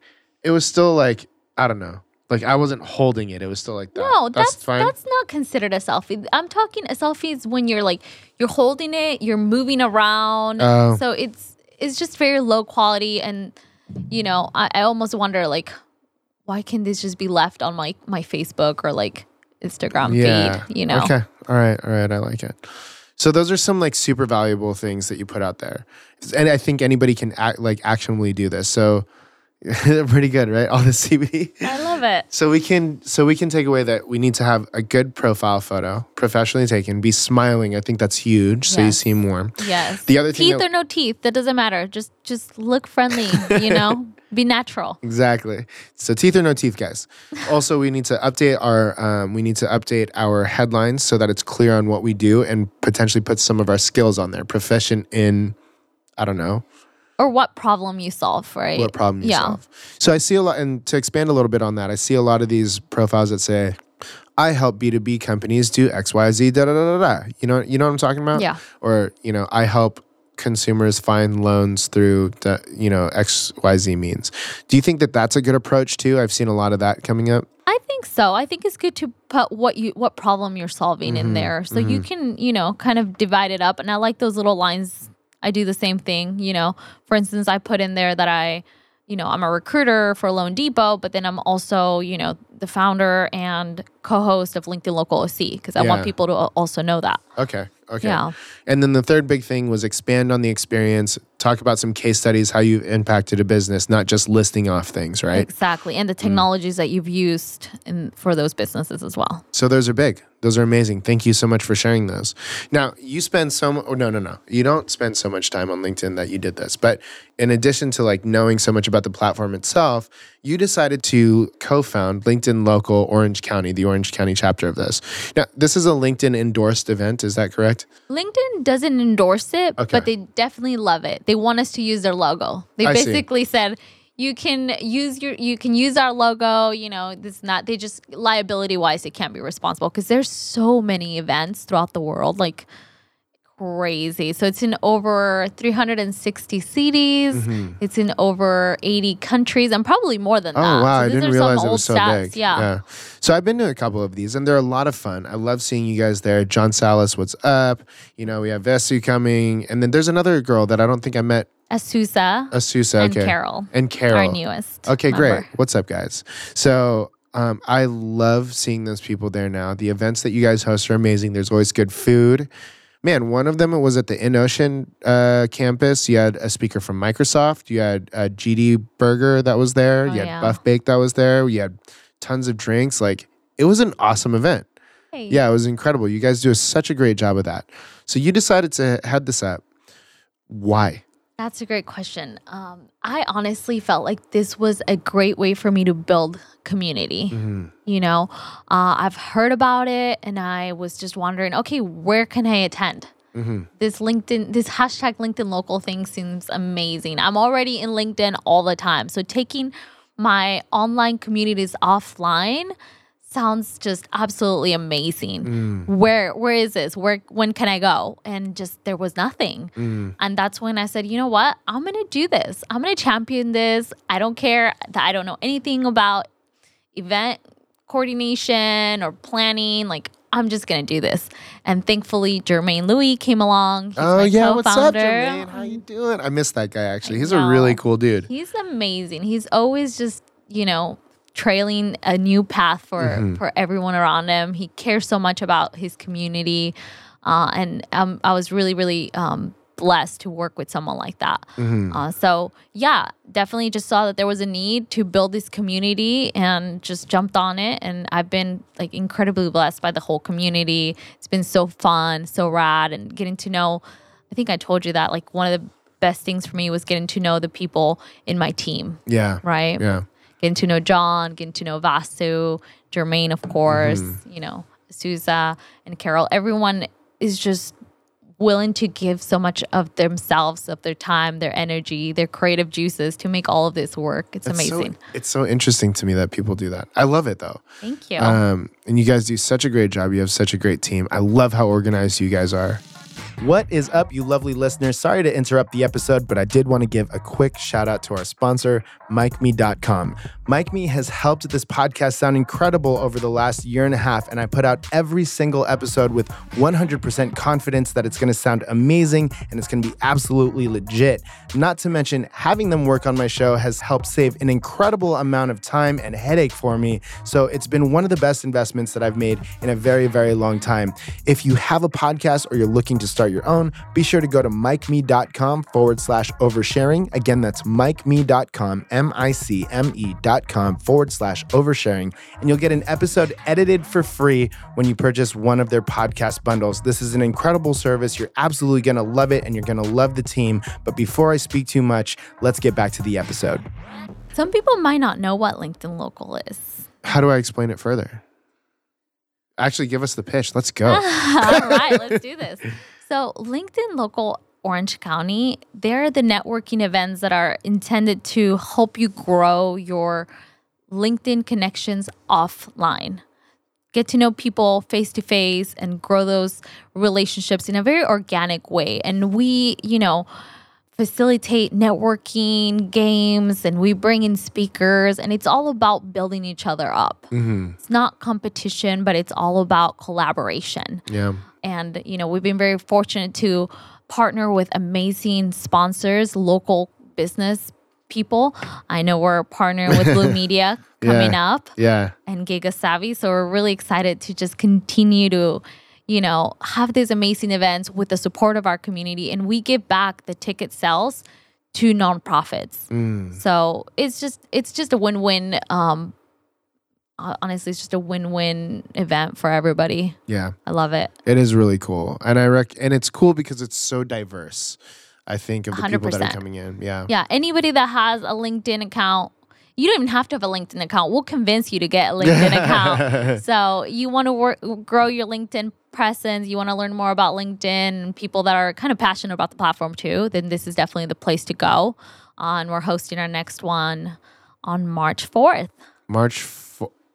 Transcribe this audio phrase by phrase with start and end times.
[0.43, 2.01] it was still like I don't know.
[2.31, 3.43] Like I wasn't holding it.
[3.43, 4.01] It was still like that.
[4.01, 4.85] No, that's fine.
[4.85, 6.25] that's not considered a selfie.
[6.33, 8.01] I'm talking a selfie is when you're like
[8.39, 10.63] you're holding it, you're moving around.
[10.63, 10.97] Oh.
[10.97, 13.53] So it's it's just very low quality and
[14.09, 15.73] you know, I, I almost wonder like
[16.47, 19.27] why can this just be left on my my Facebook or like
[19.63, 20.65] Instagram yeah.
[20.65, 21.03] feed, you know?
[21.03, 21.23] Okay.
[21.49, 21.79] All right.
[21.85, 22.11] All right.
[22.11, 22.55] I like it.
[23.17, 25.87] So those are some like super valuable things that you put out there,
[26.37, 28.69] and I think anybody can act like actionably do this.
[28.69, 29.05] So
[30.09, 30.69] pretty good, right?
[30.71, 31.53] All the CBD.
[31.63, 32.25] I love it.
[32.29, 35.15] So we can so we can take away that we need to have a good
[35.15, 37.77] profile photo, professionally taken, be smiling.
[37.77, 39.53] I think that's huge, so you seem warm.
[39.65, 40.05] Yes.
[40.05, 41.87] The other teeth that- or no teeth, that doesn't matter.
[41.87, 43.29] Just just look friendly,
[43.61, 44.07] you know?
[44.35, 44.99] Be natural.
[45.03, 45.67] Exactly.
[45.95, 47.07] So teeth or no teeth, guys.
[47.51, 51.29] Also, we need to update our um, we need to update our headlines so that
[51.29, 54.45] it's clear on what we do and potentially put some of our skills on there.
[54.47, 55.55] Proficient in,
[56.17, 56.65] I don't know,
[57.23, 58.81] Or what problem you solve, right?
[58.81, 59.41] what problem you yeah.
[59.41, 59.69] solve.
[60.01, 62.15] So I see a lot, and to expand a little bit on that, I see
[62.15, 63.77] a lot of these profiles that say,
[64.37, 67.25] "I help B two B companies do X, Y, Z, Da da da da da.
[67.41, 68.41] You know, you know what I'm talking about?
[68.41, 68.57] Yeah.
[68.81, 70.05] Or you know, I help
[70.37, 74.33] consumers find loans through the, you know X Y Z means.
[74.67, 76.19] Do you think that that's a good approach too?
[76.19, 77.47] I've seen a lot of that coming up.
[77.65, 78.35] I think so.
[78.35, 81.27] I think it's good to put what you what problem you're solving Mm-hmm.
[81.29, 83.79] in there, so you can you know kind of divide it up.
[83.79, 85.09] And I like those little lines.
[85.43, 86.39] I do the same thing.
[86.39, 86.77] You know,
[87.07, 88.65] for instance, I put in there that I,
[89.07, 93.29] you know, I'm a recruiter for loanDepot, but then I'm also you know the founder
[93.33, 95.89] and co-host of LinkedIn Local OC because I Yeah.
[95.89, 97.21] want people to also know that.
[97.37, 97.67] Okay.
[97.91, 98.09] Okay.
[98.09, 98.31] Yeah.
[98.67, 101.19] And then the third big thing was expand on the experience.
[101.39, 105.23] Talk about some case studies, how you've impacted a business, not just listing off things,
[105.23, 105.41] right?
[105.43, 106.01] Exactly, Mm.
[106.01, 109.45] and the technologies that you've used in for those businesses as well.
[109.51, 110.23] So those are big.
[110.41, 111.03] Those are amazing.
[111.03, 112.35] Thank you so much for sharing those.
[112.71, 115.83] Now you spend so oh, no no no you don't spend so much time on
[115.83, 117.01] LinkedIn that you did this, but
[117.39, 120.09] in addition to like knowing so much about the platform itself,
[120.43, 125.01] you decided to co-found LinkedIn Local Orange County, the Orange County chapter of this.
[125.37, 127.25] Now this is a LinkedIn endorsed event.
[127.25, 127.87] Is that correct?
[128.09, 129.91] LinkedIn doesn't endorse it, Okay.
[129.91, 131.25] but they definitely love it.
[131.27, 132.65] They want us to use their logo.
[132.77, 133.05] They I see.
[133.07, 133.79] basically said
[134.17, 138.09] you can use your you can use our logo, you know, this not they just
[138.15, 142.67] liability wise it can't be responsible because there's so many events throughout the world like
[143.77, 144.33] crazy.
[144.33, 147.47] So it's in over 360 cities.
[147.81, 150.63] It's in over 80 countries and probably more than Mm-hmm.
[150.65, 150.83] Oh that.
[150.83, 150.99] wow!
[151.01, 152.23] So I didn't realize it was so stats.
[152.25, 152.37] big.
[152.37, 152.59] Yeah.
[152.61, 152.81] yeah.
[153.21, 155.25] So I've been to a couple of these, and they're a lot of fun.
[155.27, 156.45] I love seeing you guys there.
[156.45, 157.83] John Salas, what's up?
[158.17, 161.17] You know, we have Vesu coming, and then there's another girl that I don't think
[161.17, 161.49] I met.
[161.71, 163.25] Asusa Asusa, and okay.
[163.25, 163.67] Carol.
[163.73, 164.87] And Carol, Our newest.
[164.89, 165.45] Okay, great.
[165.57, 166.23] What's up, guys?
[166.55, 169.73] So um, I love seeing those people there now.
[169.75, 171.33] The events that you guys host are amazing.
[171.33, 172.49] There's always good food.
[173.05, 176.09] Man, one of them was at the In Ocean uh, campus.
[176.09, 177.69] You had a speaker from Microsoft.
[177.69, 180.03] You had uh, GD Burger that was there.
[180.09, 180.41] Oh, you had yeah.
[180.41, 181.49] Buff Bake that was there.
[181.49, 181.79] You had
[182.21, 183.01] tons of drinks.
[183.01, 183.27] Like
[183.59, 184.67] it was an awesome event.
[185.13, 185.29] Hey.
[185.29, 186.09] Yeah, it was incredible.
[186.09, 187.69] You guys do such a great job of that.
[188.07, 189.65] So you decided to head this up.
[190.47, 191.05] Why?
[191.39, 192.39] That's a great question.
[192.47, 197.31] Um, I honestly felt like this was a great way for me to build community.
[197.33, 197.67] Mm-hmm.
[197.85, 198.29] You know,
[198.71, 203.09] uh, I've heard about it and I was just wondering, okay, where can I attend?
[203.35, 203.63] Mm-hmm.
[203.79, 207.19] This LinkedIn, this hashtag LinkedIn local thing seems amazing.
[207.19, 209.09] I'm already in LinkedIn all the time.
[209.09, 209.73] So taking
[210.19, 212.73] my online communities offline
[213.33, 215.45] sounds just absolutely amazing.
[215.45, 215.87] Mm.
[215.87, 216.97] Where where is this?
[216.97, 218.19] Where when can I go?
[218.25, 219.71] And just there was nothing.
[219.77, 220.15] Mm.
[220.21, 221.57] And that's when I said, you know what?
[221.67, 222.63] I'm gonna do this.
[222.71, 223.93] I'm gonna champion this.
[224.09, 226.29] I don't care that I don't know anything about
[226.95, 227.41] event
[227.87, 229.89] coordination or planning.
[229.89, 231.29] Like I'm just gonna do this.
[231.65, 233.91] And thankfully, Jermaine Louis came along.
[233.91, 234.95] He's oh yeah, what's up.
[234.95, 235.49] Jermaine?
[235.49, 236.21] How you doing?
[236.21, 237.19] I miss that guy actually.
[237.19, 238.27] He's a really cool dude.
[238.27, 239.23] He's amazing.
[239.25, 240.99] He's always just, you know,
[241.35, 243.35] trailing a new path for Mm-hmm.
[243.37, 244.55] for everyone around him.
[244.55, 246.75] He cares so much about his community,
[247.25, 251.45] uh, and um, I was really, really um, blessed to work with someone like that.
[251.57, 251.93] Mm-hmm.
[251.97, 256.35] Uh, so yeah, definitely just saw that there was a need to build this community
[256.35, 257.79] and just jumped on it.
[257.83, 260.97] And I've been like incredibly blessed by the whole community.
[261.17, 263.83] It's been so fun, so rad, and getting to know.
[264.31, 265.69] I think I told you that like one of the
[266.01, 269.39] best things for me was getting to know the people in my team, Yeah.
[269.43, 269.81] right?
[269.81, 270.03] Yeah.
[270.43, 274.33] Getting to know John, getting to know Vasu, Jermaine, of course, Mm-hmm.
[274.33, 276.27] you know, Souza and Carol.
[276.33, 276.87] Everyone
[277.21, 277.75] is just
[278.39, 283.17] willing to give so much of themselves, of their time, their energy, their creative juices
[283.19, 284.35] to make all of this work.
[284.35, 284.97] It's so- amazing.
[285.15, 286.89] it's so interesting to me that people do that.
[286.97, 287.61] I love it though.
[287.81, 288.19] Thank you.
[288.19, 290.13] Um, and you guys do such a great job.
[290.13, 291.07] You have such a great team.
[291.13, 292.81] I love how organized you guys are.
[293.47, 294.97] What is up, you lovely listeners?
[294.97, 298.05] Sorry to interrupt the episode, but I did want to give a quick shout out
[298.05, 300.15] to our sponsor, MicMe.com.
[300.47, 304.39] MicMe has helped this podcast sound incredible over the last year and a half, and
[304.39, 309.33] I put out every single episode with 100% confidence that it's going to sound amazing
[309.51, 311.21] and it's going to be absolutely legit.
[311.57, 315.51] Not to mention, having them work on my show has helped save an incredible amount
[315.51, 317.01] of time and headache for me.
[317.25, 320.35] So it's been one of the best investments that I've made in a very, very
[320.35, 320.95] long time.
[321.27, 324.27] If you have a podcast or you're looking to start your own, be sure to
[324.27, 327.13] go to micme.com forward slash oversharing.
[327.15, 332.15] Again, that's micme.com, M I C M E.com forward slash oversharing.
[332.41, 336.45] And you'll get an episode edited for free when you purchase one of their podcast
[336.45, 336.81] bundles.
[336.83, 338.19] This is an incredible service.
[338.19, 340.63] You're absolutely going to love it and you're going to love the team.
[340.85, 343.61] But before I speak too much, let's get back to the episode.
[344.35, 346.89] Some people might not know what LinkedIn Local is.
[347.05, 348.23] How do I explain it further?
[349.59, 350.55] Actually, give us the pitch.
[350.55, 350.87] Let's go.
[350.89, 352.61] All right, let's do this.
[353.13, 359.11] So, LinkedIn Local Orange County, they're the networking events that are intended to help you
[359.11, 360.27] grow your
[360.91, 363.21] LinkedIn connections offline.
[363.93, 366.63] Get to know people face to face and grow those
[366.95, 368.99] relationships in a very organic way.
[369.03, 370.27] And we, you know,
[370.93, 376.91] facilitate networking games and we bring in speakers and it's all about building each other
[376.91, 377.27] up.
[377.27, 377.73] Mm-hmm.
[377.75, 381.03] It's not competition, but it's all about collaboration.
[381.11, 381.35] Yeah.
[381.63, 383.69] And, you know, we've been very fortunate to
[384.09, 387.73] partner with amazing sponsors, local business
[388.09, 388.55] people.
[388.91, 391.55] I know we're partnering with Blue Media coming Yeah.
[391.55, 392.11] up Yeah.
[392.27, 393.17] and GigaSavvy.
[393.17, 395.63] So we're really excited to just continue to,
[396.07, 399.31] you know, have these amazing events with the support of our community.
[399.31, 401.25] And we give back the ticket sales
[401.75, 402.89] to nonprofits.
[402.89, 403.33] Mm.
[403.35, 405.59] So it's just it's just a win-win.
[405.71, 406.13] Um
[407.43, 410.17] honestly, it's just a win-win event for everybody.
[410.27, 410.53] Yeah.
[410.67, 411.11] I love it.
[411.27, 412.19] It is really cool.
[412.25, 414.79] And I rec- and it's cool because it's so diverse.
[415.27, 416.83] I think of the people that are coming in.
[416.83, 417.07] Yeah.
[417.09, 419.33] Yeah, anybody that has a LinkedIn account,
[419.77, 421.13] you don't even have to have a LinkedIn account.
[421.13, 423.43] We'll convince you to get a LinkedIn account.
[423.45, 427.35] So you want to work, grow your LinkedIn presence, you want to learn more about
[427.35, 430.75] LinkedIn and people that are kind of passionate about the platform too, then this is
[430.75, 431.97] definitely the place to go.
[432.39, 434.17] Uh, and we're hosting our next one
[434.65, 435.69] on March 4th.
[436.09, 436.41] March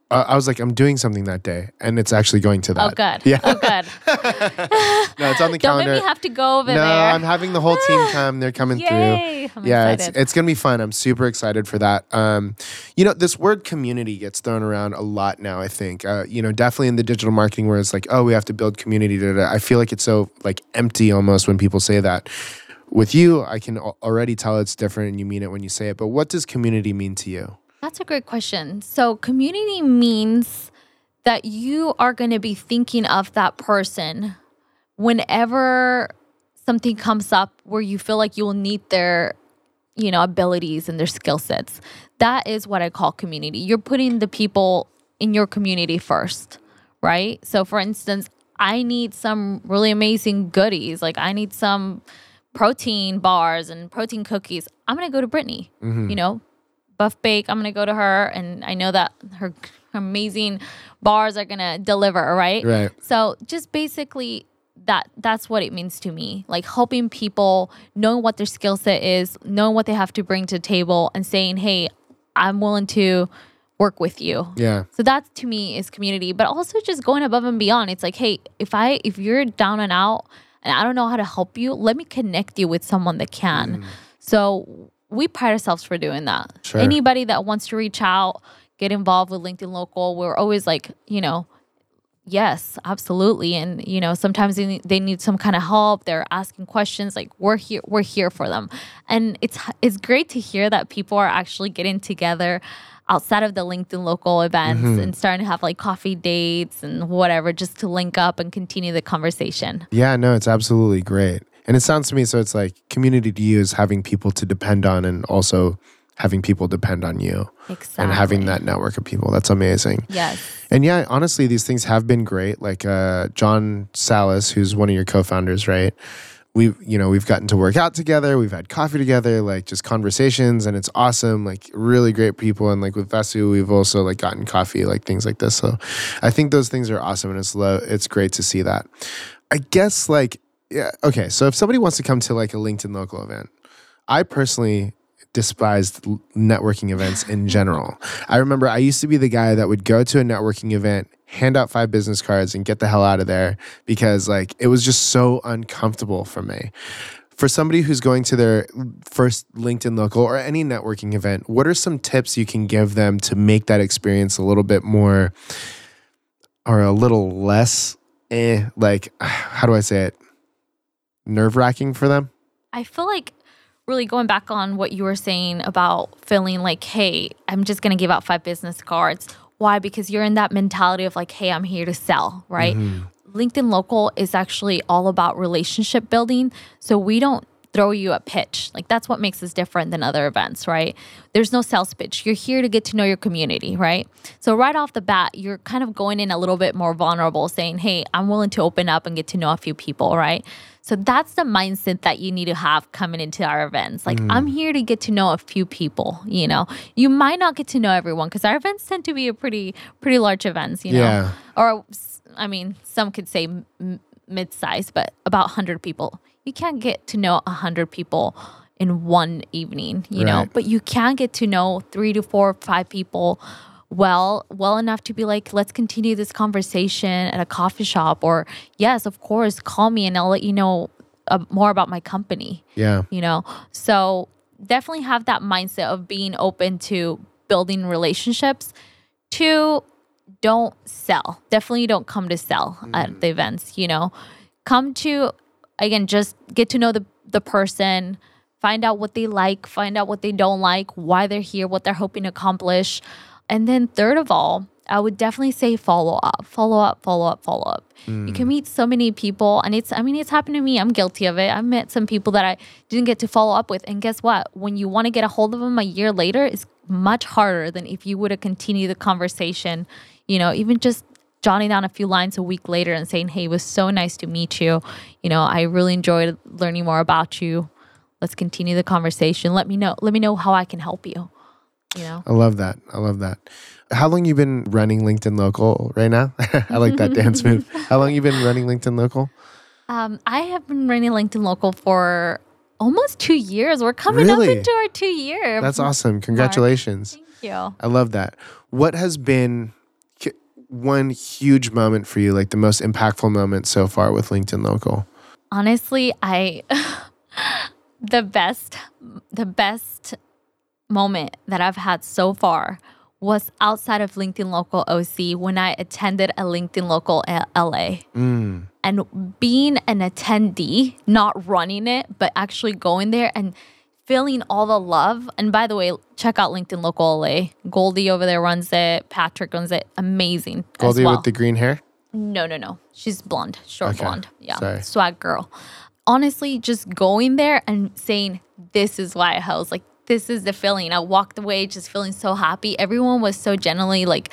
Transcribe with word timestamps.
uh, 0.09 0.23
I 0.27 0.35
was 0.35 0.47
like, 0.47 0.59
I'm 0.59 0.73
doing 0.73 0.95
something 0.95 1.25
that 1.25 1.43
day, 1.43 1.69
and 1.81 1.99
it's 1.99 2.13
actually 2.13 2.39
going 2.39 2.61
to 2.61 2.73
that. 2.75 2.91
Oh, 2.91 2.93
good. 2.95 3.25
Yeah. 3.25 3.39
Oh, 3.43 3.55
good. 3.55 3.85
No, 5.19 5.31
it's 5.31 5.41
on 5.41 5.51
the 5.51 5.57
Don't 5.57 5.77
make 5.79 5.85
calendar. 5.87 5.93
me 5.95 5.99
have 6.01 6.21
to 6.21 6.29
go 6.29 6.59
over 6.59 6.71
no, 6.71 6.77
there. 6.77 6.85
No, 6.85 6.93
I'm 6.93 7.23
having 7.23 7.53
the 7.53 7.61
whole 7.61 7.75
team 7.87 8.07
come. 8.11 8.39
They're 8.39 8.51
coming 8.51 8.77
Yay. 8.77 9.47
through. 9.47 9.61
I'm 9.61 9.67
yeah, 9.67 9.89
excited. 9.89 10.09
it's 10.09 10.17
it's 10.17 10.33
gonna 10.33 10.45
be 10.45 10.53
fun. 10.53 10.79
I'm 10.79 10.91
super 10.91 11.25
excited 11.25 11.67
for 11.67 11.79
that. 11.79 12.05
Um, 12.13 12.55
you 12.95 13.03
know, 13.03 13.13
this 13.13 13.39
word 13.39 13.63
community 13.63 14.17
gets 14.17 14.41
thrown 14.41 14.61
around 14.61 14.93
a 14.93 15.01
lot 15.01 15.39
now. 15.39 15.59
I 15.59 15.67
think, 15.67 16.05
uh, 16.05 16.25
you 16.27 16.43
know, 16.43 16.51
definitely 16.51 16.89
in 16.89 16.97
the 16.97 17.03
digital 17.03 17.31
marketing 17.31 17.67
where 17.67 17.79
it's 17.79 17.93
like, 17.93 18.05
oh, 18.11 18.23
we 18.23 18.33
have 18.33 18.45
to 18.45 18.53
build 18.53 18.77
community. 18.77 19.17
Da, 19.17 19.33
da. 19.33 19.51
I 19.51 19.57
feel 19.57 19.79
like 19.79 19.91
it's 19.91 20.03
so 20.03 20.29
like 20.43 20.61
empty 20.75 21.11
almost 21.11 21.47
when 21.47 21.57
people 21.57 21.79
say 21.79 21.99
that. 21.99 22.29
With 22.89 23.15
you, 23.15 23.43
I 23.43 23.59
can 23.59 23.77
already 23.79 24.35
tell 24.35 24.59
it's 24.59 24.75
different, 24.75 25.09
and 25.09 25.19
you 25.19 25.25
mean 25.25 25.41
it 25.43 25.51
when 25.51 25.63
you 25.63 25.69
say 25.69 25.89
it. 25.89 25.97
But 25.97 26.07
what 26.07 26.29
does 26.29 26.45
community 26.45 26.93
mean 26.93 27.15
to 27.15 27.29
you? 27.29 27.57
That's 27.87 28.01
a 28.01 28.03
great 28.03 28.25
question. 28.25 28.81
So, 28.81 29.15
community 29.15 29.81
means 29.81 30.73
that 31.23 31.45
you 31.45 31.93
are 31.97 32.11
going 32.11 32.31
to 32.31 32.39
be 32.39 32.53
thinking 32.53 33.05
of 33.05 33.31
that 33.31 33.57
person 33.57 34.35
whenever 34.97 36.09
something 36.65 36.97
comes 36.97 37.31
up 37.31 37.61
where 37.63 37.79
you 37.79 37.97
feel 37.97 38.17
like 38.17 38.35
you 38.35 38.43
will 38.43 38.53
need 38.53 38.81
their 38.89 39.35
you 39.95 40.11
know 40.11 40.21
abilities 40.21 40.89
and 40.89 40.99
their 40.99 41.07
skill 41.07 41.37
sets. 41.37 41.79
That 42.19 42.45
is 42.45 42.67
what 42.67 42.81
i 42.81 42.89
call 42.89 43.13
community. 43.13 43.59
You're 43.59 43.77
putting 43.77 44.19
the 44.19 44.27
people 44.27 44.89
in 45.21 45.33
your 45.33 45.47
community 45.47 45.97
first 45.97 46.59
right? 47.01 47.39
So 47.45 47.63
for 47.63 47.79
instance 47.79 48.27
i 48.59 48.83
need 48.83 49.13
some 49.13 49.61
really 49.63 49.91
amazing 49.91 50.49
goodies. 50.49 51.01
Like 51.01 51.17
i 51.17 51.31
need 51.31 51.53
some 51.53 52.01
protein 52.53 53.19
bars 53.19 53.69
and 53.69 53.89
protein 53.89 54.25
cookies. 54.25 54.67
I'm 54.89 54.97
gonna 54.97 55.09
go 55.09 55.21
to 55.21 55.27
brittany 55.27 55.71
mm-hmm. 55.81 56.09
you 56.09 56.17
know 56.17 56.41
buff 56.97 57.21
bake 57.21 57.45
i'm 57.49 57.57
gonna 57.57 57.71
go 57.71 57.85
to 57.85 57.93
her 57.93 58.25
and 58.27 58.63
i 58.65 58.73
know 58.73 58.91
that 58.91 59.11
her 59.39 59.53
amazing 59.93 60.59
bars 61.01 61.37
are 61.37 61.45
gonna 61.45 61.77
deliver 61.79 62.35
right 62.35 62.65
Right. 62.65 62.91
so 63.03 63.35
just 63.45 63.71
basically 63.71 64.45
that 64.85 65.09
that's 65.17 65.49
what 65.49 65.63
it 65.63 65.73
means 65.73 65.99
to 66.01 66.11
me 66.11 66.45
like 66.47 66.65
helping 66.65 67.09
people 67.09 67.71
knowing 67.95 68.23
what 68.23 68.37
their 68.37 68.45
skill 68.45 68.77
set 68.77 69.03
is 69.03 69.37
knowing 69.43 69.75
what 69.75 69.85
they 69.85 69.93
have 69.93 70.13
to 70.13 70.23
bring 70.23 70.45
to 70.47 70.55
the 70.55 70.59
table 70.59 71.11
and 71.15 71.25
saying 71.25 71.57
hey 71.57 71.89
i'm 72.35 72.59
willing 72.61 72.87
to 72.87 73.27
work 73.79 73.99
with 73.99 74.19
you 74.21 74.47
Yeah. 74.55 74.85
so 74.91 75.03
that 75.03 75.33
to 75.35 75.45
me 75.45 75.77
is 75.77 75.91
community, 75.91 76.33
but 76.33 76.47
also 76.47 76.79
just 76.81 77.03
going 77.03 77.21
above 77.21 77.43
and 77.43 77.59
beyond. 77.59 77.91
It's 77.91 78.01
like, 78.01 78.15
hey, 78.15 78.39
if 78.57 78.73
I 78.73 78.99
if 79.03 79.19
you're 79.19 79.45
down 79.45 79.79
and 79.79 79.91
out 79.91 80.25
and 80.63 80.75
I 80.75 80.81
don't 80.83 80.95
know 80.95 81.07
how 81.07 81.15
to 81.17 81.23
help 81.23 81.59
you, 81.59 81.75
let 81.75 81.95
me 81.95 82.03
connect 82.03 82.57
you 82.57 82.67
with 82.67 82.83
someone 82.83 83.19
that 83.19 83.29
can. 83.29 83.83
Mm. 83.83 83.85
So 84.17 84.89
we 85.09 85.27
pride 85.27 85.51
ourselves 85.51 85.83
for 85.83 85.97
doing 85.97 86.25
that. 86.25 86.51
Sure. 86.63 86.81
Anybody 86.81 87.25
that 87.25 87.45
wants 87.45 87.67
to 87.67 87.75
reach 87.75 88.01
out, 88.01 88.41
get 88.77 88.91
involved 88.91 89.31
with 89.31 89.41
LinkedIn 89.41 89.71
Local, 89.71 90.15
we're 90.15 90.35
always 90.35 90.67
like, 90.67 90.91
you 91.07 91.21
know, 91.21 91.47
yes, 92.25 92.77
absolutely. 92.85 93.55
And 93.55 93.85
you 93.87 94.01
know, 94.01 94.13
sometimes 94.13 94.57
they 94.57 94.65
need, 94.65 94.83
they 94.83 94.99
need 94.99 95.21
some 95.21 95.37
kind 95.37 95.55
of 95.55 95.63
help. 95.63 96.05
They're 96.05 96.25
asking 96.29 96.65
questions. 96.65 97.15
Like 97.15 97.29
we're 97.39 97.57
here, 97.57 97.81
we're 97.85 98.03
here 98.03 98.29
for 98.29 98.47
them. 98.47 98.69
And 99.07 99.37
it's 99.41 99.57
it's 99.81 99.97
great 99.97 100.29
to 100.29 100.39
hear 100.39 100.69
that 100.69 100.89
people 100.89 101.17
are 101.17 101.27
actually 101.27 101.69
getting 101.69 101.99
together 101.99 102.61
outside 103.09 103.43
of 103.43 103.55
the 103.55 103.61
LinkedIn 103.61 104.03
local 104.03 104.41
events 104.41 104.81
mm-hmm. 104.81 104.99
and 104.99 105.15
starting 105.15 105.45
to 105.45 105.49
have 105.49 105.63
like 105.63 105.77
coffee 105.77 106.15
dates 106.15 106.83
and 106.83 107.09
whatever, 107.09 107.53
just 107.53 107.79
to 107.79 107.87
link 107.87 108.17
up 108.17 108.39
and 108.39 108.51
continue 108.51 108.91
the 108.91 109.01
conversation. 109.01 109.87
Yeah, 109.91 110.17
no, 110.17 110.35
it's 110.35 110.47
absolutely 110.47 111.01
great. 111.01 111.43
And 111.67 111.75
it 111.75 111.81
sounds 111.81 112.07
to 112.09 112.15
me 112.15 112.23
so 112.25 112.39
it's 112.39 112.55
like 112.55 112.75
community 112.89 113.31
to 113.31 113.41
you 113.41 113.59
is 113.59 113.73
having 113.73 114.01
people 114.03 114.31
to 114.31 114.45
depend 114.45 114.85
on 114.85 115.03
and 115.05 115.25
also 115.25 115.77
having 116.15 116.41
people 116.41 116.67
depend 116.67 117.03
on 117.03 117.19
you 117.19 117.47
Exactly. 117.69 118.03
and 118.03 118.11
having 118.13 118.45
that 118.45 118.63
network 118.63 118.97
of 118.97 119.03
people. 119.03 119.29
That's 119.31 119.49
amazing. 119.51 120.05
Yes. 120.09 120.39
And 120.71 120.83
yeah, 120.83 121.05
honestly, 121.09 121.45
these 121.45 121.63
things 121.65 121.83
have 121.83 122.07
been 122.07 122.23
great. 122.23 122.59
Like 122.61 122.85
uh, 122.85 123.27
John 123.35 123.87
Salas, 123.93 124.49
who's 124.49 124.75
one 124.75 124.89
of 124.89 124.95
your 124.95 125.05
co-founders, 125.05 125.67
right? 125.67 125.93
We've 126.55 126.75
you 126.81 126.97
know 126.97 127.09
we've 127.09 127.25
gotten 127.27 127.45
to 127.49 127.57
work 127.57 127.75
out 127.75 127.93
together. 127.93 128.39
We've 128.39 128.49
had 128.51 128.67
coffee 128.67 128.97
together, 128.97 129.41
like 129.43 129.67
just 129.67 129.83
conversations, 129.83 130.65
and 130.65 130.75
it's 130.75 130.89
awesome. 130.95 131.45
Like 131.45 131.69
really 131.71 132.11
great 132.11 132.37
people. 132.37 132.71
And 132.71 132.81
like 132.81 132.95
with 132.95 133.11
Vesu, 133.11 133.51
we've 133.51 133.69
also 133.69 134.01
like 134.01 134.17
gotten 134.17 134.43
coffee, 134.45 134.83
like 134.85 135.03
things 135.05 135.23
like 135.23 135.37
this. 135.37 135.55
So 135.55 135.77
I 136.23 136.31
think 136.31 136.49
those 136.51 136.67
things 136.67 136.89
are 136.89 136.99
awesome, 136.99 137.29
and 137.29 137.37
it's 137.37 137.53
lo- 137.53 137.79
it's 137.83 138.07
great 138.07 138.31
to 138.33 138.43
see 138.43 138.63
that. 138.63 138.87
I 139.51 139.59
guess 139.59 140.09
like 140.09 140.41
yeah, 140.69 140.91
okay. 141.03 141.29
So 141.29 141.47
if 141.47 141.55
somebody 141.55 141.79
wants 141.79 141.97
to 141.97 142.03
come 142.03 142.19
to 142.21 142.33
like 142.33 142.53
a 142.53 142.57
LinkedIn 142.57 142.93
local 142.93 143.23
event, 143.23 143.49
I 144.07 144.23
personally 144.23 144.93
despised 145.33 146.03
networking 146.35 146.91
events 146.91 147.23
in 147.29 147.47
general. 147.57 147.97
I 148.27 148.37
remember 148.37 148.67
I 148.67 148.77
used 148.77 149.01
to 149.01 149.07
be 149.07 149.17
the 149.17 149.29
guy 149.29 149.55
that 149.55 149.67
would 149.67 149.83
go 149.83 150.03
to 150.03 150.19
a 150.19 150.23
networking 150.23 150.73
event 150.73 151.09
hand 151.27 151.57
out 151.57 151.69
five 151.69 151.91
business 151.91 152.21
cards 152.21 152.55
and 152.55 152.63
get 152.65 152.79
the 152.79 152.87
hell 152.87 153.03
out 153.03 153.19
of 153.19 153.27
there 153.27 153.57
because 153.85 154.29
like 154.29 154.55
it 154.59 154.67
was 154.67 154.83
just 154.83 155.03
so 155.09 155.41
uncomfortable 155.43 156.25
for 156.25 156.41
me. 156.41 156.71
For 157.29 157.47
somebody 157.47 157.81
who's 157.81 157.99
going 157.99 158.23
to 158.23 158.35
their 158.35 158.65
first 159.07 159.45
LinkedIn 159.53 159.95
local 159.95 160.23
or 160.23 160.37
any 160.37 160.63
networking 160.63 161.13
event, 161.13 161.47
what 161.47 161.67
are 161.67 161.75
some 161.75 161.99
tips 161.99 162.35
you 162.35 162.47
can 162.47 162.65
give 162.65 162.95
them 162.95 163.19
to 163.19 163.35
make 163.35 163.67
that 163.67 163.79
experience 163.79 164.39
a 164.39 164.43
little 164.43 164.63
bit 164.63 164.83
more 164.83 165.33
or 166.65 166.81
a 166.81 166.91
little 166.91 167.29
less 167.29 167.95
eh 168.31 168.69
like 168.75 169.13
how 169.21 169.67
do 169.67 169.75
I 169.75 169.81
say 169.81 170.05
it? 170.05 170.15
Nerve 171.27 171.55
wracking 171.55 171.93
for 171.93 172.07
them? 172.07 172.31
I 172.73 172.83
feel 172.83 173.05
like 173.05 173.33
really 173.87 174.05
going 174.05 174.27
back 174.27 174.51
on 174.51 174.77
what 174.77 174.91
you 174.91 175.03
were 175.03 175.15
saying 175.15 175.61
about 175.63 176.23
feeling 176.25 176.59
like, 176.61 176.83
hey, 176.83 177.29
I'm 177.47 177.63
just 177.63 177.81
going 177.81 177.95
to 177.95 177.99
give 177.99 178.11
out 178.11 178.23
five 178.23 178.43
business 178.43 178.81
cards. 178.81 179.27
Why? 179.57 179.79
Because 179.79 180.09
you're 180.09 180.23
in 180.23 180.35
that 180.35 180.51
mentality 180.51 181.05
of 181.05 181.15
like, 181.15 181.31
hey, 181.31 181.51
I'm 181.51 181.63
here 181.63 181.85
to 181.85 181.93
sell, 181.93 182.45
right? 182.49 182.75
Mm-hmm. 182.75 183.37
LinkedIn 183.37 183.71
Local 183.71 184.11
is 184.15 184.35
actually 184.35 184.81
all 184.89 185.07
about 185.07 185.37
relationship 185.37 186.09
building. 186.09 186.51
So 186.79 186.97
we 186.97 187.19
don't 187.19 187.47
throw 187.73 187.91
you 187.91 188.11
a 188.13 188.19
pitch. 188.19 188.71
Like 188.73 188.87
that's 188.87 189.07
what 189.07 189.19
makes 189.19 189.43
us 189.43 189.53
different 189.53 189.91
than 189.91 190.01
other 190.01 190.25
events, 190.25 190.67
right? 190.67 190.95
There's 191.33 191.53
no 191.53 191.61
sales 191.61 191.93
pitch. 191.93 192.25
You're 192.25 192.35
here 192.35 192.61
to 192.61 192.69
get 192.69 192.83
to 192.85 192.95
know 192.95 193.03
your 193.03 193.17
community, 193.17 193.75
right? 193.75 194.07
So 194.39 194.55
right 194.55 194.75
off 194.75 194.93
the 194.93 195.01
bat, 195.01 195.35
you're 195.35 195.59
kind 195.59 195.83
of 195.83 195.93
going 195.93 196.19
in 196.19 196.31
a 196.31 196.37
little 196.37 196.57
bit 196.57 196.73
more 196.73 196.93
vulnerable, 196.93 197.47
saying, 197.49 197.79
"Hey, 197.79 198.03
I'm 198.13 198.29
willing 198.29 198.49
to 198.51 198.61
open 198.61 198.89
up 198.89 199.05
and 199.05 199.15
get 199.15 199.27
to 199.27 199.37
know 199.37 199.51
a 199.51 199.57
few 199.57 199.75
people," 199.75 200.17
right? 200.17 200.43
So 200.87 200.95
that's 200.95 201.33
the 201.33 201.41
mindset 201.41 202.03
that 202.03 202.19
you 202.19 202.31
need 202.31 202.45
to 202.45 202.55
have 202.55 202.89
coming 202.93 203.19
into 203.19 203.43
our 203.43 203.67
events. 203.67 204.05
Like 204.05 204.19
mm. 204.19 204.27
I'm 204.29 204.47
here 204.47 204.71
to 204.71 204.81
get 204.81 205.01
to 205.01 205.11
know 205.11 205.33
a 205.33 205.37
few 205.37 205.65
people, 205.65 206.21
you 206.25 206.47
know. 206.47 206.65
You 206.95 207.09
might 207.09 207.39
not 207.39 207.55
get 207.55 207.67
to 207.67 207.79
know 207.81 207.91
everyone 207.91 208.29
because 208.29 208.45
our 208.45 208.55
events 208.55 208.85
tend 208.85 209.03
to 209.03 209.13
be 209.13 209.27
a 209.27 209.33
pretty 209.33 209.75
pretty 209.99 210.17
large 210.17 210.45
events, 210.45 210.85
you 210.85 210.93
know. 210.93 210.99
Yeah. 210.99 211.31
Or 211.57 211.83
I 212.37 212.47
mean, 212.47 212.77
some 212.83 213.11
could 213.11 213.27
say 213.27 213.49
m- 213.81 213.99
mid-size, 214.29 214.89
but 214.89 215.13
about 215.25 215.47
100 215.47 215.81
people. 215.81 216.21
You 216.45 216.53
can't 216.53 216.79
get 216.79 217.05
to 217.07 217.17
know 217.17 217.41
100 217.45 217.91
people 217.91 218.33
in 218.79 219.03
one 219.03 219.43
evening, 219.51 220.05
you 220.09 220.23
know, 220.23 220.47
but 220.53 220.63
you 220.63 220.79
can 220.79 221.15
get 221.15 221.33
to 221.33 221.47
know 221.47 221.81
3 221.91 222.13
to 222.13 222.23
4 222.23 222.49
or 222.49 222.53
5 222.53 222.87
people 222.87 223.41
well 223.89 224.45
well 224.49 224.77
enough 224.77 225.01
to 225.03 225.13
be 225.13 225.23
like 225.23 225.53
let's 225.53 225.71
continue 225.71 226.15
this 226.15 226.31
conversation 226.31 227.09
at 227.09 227.39
a 227.39 227.45
coffee 227.45 227.85
shop 227.85 228.23
or 228.23 228.45
yes 228.77 229.05
of 229.05 229.19
course 229.21 229.59
call 229.61 229.89
me 229.89 230.05
and 230.05 230.17
I'll 230.17 230.27
let 230.29 230.43
you 230.43 230.51
know 230.53 230.89
uh, 231.29 231.39
more 231.49 231.69
about 231.69 231.89
my 231.89 231.99
company 231.99 232.63
Yeah. 232.75 233.03
you 233.09 233.21
know? 233.21 233.43
So 233.71 234.27
definitely 234.65 235.03
have 235.03 235.25
that 235.25 235.41
mindset 235.41 235.85
of 235.87 236.07
being 236.07 236.35
open 236.37 236.79
to 236.79 237.19
building 237.47 237.85
relationships. 237.85 238.73
To 239.31 239.83
don't 240.41 240.73
sell. 240.85 241.41
Definitely 241.49 241.87
don't 241.87 242.07
come 242.07 242.29
to 242.29 242.37
sell 242.37 242.77
at 242.93 243.19
the 243.21 243.27
events 243.27 243.77
you 243.77 243.87
know? 243.87 244.11
Come 244.65 244.93
to 244.95 245.31
again 245.79 246.07
just 246.07 246.35
get 246.53 246.69
to 246.69 246.77
know 246.77 246.91
the 246.91 247.05
the 247.25 247.41
person 247.41 248.17
find 248.61 248.83
out 248.83 248.97
what 248.99 249.13
they 249.13 249.27
like 249.27 249.67
find 249.67 249.97
out 249.97 250.07
what 250.07 250.21
they 250.21 250.31
don't 250.31 250.61
like 250.61 250.91
why 250.95 251.27
they're 251.27 251.41
here 251.41 251.67
what 251.67 251.83
they're 251.83 251.93
hoping 251.93 252.23
to 252.23 252.29
accomplish 252.29 253.01
and 253.49 253.67
then 253.67 253.87
third 253.87 254.17
of 254.17 254.31
all 254.31 254.67
i 254.89 254.99
would 254.99 255.17
definitely 255.17 255.51
say 255.51 255.75
follow 255.75 256.19
up 256.23 256.45
follow 256.45 256.79
up 256.79 257.01
follow 257.03 257.25
up 257.25 257.43
follow 257.43 257.63
up. 257.63 257.83
You 258.05 258.31
can 258.31 258.45
mm. 258.45 258.49
meet 258.49 258.67
so 258.67 258.87
many 258.87 259.11
people 259.11 259.61
and 259.61 259.75
it's 259.75 259.91
i 259.91 260.01
mean 260.01 260.15
it's 260.15 260.29
happened 260.29 260.55
to 260.55 260.61
me. 260.61 260.79
I'm 260.79 260.89
guilty 260.89 261.25
of 261.25 261.37
it. 261.37 261.51
I've 261.51 261.65
met 261.65 261.91
some 261.91 262.07
people 262.07 262.31
that 262.33 262.45
i 262.45 262.57
didn't 262.89 263.05
get 263.05 263.19
to 263.19 263.27
follow 263.27 263.55
up 263.55 263.69
with 263.69 263.83
and 263.87 264.01
guess 264.01 264.23
what? 264.23 264.49
When 264.53 264.77
you 264.77 264.87
want 264.87 265.05
to 265.05 265.11
get 265.11 265.23
a 265.23 265.27
hold 265.27 265.53
of 265.53 265.59
them 265.59 265.77
a 265.77 265.83
year 265.83 266.11
later 266.11 266.45
it's 266.45 266.65
much 266.87 267.25
harder 267.25 267.69
than 267.69 267.85
if 267.85 268.05
you 268.05 268.17
would 268.17 268.31
have 268.31 268.39
continued 268.39 268.89
the 268.89 268.95
conversation 268.95 269.85
you 270.25 270.39
know 270.39 270.53
even 270.53 270.79
just 270.79 271.03
jotting 271.41 271.69
down 271.69 271.83
a 271.83 271.89
few 271.89 272.07
lines 272.07 272.37
a 272.37 272.41
week 272.41 272.69
later 272.69 272.93
and 272.93 273.07
saying 273.09 273.27
hey 273.29 273.45
it 273.45 273.49
was 273.49 273.63
so 273.63 273.89
nice 273.89 274.15
to 274.17 274.27
meet 274.27 274.61
you. 274.61 274.81
You 275.21 275.29
know 275.29 275.41
i 275.41 275.61
really 275.63 275.93
enjoyed 275.93 276.37
learning 276.45 276.85
more 276.85 276.99
about 276.99 277.41
you. 277.41 277.69
Let's 278.21 278.35
continue 278.35 278.75
the 278.75 278.83
conversation. 278.83 279.53
Let 279.53 279.67
me 279.67 279.75
know 279.75 279.95
let 280.01 280.13
me 280.13 280.19
know 280.19 280.35
how 280.35 280.53
i 280.53 280.65
can 280.65 280.79
help 280.79 281.05
you 281.05 281.29
you 281.97 282.03
know 282.03 282.23
I 282.25 282.31
love 282.31 282.57
that. 282.57 282.77
I 282.93 282.97
love 282.97 283.19
that. 283.19 283.37
How 283.91 284.07
long 284.07 284.25
you 284.25 284.35
been 284.35 284.63
running 284.65 285.01
LinkedIn 285.01 285.37
Local 285.37 285.93
right 285.95 286.09
now? 286.11 286.33
I 286.69 286.77
like 286.77 286.97
that 286.97 287.13
dance 287.13 287.43
move. 287.43 287.67
How 287.89 287.97
long 287.97 288.13
you 288.13 288.21
been 288.21 288.43
running 288.43 288.65
LinkedIn 288.65 288.97
Local? 288.97 289.29
Um, 289.87 290.19
I 290.27 290.41
have 290.41 290.67
been 290.67 290.87
running 290.89 291.11
LinkedIn 291.11 291.41
Local 291.43 291.71
for 291.71 292.41
almost 292.79 293.19
two 293.19 293.35
years. 293.35 293.81
We're 293.81 293.93
coming 293.93 294.27
Really? 294.27 294.49
up 294.49 294.57
into 294.57 294.71
our 294.71 294.87
two 294.89 295.05
year. 295.05 295.61
That's 295.61 295.79
awesome. 295.79 296.19
Congratulations. 296.19 297.13
Thank 297.13 297.43
you. 297.43 297.75
I 297.79 297.87
love 297.87 298.11
that. 298.11 298.35
What 298.71 298.93
has 298.93 299.15
been 299.17 299.71
one 300.69 301.09
huge 301.11 301.71
moment 301.71 302.07
for 302.07 302.19
you, 302.19 302.33
like 302.33 302.49
the 302.49 302.57
most 302.57 302.81
impactful 302.81 303.31
moment 303.31 303.67
so 303.67 303.87
far 303.87 304.11
with 304.11 304.29
LinkedIn 304.29 304.65
Local? 304.65 305.07
Honestly, 305.49 306.13
I 306.21 306.63
the 308.01 308.21
best 308.21 308.77
the 309.31 309.45
best 309.45 310.15
moment 310.89 311.37
that 311.47 311.61
I've 311.61 311.75
had 311.77 312.03
so 312.03 312.33
far 312.33 312.79
was 313.19 313.51
outside 313.59 313.99
of 314.01 314.13
LinkedIn 314.13 314.51
Local 314.51 314.83
OC 314.87 315.39
when 315.39 315.57
I 315.57 315.75
attended 315.79 316.29
a 316.37 316.43
LinkedIn 316.43 316.87
Local 316.87 317.23
LA. 317.27 317.99
Mm. 318.15 318.67
and 318.83 319.39
being 319.39 319.77
an 319.87 319.99
attendee, 319.99 320.95
not 321.07 321.47
running 321.47 321.87
it, 321.87 322.05
but 322.19 322.31
actually 322.35 322.73
going 322.73 323.11
there 323.11 323.31
and 323.35 323.53
feeling 324.05 324.43
all 324.49 324.65
the 324.67 324.79
love. 324.79 325.29
And 325.37 325.51
by 325.51 325.65
the 325.67 325.75
way, 325.75 325.91
check 326.15 326.37
out 326.39 326.51
LinkedIn 326.51 326.81
Local 326.83 327.19
LA. 327.19 327.49
Goldie 327.69 328.09
over 328.09 328.25
there 328.25 328.39
runs 328.39 328.69
it. 328.71 329.09
Patrick 329.09 329.53
runs 329.53 329.71
it. 329.71 329.87
Amazing. 329.97 330.59
as 330.59 330.65
Goldie 330.77 331.03
well. 331.03 331.15
with 331.15 331.23
the 331.23 331.31
green 331.31 331.55
hair? 331.55 331.81
No, 332.13 332.45
no, 332.45 332.55
no. 332.57 332.77
She's 332.93 333.21
blonde, 333.21 333.57
short 333.65 333.95
Okay. 333.95 334.03
blonde. 334.05 334.27
Yeah. 334.39 334.55
Sorry. 334.57 334.81
Swag 334.83 335.19
girl. 335.19 335.51
Honestly, 336.05 336.57
just 336.59 336.87
going 336.89 337.35
there 337.35 337.61
and 337.67 337.91
saying, 337.95 338.39
this 338.73 338.97
is 338.99 339.13
why 339.15 339.43
I 339.45 339.57
was 339.57 339.71
like, 339.71 339.83
this 340.07 340.29
is 340.29 340.43
the 340.43 340.53
feeling. 340.53 340.91
I 340.91 340.99
walked 340.99 341.37
away 341.37 341.67
just 341.67 341.89
feeling 341.89 342.11
so 342.11 342.33
happy. 342.33 342.77
Everyone 342.79 343.21
was 343.21 343.37
so 343.37 343.55
genuinely 343.55 344.05
like 344.05 344.29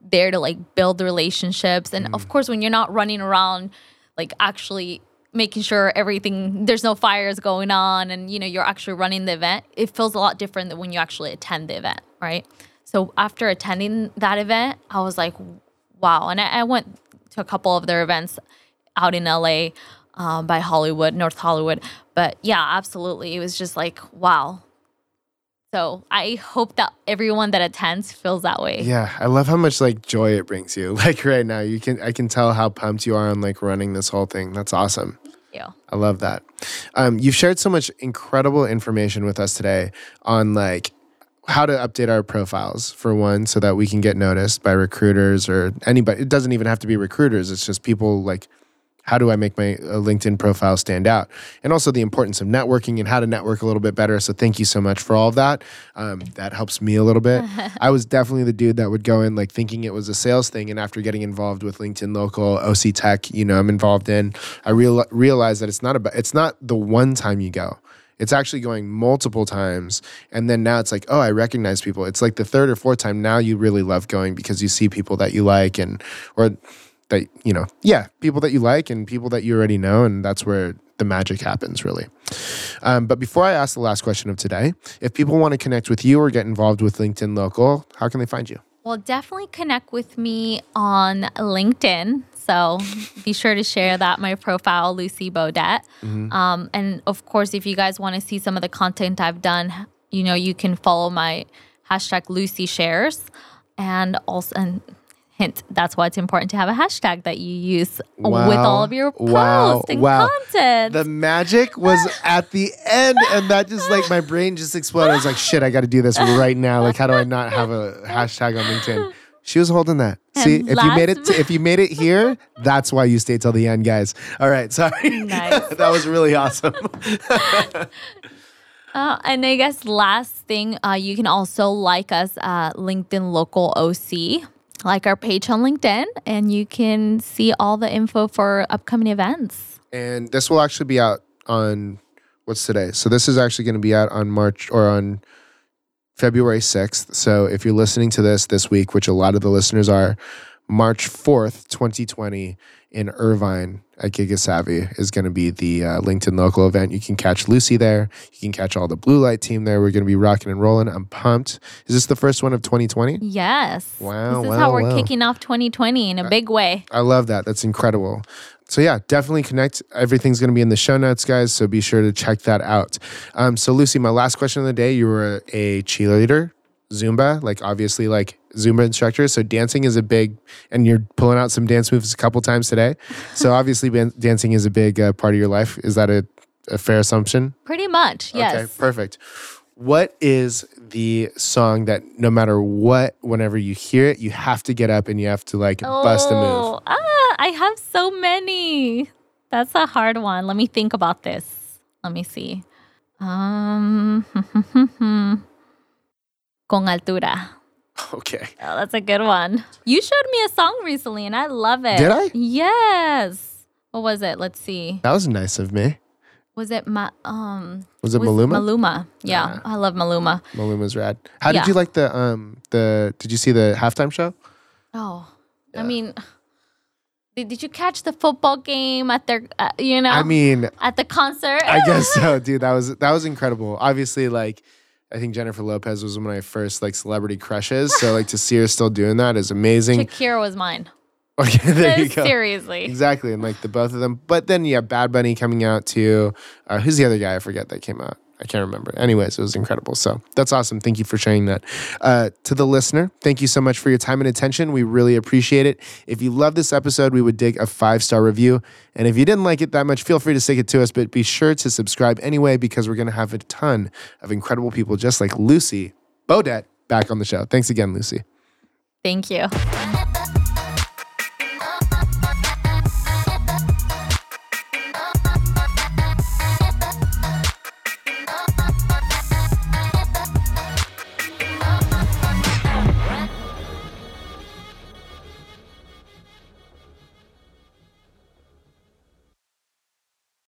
there 0.00 0.30
to 0.30 0.38
like 0.38 0.74
build 0.74 1.00
relationships. 1.00 1.92
And 1.92 2.06
Mm. 2.06 2.14
of 2.14 2.28
course, 2.28 2.48
when 2.48 2.60
you're 2.62 2.70
not 2.70 2.92
running 2.92 3.20
around, 3.20 3.70
like 4.16 4.32
actually 4.40 5.00
making 5.32 5.62
sure 5.62 5.92
everything 5.94 6.64
there's 6.64 6.82
no 6.82 6.94
fires 6.94 7.38
going 7.38 7.70
on 7.70 8.10
and 8.10 8.30
you 8.30 8.38
know 8.38 8.46
you're 8.46 8.64
actually 8.64 8.94
running 8.94 9.26
the 9.26 9.32
event 9.32 9.62
it 9.76 9.90
feels 9.94 10.14
a 10.14 10.18
lot 10.18 10.38
different 10.38 10.70
than 10.70 10.78
when 10.78 10.90
you 10.90 10.98
actually 10.98 11.30
attend 11.30 11.68
the 11.68 11.76
event 11.76 12.00
right 12.20 12.46
so 12.84 13.12
after 13.18 13.46
attending 13.50 14.10
that 14.16 14.38
event 14.38 14.78
i 14.90 15.00
was 15.02 15.18
like 15.18 15.34
wow 16.00 16.28
and 16.30 16.40
i, 16.40 16.46
I 16.48 16.64
went 16.64 16.98
to 17.30 17.42
a 17.42 17.44
couple 17.44 17.76
of 17.76 17.86
their 17.86 18.02
events 18.02 18.38
out 18.96 19.14
in 19.14 19.24
la 19.24 19.68
um, 20.14 20.46
by 20.46 20.60
hollywood 20.60 21.12
north 21.14 21.38
hollywood 21.38 21.82
but 22.14 22.38
yeah 22.42 22.76
absolutely 22.78 23.36
it 23.36 23.38
was 23.38 23.56
just 23.56 23.76
like 23.76 24.00
wow 24.14 24.62
so 25.72 26.02
i 26.10 26.34
hope 26.36 26.76
that 26.76 26.92
everyone 27.06 27.50
that 27.50 27.60
attends 27.60 28.12
feels 28.12 28.42
that 28.42 28.62
way 28.62 28.82
Yeah, 28.82 29.10
I 29.18 29.26
love 29.26 29.46
how 29.48 29.56
much 29.56 29.80
like 29.80 30.06
joy 30.06 30.32
it 30.32 30.46
brings 30.46 30.76
you. 30.76 30.94
Like 31.08 31.24
right 31.24 31.44
now, 31.44 31.60
you 31.60 31.78
can 31.80 32.00
I 32.00 32.12
can 32.12 32.28
tell 32.28 32.52
how 32.52 32.68
pumped 32.70 33.06
you 33.06 33.14
are 33.16 33.28
on 33.28 33.40
like 33.40 33.62
running 33.62 33.92
this 33.92 34.08
whole 34.08 34.26
thing. 34.26 34.52
That's 34.52 34.72
awesome. 34.72 35.18
Yeah. 35.52 35.70
I 35.90 35.96
love 35.96 36.18
that. 36.20 36.42
Um, 36.94 37.18
you've 37.18 37.34
shared 37.34 37.58
so 37.58 37.70
much 37.70 37.90
incredible 37.98 38.66
information 38.66 39.24
with 39.24 39.38
us 39.40 39.54
today 39.54 39.92
on 40.22 40.54
like 40.54 40.92
how 41.46 41.64
to 41.66 41.72
update 41.72 42.10
our 42.10 42.22
profiles 42.22 42.90
for 42.92 43.14
one, 43.14 43.46
so 43.46 43.58
that 43.60 43.74
we 43.76 43.86
can 43.86 44.00
get 44.00 44.16
noticed 44.16 44.62
by 44.62 44.72
recruiters 44.72 45.48
or 45.48 45.72
anybody. 45.86 46.22
It 46.22 46.28
doesn't 46.28 46.52
even 46.52 46.66
have 46.66 46.78
to 46.80 46.86
be 46.86 46.96
recruiters. 46.96 47.50
It's 47.50 47.64
just 47.64 47.82
people 47.82 48.22
like, 48.22 48.48
how 49.08 49.16
do 49.16 49.30
I 49.30 49.36
make 49.36 49.56
my 49.56 49.76
uh, 49.76 49.96
LinkedIn 49.96 50.38
profile 50.38 50.76
stand 50.76 51.06
out? 51.06 51.30
And 51.64 51.72
also 51.72 51.90
the 51.90 52.02
importance 52.02 52.42
of 52.42 52.46
networking 52.46 52.98
and 52.98 53.08
how 53.08 53.20
to 53.20 53.26
network 53.26 53.62
a 53.62 53.66
little 53.66 53.80
bit 53.80 53.94
better. 53.94 54.20
So 54.20 54.34
thank 54.34 54.58
you 54.58 54.66
so 54.66 54.82
much 54.82 55.00
for 55.00 55.16
all 55.16 55.28
of 55.28 55.34
that. 55.36 55.64
Um, 55.96 56.20
that 56.34 56.52
helps 56.52 56.82
me 56.82 56.94
a 56.94 57.02
little 57.02 57.22
bit. 57.22 57.42
I 57.80 57.88
was 57.88 58.04
definitely 58.04 58.44
the 58.44 58.52
dude 58.52 58.76
that 58.76 58.90
would 58.90 59.04
go 59.04 59.22
in 59.22 59.34
like 59.34 59.50
thinking 59.50 59.84
it 59.84 59.94
was 59.94 60.10
a 60.10 60.14
sales 60.14 60.50
thing, 60.50 60.68
and 60.68 60.78
after 60.78 61.00
getting 61.00 61.22
involved 61.22 61.62
with 61.62 61.78
LinkedIn 61.78 62.14
Local, 62.14 62.58
OC 62.58 62.92
Tech, 62.94 63.30
you 63.30 63.46
know, 63.46 63.58
I'm 63.58 63.70
involved 63.70 64.10
in, 64.10 64.34
I 64.66 64.70
real 64.70 65.02
realized 65.10 65.62
that 65.62 65.70
it's 65.70 65.82
not 65.82 65.96
about 65.96 66.14
it's 66.14 66.34
not 66.34 66.56
the 66.60 66.76
one 66.76 67.14
time 67.14 67.40
you 67.40 67.50
go. 67.50 67.78
It's 68.18 68.32
actually 68.32 68.60
going 68.60 68.88
multiple 68.88 69.46
times. 69.46 70.02
And 70.32 70.50
then 70.50 70.62
now 70.62 70.80
it's 70.80 70.90
like, 70.90 71.06
oh, 71.08 71.20
I 71.20 71.30
recognize 71.30 71.80
people. 71.80 72.04
It's 72.04 72.20
like 72.20 72.34
the 72.34 72.44
third 72.44 72.68
or 72.68 72.76
fourth 72.76 72.98
time 72.98 73.22
now 73.22 73.38
you 73.38 73.56
really 73.56 73.82
love 73.82 74.08
going 74.08 74.34
because 74.34 74.60
you 74.60 74.68
see 74.68 74.88
people 74.88 75.16
that 75.18 75.32
you 75.32 75.44
like 75.44 75.78
and 75.78 76.02
or 76.36 76.50
that, 77.08 77.26
you 77.44 77.52
know, 77.52 77.66
yeah, 77.82 78.08
people 78.20 78.40
that 78.40 78.52
you 78.52 78.60
like 78.60 78.90
and 78.90 79.06
people 79.06 79.28
that 79.30 79.42
you 79.44 79.56
already 79.56 79.78
know. 79.78 80.04
And 80.04 80.24
that's 80.24 80.44
where 80.44 80.74
the 80.98 81.04
magic 81.04 81.40
happens, 81.40 81.84
really. 81.84 82.06
Um, 82.82 83.06
but 83.06 83.18
before 83.18 83.44
I 83.44 83.52
ask 83.52 83.74
the 83.74 83.80
last 83.80 84.02
question 84.02 84.30
of 84.30 84.36
today, 84.36 84.74
if 85.00 85.14
people 85.14 85.38
want 85.38 85.52
to 85.52 85.58
connect 85.58 85.88
with 85.88 86.04
you 86.04 86.20
or 86.20 86.30
get 86.30 86.46
involved 86.46 86.82
with 86.82 86.98
LinkedIn 86.98 87.36
Local, 87.36 87.86
how 87.96 88.08
can 88.08 88.20
they 88.20 88.26
find 88.26 88.50
you? 88.50 88.58
Well, 88.84 88.96
definitely 88.96 89.48
connect 89.48 89.92
with 89.92 90.16
me 90.16 90.60
on 90.74 91.22
LinkedIn. 91.36 92.22
So 92.32 92.78
be 93.22 93.34
sure 93.34 93.54
to 93.54 93.62
share 93.62 93.98
that 93.98 94.18
my 94.18 94.34
profile, 94.34 94.94
Lucy 94.94 95.30
Beaudette. 95.30 95.80
Um, 96.02 96.70
and 96.72 97.02
of 97.06 97.26
course, 97.26 97.52
if 97.52 97.66
you 97.66 97.76
guys 97.76 98.00
want 98.00 98.14
to 98.14 98.20
see 98.20 98.38
some 98.38 98.56
of 98.56 98.62
the 98.62 98.68
content 98.68 99.20
I've 99.20 99.42
done, 99.42 99.86
you 100.10 100.22
know, 100.22 100.34
you 100.34 100.54
can 100.54 100.74
follow 100.74 101.10
my 101.10 101.44
hashtag 101.90 102.30
Lucy 102.30 102.64
Shares, 102.64 103.24
and 103.76 104.18
also 104.26 104.54
and 104.56 104.80
Hint, 105.38 105.62
that's 105.70 105.96
why 105.96 106.06
it's 106.08 106.18
important 106.18 106.50
to 106.50 106.56
have 106.56 106.68
a 106.68 106.72
hashtag 106.72 107.22
that 107.22 107.38
you 107.38 107.54
use 107.54 108.00
with 108.18 108.58
all 108.58 108.82
of 108.82 108.92
your 108.92 109.12
posts 109.12 109.32
Wow. 109.32 109.84
and 109.88 110.00
Wow. 110.00 110.28
content. 110.50 110.92
The 110.94 111.04
magic 111.04 111.76
was 111.78 112.00
at 112.24 112.50
the 112.50 112.72
end, 112.84 113.16
and 113.30 113.48
that 113.48 113.68
just 113.68 113.88
like 113.88 114.10
my 114.10 114.20
brain 114.20 114.56
just 114.56 114.74
exploded. 114.74 115.12
I 115.12 115.14
was 115.14 115.24
like, 115.24 115.36
shit, 115.36 115.62
I 115.62 115.70
got 115.70 115.82
to 115.82 115.86
do 115.86 116.02
this 116.02 116.18
right 116.18 116.56
now. 116.56 116.82
Like, 116.82 116.96
how 116.96 117.06
do 117.06 117.12
I 117.12 117.22
not 117.22 117.52
have 117.52 117.70
a 117.70 118.02
hashtag 118.04 118.58
on 118.58 118.64
LinkedIn? 118.64 119.12
She 119.42 119.60
was 119.60 119.68
holding 119.68 119.98
that. 119.98 120.18
See, 120.34 120.56
if 120.56 120.82
you 120.82 120.92
made 120.96 121.08
it, 121.08 121.18
last- 121.18 121.30
if 121.30 121.50
you 121.52 121.60
made 121.60 121.78
it 121.78 121.92
here, 121.92 122.36
that's 122.64 122.92
why 122.92 123.04
you 123.04 123.20
stayed 123.20 123.40
till 123.40 123.52
the 123.52 123.68
end, 123.68 123.84
guys. 123.84 124.14
All 124.40 124.50
right, 124.50 124.72
sorry. 124.72 125.08
Nice. 125.20 125.68
that 125.76 125.88
was 125.90 126.04
really 126.06 126.34
awesome. 126.34 126.74
Uh, 128.94 129.18
and 129.24 129.44
I 129.44 129.56
guess 129.56 129.84
last 129.84 130.34
thing, 130.48 130.78
uh, 130.84 130.94
you 130.94 131.14
can 131.14 131.26
also 131.26 131.68
like 131.68 132.10
us 132.10 132.36
at 132.40 132.72
LinkedIn 132.76 133.32
Local 133.32 133.72
OC, 133.76 134.48
like 134.84 135.06
our 135.06 135.16
page 135.16 135.48
on 135.50 135.62
LinkedIn, 135.62 136.04
and 136.26 136.52
you 136.52 136.66
can 136.66 137.20
see 137.20 137.52
all 137.58 137.76
the 137.76 137.92
info 137.92 138.28
for 138.28 138.66
upcoming 138.70 139.08
events. 139.08 139.80
and 139.92 140.30
this 140.32 140.50
will 140.50 140.60
actually 140.60 140.84
be 140.84 141.00
out 141.00 141.20
on 141.46 141.98
what's 142.44 142.66
today. 142.66 142.92
So 142.92 143.08
this 143.08 143.26
is 143.28 143.38
actually 143.38 143.64
going 143.64 143.74
to 143.74 143.80
be 143.80 143.94
out 143.94 144.10
on 144.12 144.30
March 144.30 144.70
or 144.70 144.88
on 144.88 145.20
February 146.16 146.58
6th. 146.60 147.14
So 147.14 147.46
if 147.46 147.64
you're 147.64 147.74
listening 147.74 148.10
to 148.10 148.22
this 148.22 148.46
this 148.46 148.70
week, 148.70 148.92
which 148.92 149.08
a 149.08 149.12
lot 149.12 149.34
of 149.34 149.40
the 149.40 149.48
listeners 149.48 149.88
are, 149.88 150.16
March 150.68 151.08
4th, 151.08 151.68
2020 151.68 152.58
in 152.90 153.10
Irvine 153.10 153.82
at 153.98 154.12
GigaSavvy 154.12 154.98
is 154.98 155.10
going 155.10 155.24
to 155.24 155.30
be 155.30 155.50
the 155.50 155.84
uh, 155.84 156.00
LinkedIn 156.00 156.38
local 156.38 156.66
event. 156.66 156.92
You 156.92 157.00
can 157.00 157.16
catch 157.16 157.48
Lucy 157.48 157.76
there. 157.76 158.08
You 158.32 158.40
can 158.40 158.52
catch 158.52 158.76
all 158.76 158.88
the 158.88 158.96
blue 158.96 159.18
light 159.18 159.40
team 159.40 159.64
there. 159.64 159.80
We're 159.80 159.90
going 159.90 160.04
to 160.04 160.06
be 160.06 160.16
rocking 160.16 160.50
and 160.50 160.60
rolling. 160.60 160.88
I'm 160.88 161.06
pumped. 161.06 161.60
Is 161.86 161.94
this 161.94 162.06
the 162.06 162.16
first 162.16 162.42
one 162.42 162.52
of 162.52 162.62
2020? 162.62 163.18
Yes. 163.20 163.94
Wow, 164.00 164.36
This 164.36 164.44
is 164.44 164.50
wow, 164.50 164.58
how 164.58 164.72
we're 164.72 164.88
wow. 164.88 164.96
kicking 164.96 165.20
off 165.22 165.40
2020 165.40 166.10
in 166.10 166.18
a 166.18 166.28
big 166.28 166.48
way. 166.48 166.84
I 166.90 167.00
love 167.00 167.26
that. 167.26 167.44
That's 167.44 167.64
incredible. 167.64 168.22
So 168.68 168.80
yeah, 168.82 168.98
definitely 169.08 169.42
connect. 169.42 169.82
Everything's 169.94 170.40
going 170.40 170.48
to 170.50 170.54
be 170.54 170.60
in 170.60 170.68
the 170.68 170.76
show 170.76 170.98
notes, 170.98 171.24
guys. 171.24 171.52
So 171.52 171.66
be 171.66 171.80
sure 171.80 172.02
to 172.02 172.12
check 172.12 172.40
that 172.42 172.60
out. 172.60 172.98
Um, 173.34 173.56
so 173.56 173.72
Lucy, 173.72 173.98
my 173.98 174.10
last 174.10 174.36
question 174.36 174.60
of 174.60 174.66
the 174.66 174.74
day: 174.74 174.92
You 174.92 175.06
were 175.06 175.42
a 175.54 175.82
cheerleader, 175.84 176.50
Zumba, 176.92 177.42
like 177.42 177.62
obviously 177.62 178.08
like 178.08 178.38
Zumba 178.54 178.84
instructor. 178.86 179.28
So 179.28 179.42
dancing 179.42 179.84
is 179.84 179.96
a 179.96 180.02
big, 180.02 180.36
and 180.70 180.86
you're 180.86 181.00
pulling 181.16 181.38
out 181.38 181.50
some 181.50 181.66
dance 181.66 181.92
moves 181.92 182.12
a 182.12 182.16
couple 182.16 182.40
times 182.40 182.68
today. 182.68 182.94
So 183.34 183.52
obviously, 183.58 183.90
ban- 183.90 184.12
dancing 184.18 184.52
is 184.52 184.64
a 184.66 184.70
big 184.70 184.98
uh, 185.00 185.12
part 185.12 185.34
of 185.34 185.38
your 185.38 185.48
life. 185.48 185.78
Is 185.78 185.94
that 185.96 186.08
a, 186.10 186.26
a 186.68 186.78
fair 186.78 186.98
assumption? 186.98 187.54
Pretty 187.64 187.86
much, 187.88 188.34
yes. 188.34 188.54
Okay, 188.54 188.72
perfect. 188.78 189.18
What 189.74 190.16
is 190.20 190.64
the 190.76 191.30
song 191.36 191.84
that 191.84 192.02
no 192.18 192.30
matter 192.30 192.60
what, 192.60 193.16
whenever 193.20 193.56
you 193.56 193.74
hear 193.74 194.06
it, 194.06 194.18
you 194.18 194.30
have 194.30 194.62
to 194.64 194.74
get 194.74 194.90
up 194.90 195.06
and 195.06 195.20
you 195.20 195.28
have 195.28 195.44
to 195.46 195.56
like 195.56 195.80
bust 195.82 196.30
a 196.30 196.34
move? 196.34 196.42
Oh, 196.44 196.80
Ah, 196.86 197.36
I 197.38 197.48
have 197.56 197.78
so 197.78 198.10
many. 198.10 199.10
That's 199.50 199.74
a 199.76 199.86
hard 199.86 200.16
one. 200.18 200.46
Let 200.48 200.56
me 200.56 200.66
think 200.66 200.94
about 200.94 201.22
this. 201.22 201.78
Let 202.02 202.12
me 202.12 202.22
see. 202.24 202.64
Um, 203.20 204.24
con 206.68 206.86
altura. 206.88 207.50
Okay. 208.14 208.46
Oh, 208.62 208.76
that's 208.76 208.94
a 208.94 209.00
good 209.00 209.22
one. 209.22 209.64
You 209.84 210.00
showed 210.00 210.26
me 210.30 210.38
a 210.46 210.48
song 210.50 210.80
recently, 210.84 211.26
and 211.26 211.34
I 211.34 211.46
love 211.46 211.84
it. 211.84 211.98
Did 211.98 212.10
I? 212.12 212.30
Yes. 212.32 213.64
What 213.90 214.02
was 214.02 214.22
it? 214.22 214.38
Let's 214.38 214.60
see. 214.60 215.00
That 215.02 215.12
was 215.12 215.26
nice 215.26 215.58
of 215.58 215.72
me. 215.72 215.98
Was 216.54 216.70
it 216.70 216.86
ma- 216.86 217.10
um? 217.24 217.86
Was 218.02 218.14
it 218.14 218.20
was 218.20 218.28
Maluma? 218.28 218.58
Maluma. 218.58 219.06
Yeah, 219.22 219.60
I 219.64 219.76
love 219.76 219.94
Maluma. 219.94 220.42
Maluma's 220.54 220.94
rad. 220.96 221.16
How 221.40 221.52
did 221.52 221.66
you 221.66 221.74
like 221.74 221.92
the 221.92 222.14
um 222.16 222.58
the 222.70 223.14
did 223.18 223.30
you 223.30 223.38
see 223.38 223.52
the 223.52 223.74
halftime 223.78 224.12
show? 224.12 224.34
Oh, 224.92 225.28
I 225.76 225.82
mean, 225.84 226.14
did, 227.36 227.46
did 227.48 227.62
you 227.62 227.68
catch 227.68 228.02
the 228.02 228.12
football 228.12 228.56
game 228.56 229.10
at 229.10 229.26
their? 229.28 229.42
Uh, 229.58 229.70
you 229.78 230.00
know, 230.02 230.10
I 230.10 230.24
mean, 230.24 230.68
at 230.80 230.96
the 230.96 231.04
concert. 231.04 231.62
I 231.64 231.78
guess 231.86 232.08
so, 232.14 232.40
dude. 232.40 232.62
That 232.62 232.72
was 232.72 232.96
that 232.96 233.12
was 233.12 233.24
incredible. 233.24 233.76
Obviously, 233.80 234.28
like 234.28 234.62
I 235.10 235.18
think 235.18 235.34
Jennifer 235.34 235.62
Lopez 235.62 236.02
was 236.02 236.18
one 236.18 236.26
of 236.26 236.32
my 236.32 236.40
first 236.40 236.82
like 236.82 236.94
celebrity 236.94 237.36
crushes. 237.36 237.98
So 237.98 238.12
like 238.12 238.28
to 238.28 238.38
see 238.38 238.56
her 238.56 238.68
still 238.68 238.90
doing 238.90 239.16
that 239.16 239.36
is 239.36 239.50
amazing. 239.50 240.00
Shakira 240.00 240.40
was 240.40 240.56
mine. 240.56 240.90
Okay, 241.40 241.70
there 241.70 242.00
you 242.00 242.08
go. 242.08 242.24
Seriously. 242.24 242.82
Exactly, 242.82 243.32
and 243.32 243.40
like 243.40 243.60
the 243.60 243.68
both 243.68 243.94
of 243.94 244.00
them. 244.00 244.20
But 244.26 244.48
then 244.48 244.64
you 244.64 244.74
have 244.74 244.88
Bad 244.88 245.12
Bunny 245.12 245.36
coming 245.36 245.62
out 245.62 245.86
too. 245.86 246.34
Uh, 246.66 246.80
who's 246.80 246.96
the 246.96 247.04
other 247.04 247.16
guy? 247.16 247.36
I 247.36 247.38
forget 247.38 247.68
that 247.68 247.80
came 247.80 248.00
out. 248.00 248.18
I 248.40 248.44
can't 248.44 248.64
remember. 248.64 248.96
Anyways, 248.96 249.38
it 249.38 249.42
was 249.42 249.56
incredible. 249.56 249.94
So 249.94 250.20
that's 250.36 250.52
awesome. 250.52 250.80
Thank 250.80 250.98
you 250.98 251.04
for 251.04 251.18
sharing 251.18 251.46
that. 251.46 251.64
Uh, 252.00 252.30
to 252.44 252.54
the 252.54 252.66
listener, 252.66 253.10
thank 253.20 253.40
you 253.40 253.48
so 253.48 253.60
much 253.60 253.78
for 253.78 253.88
your 253.88 253.98
time 253.98 254.20
and 254.20 254.28
attention. 254.28 254.72
We 254.72 254.84
really 254.84 255.16
appreciate 255.16 255.66
it. 255.66 255.80
If 256.06 256.22
you 256.22 256.30
love 256.30 256.54
this 256.54 256.72
episode, 256.72 257.12
we 257.12 257.20
would 257.20 257.36
dig 257.36 257.56
a 257.56 257.66
five 257.66 258.02
star 258.04 258.22
review. 258.22 258.62
And 258.94 259.08
if 259.08 259.16
you 259.16 259.24
didn't 259.24 259.44
like 259.44 259.60
it 259.60 259.72
that 259.72 259.86
much, 259.86 260.02
feel 260.02 260.20
free 260.20 260.34
to 260.34 260.40
stick 260.40 260.58
it 260.58 260.68
to 260.68 260.82
us. 260.82 260.92
But 260.92 261.10
be 261.10 261.22
sure 261.22 261.54
to 261.56 261.70
subscribe 261.70 262.18
anyway 262.22 262.56
because 262.56 262.88
we're 262.88 262.94
going 262.94 263.06
to 263.06 263.12
have 263.12 263.34
a 263.34 263.38
ton 263.38 263.90
of 264.22 264.30
incredible 264.30 264.70
people 264.70 264.96
just 264.96 265.20
like 265.20 265.36
Lucy 265.38 265.92
Beaudette 266.28 266.64
back 266.86 267.10
on 267.10 267.18
the 267.18 267.24
show. 267.24 267.44
Thanks 267.44 267.70
again, 267.70 267.92
Lucy. 267.92 268.22
Thank 269.02 269.30
you. 269.30 269.46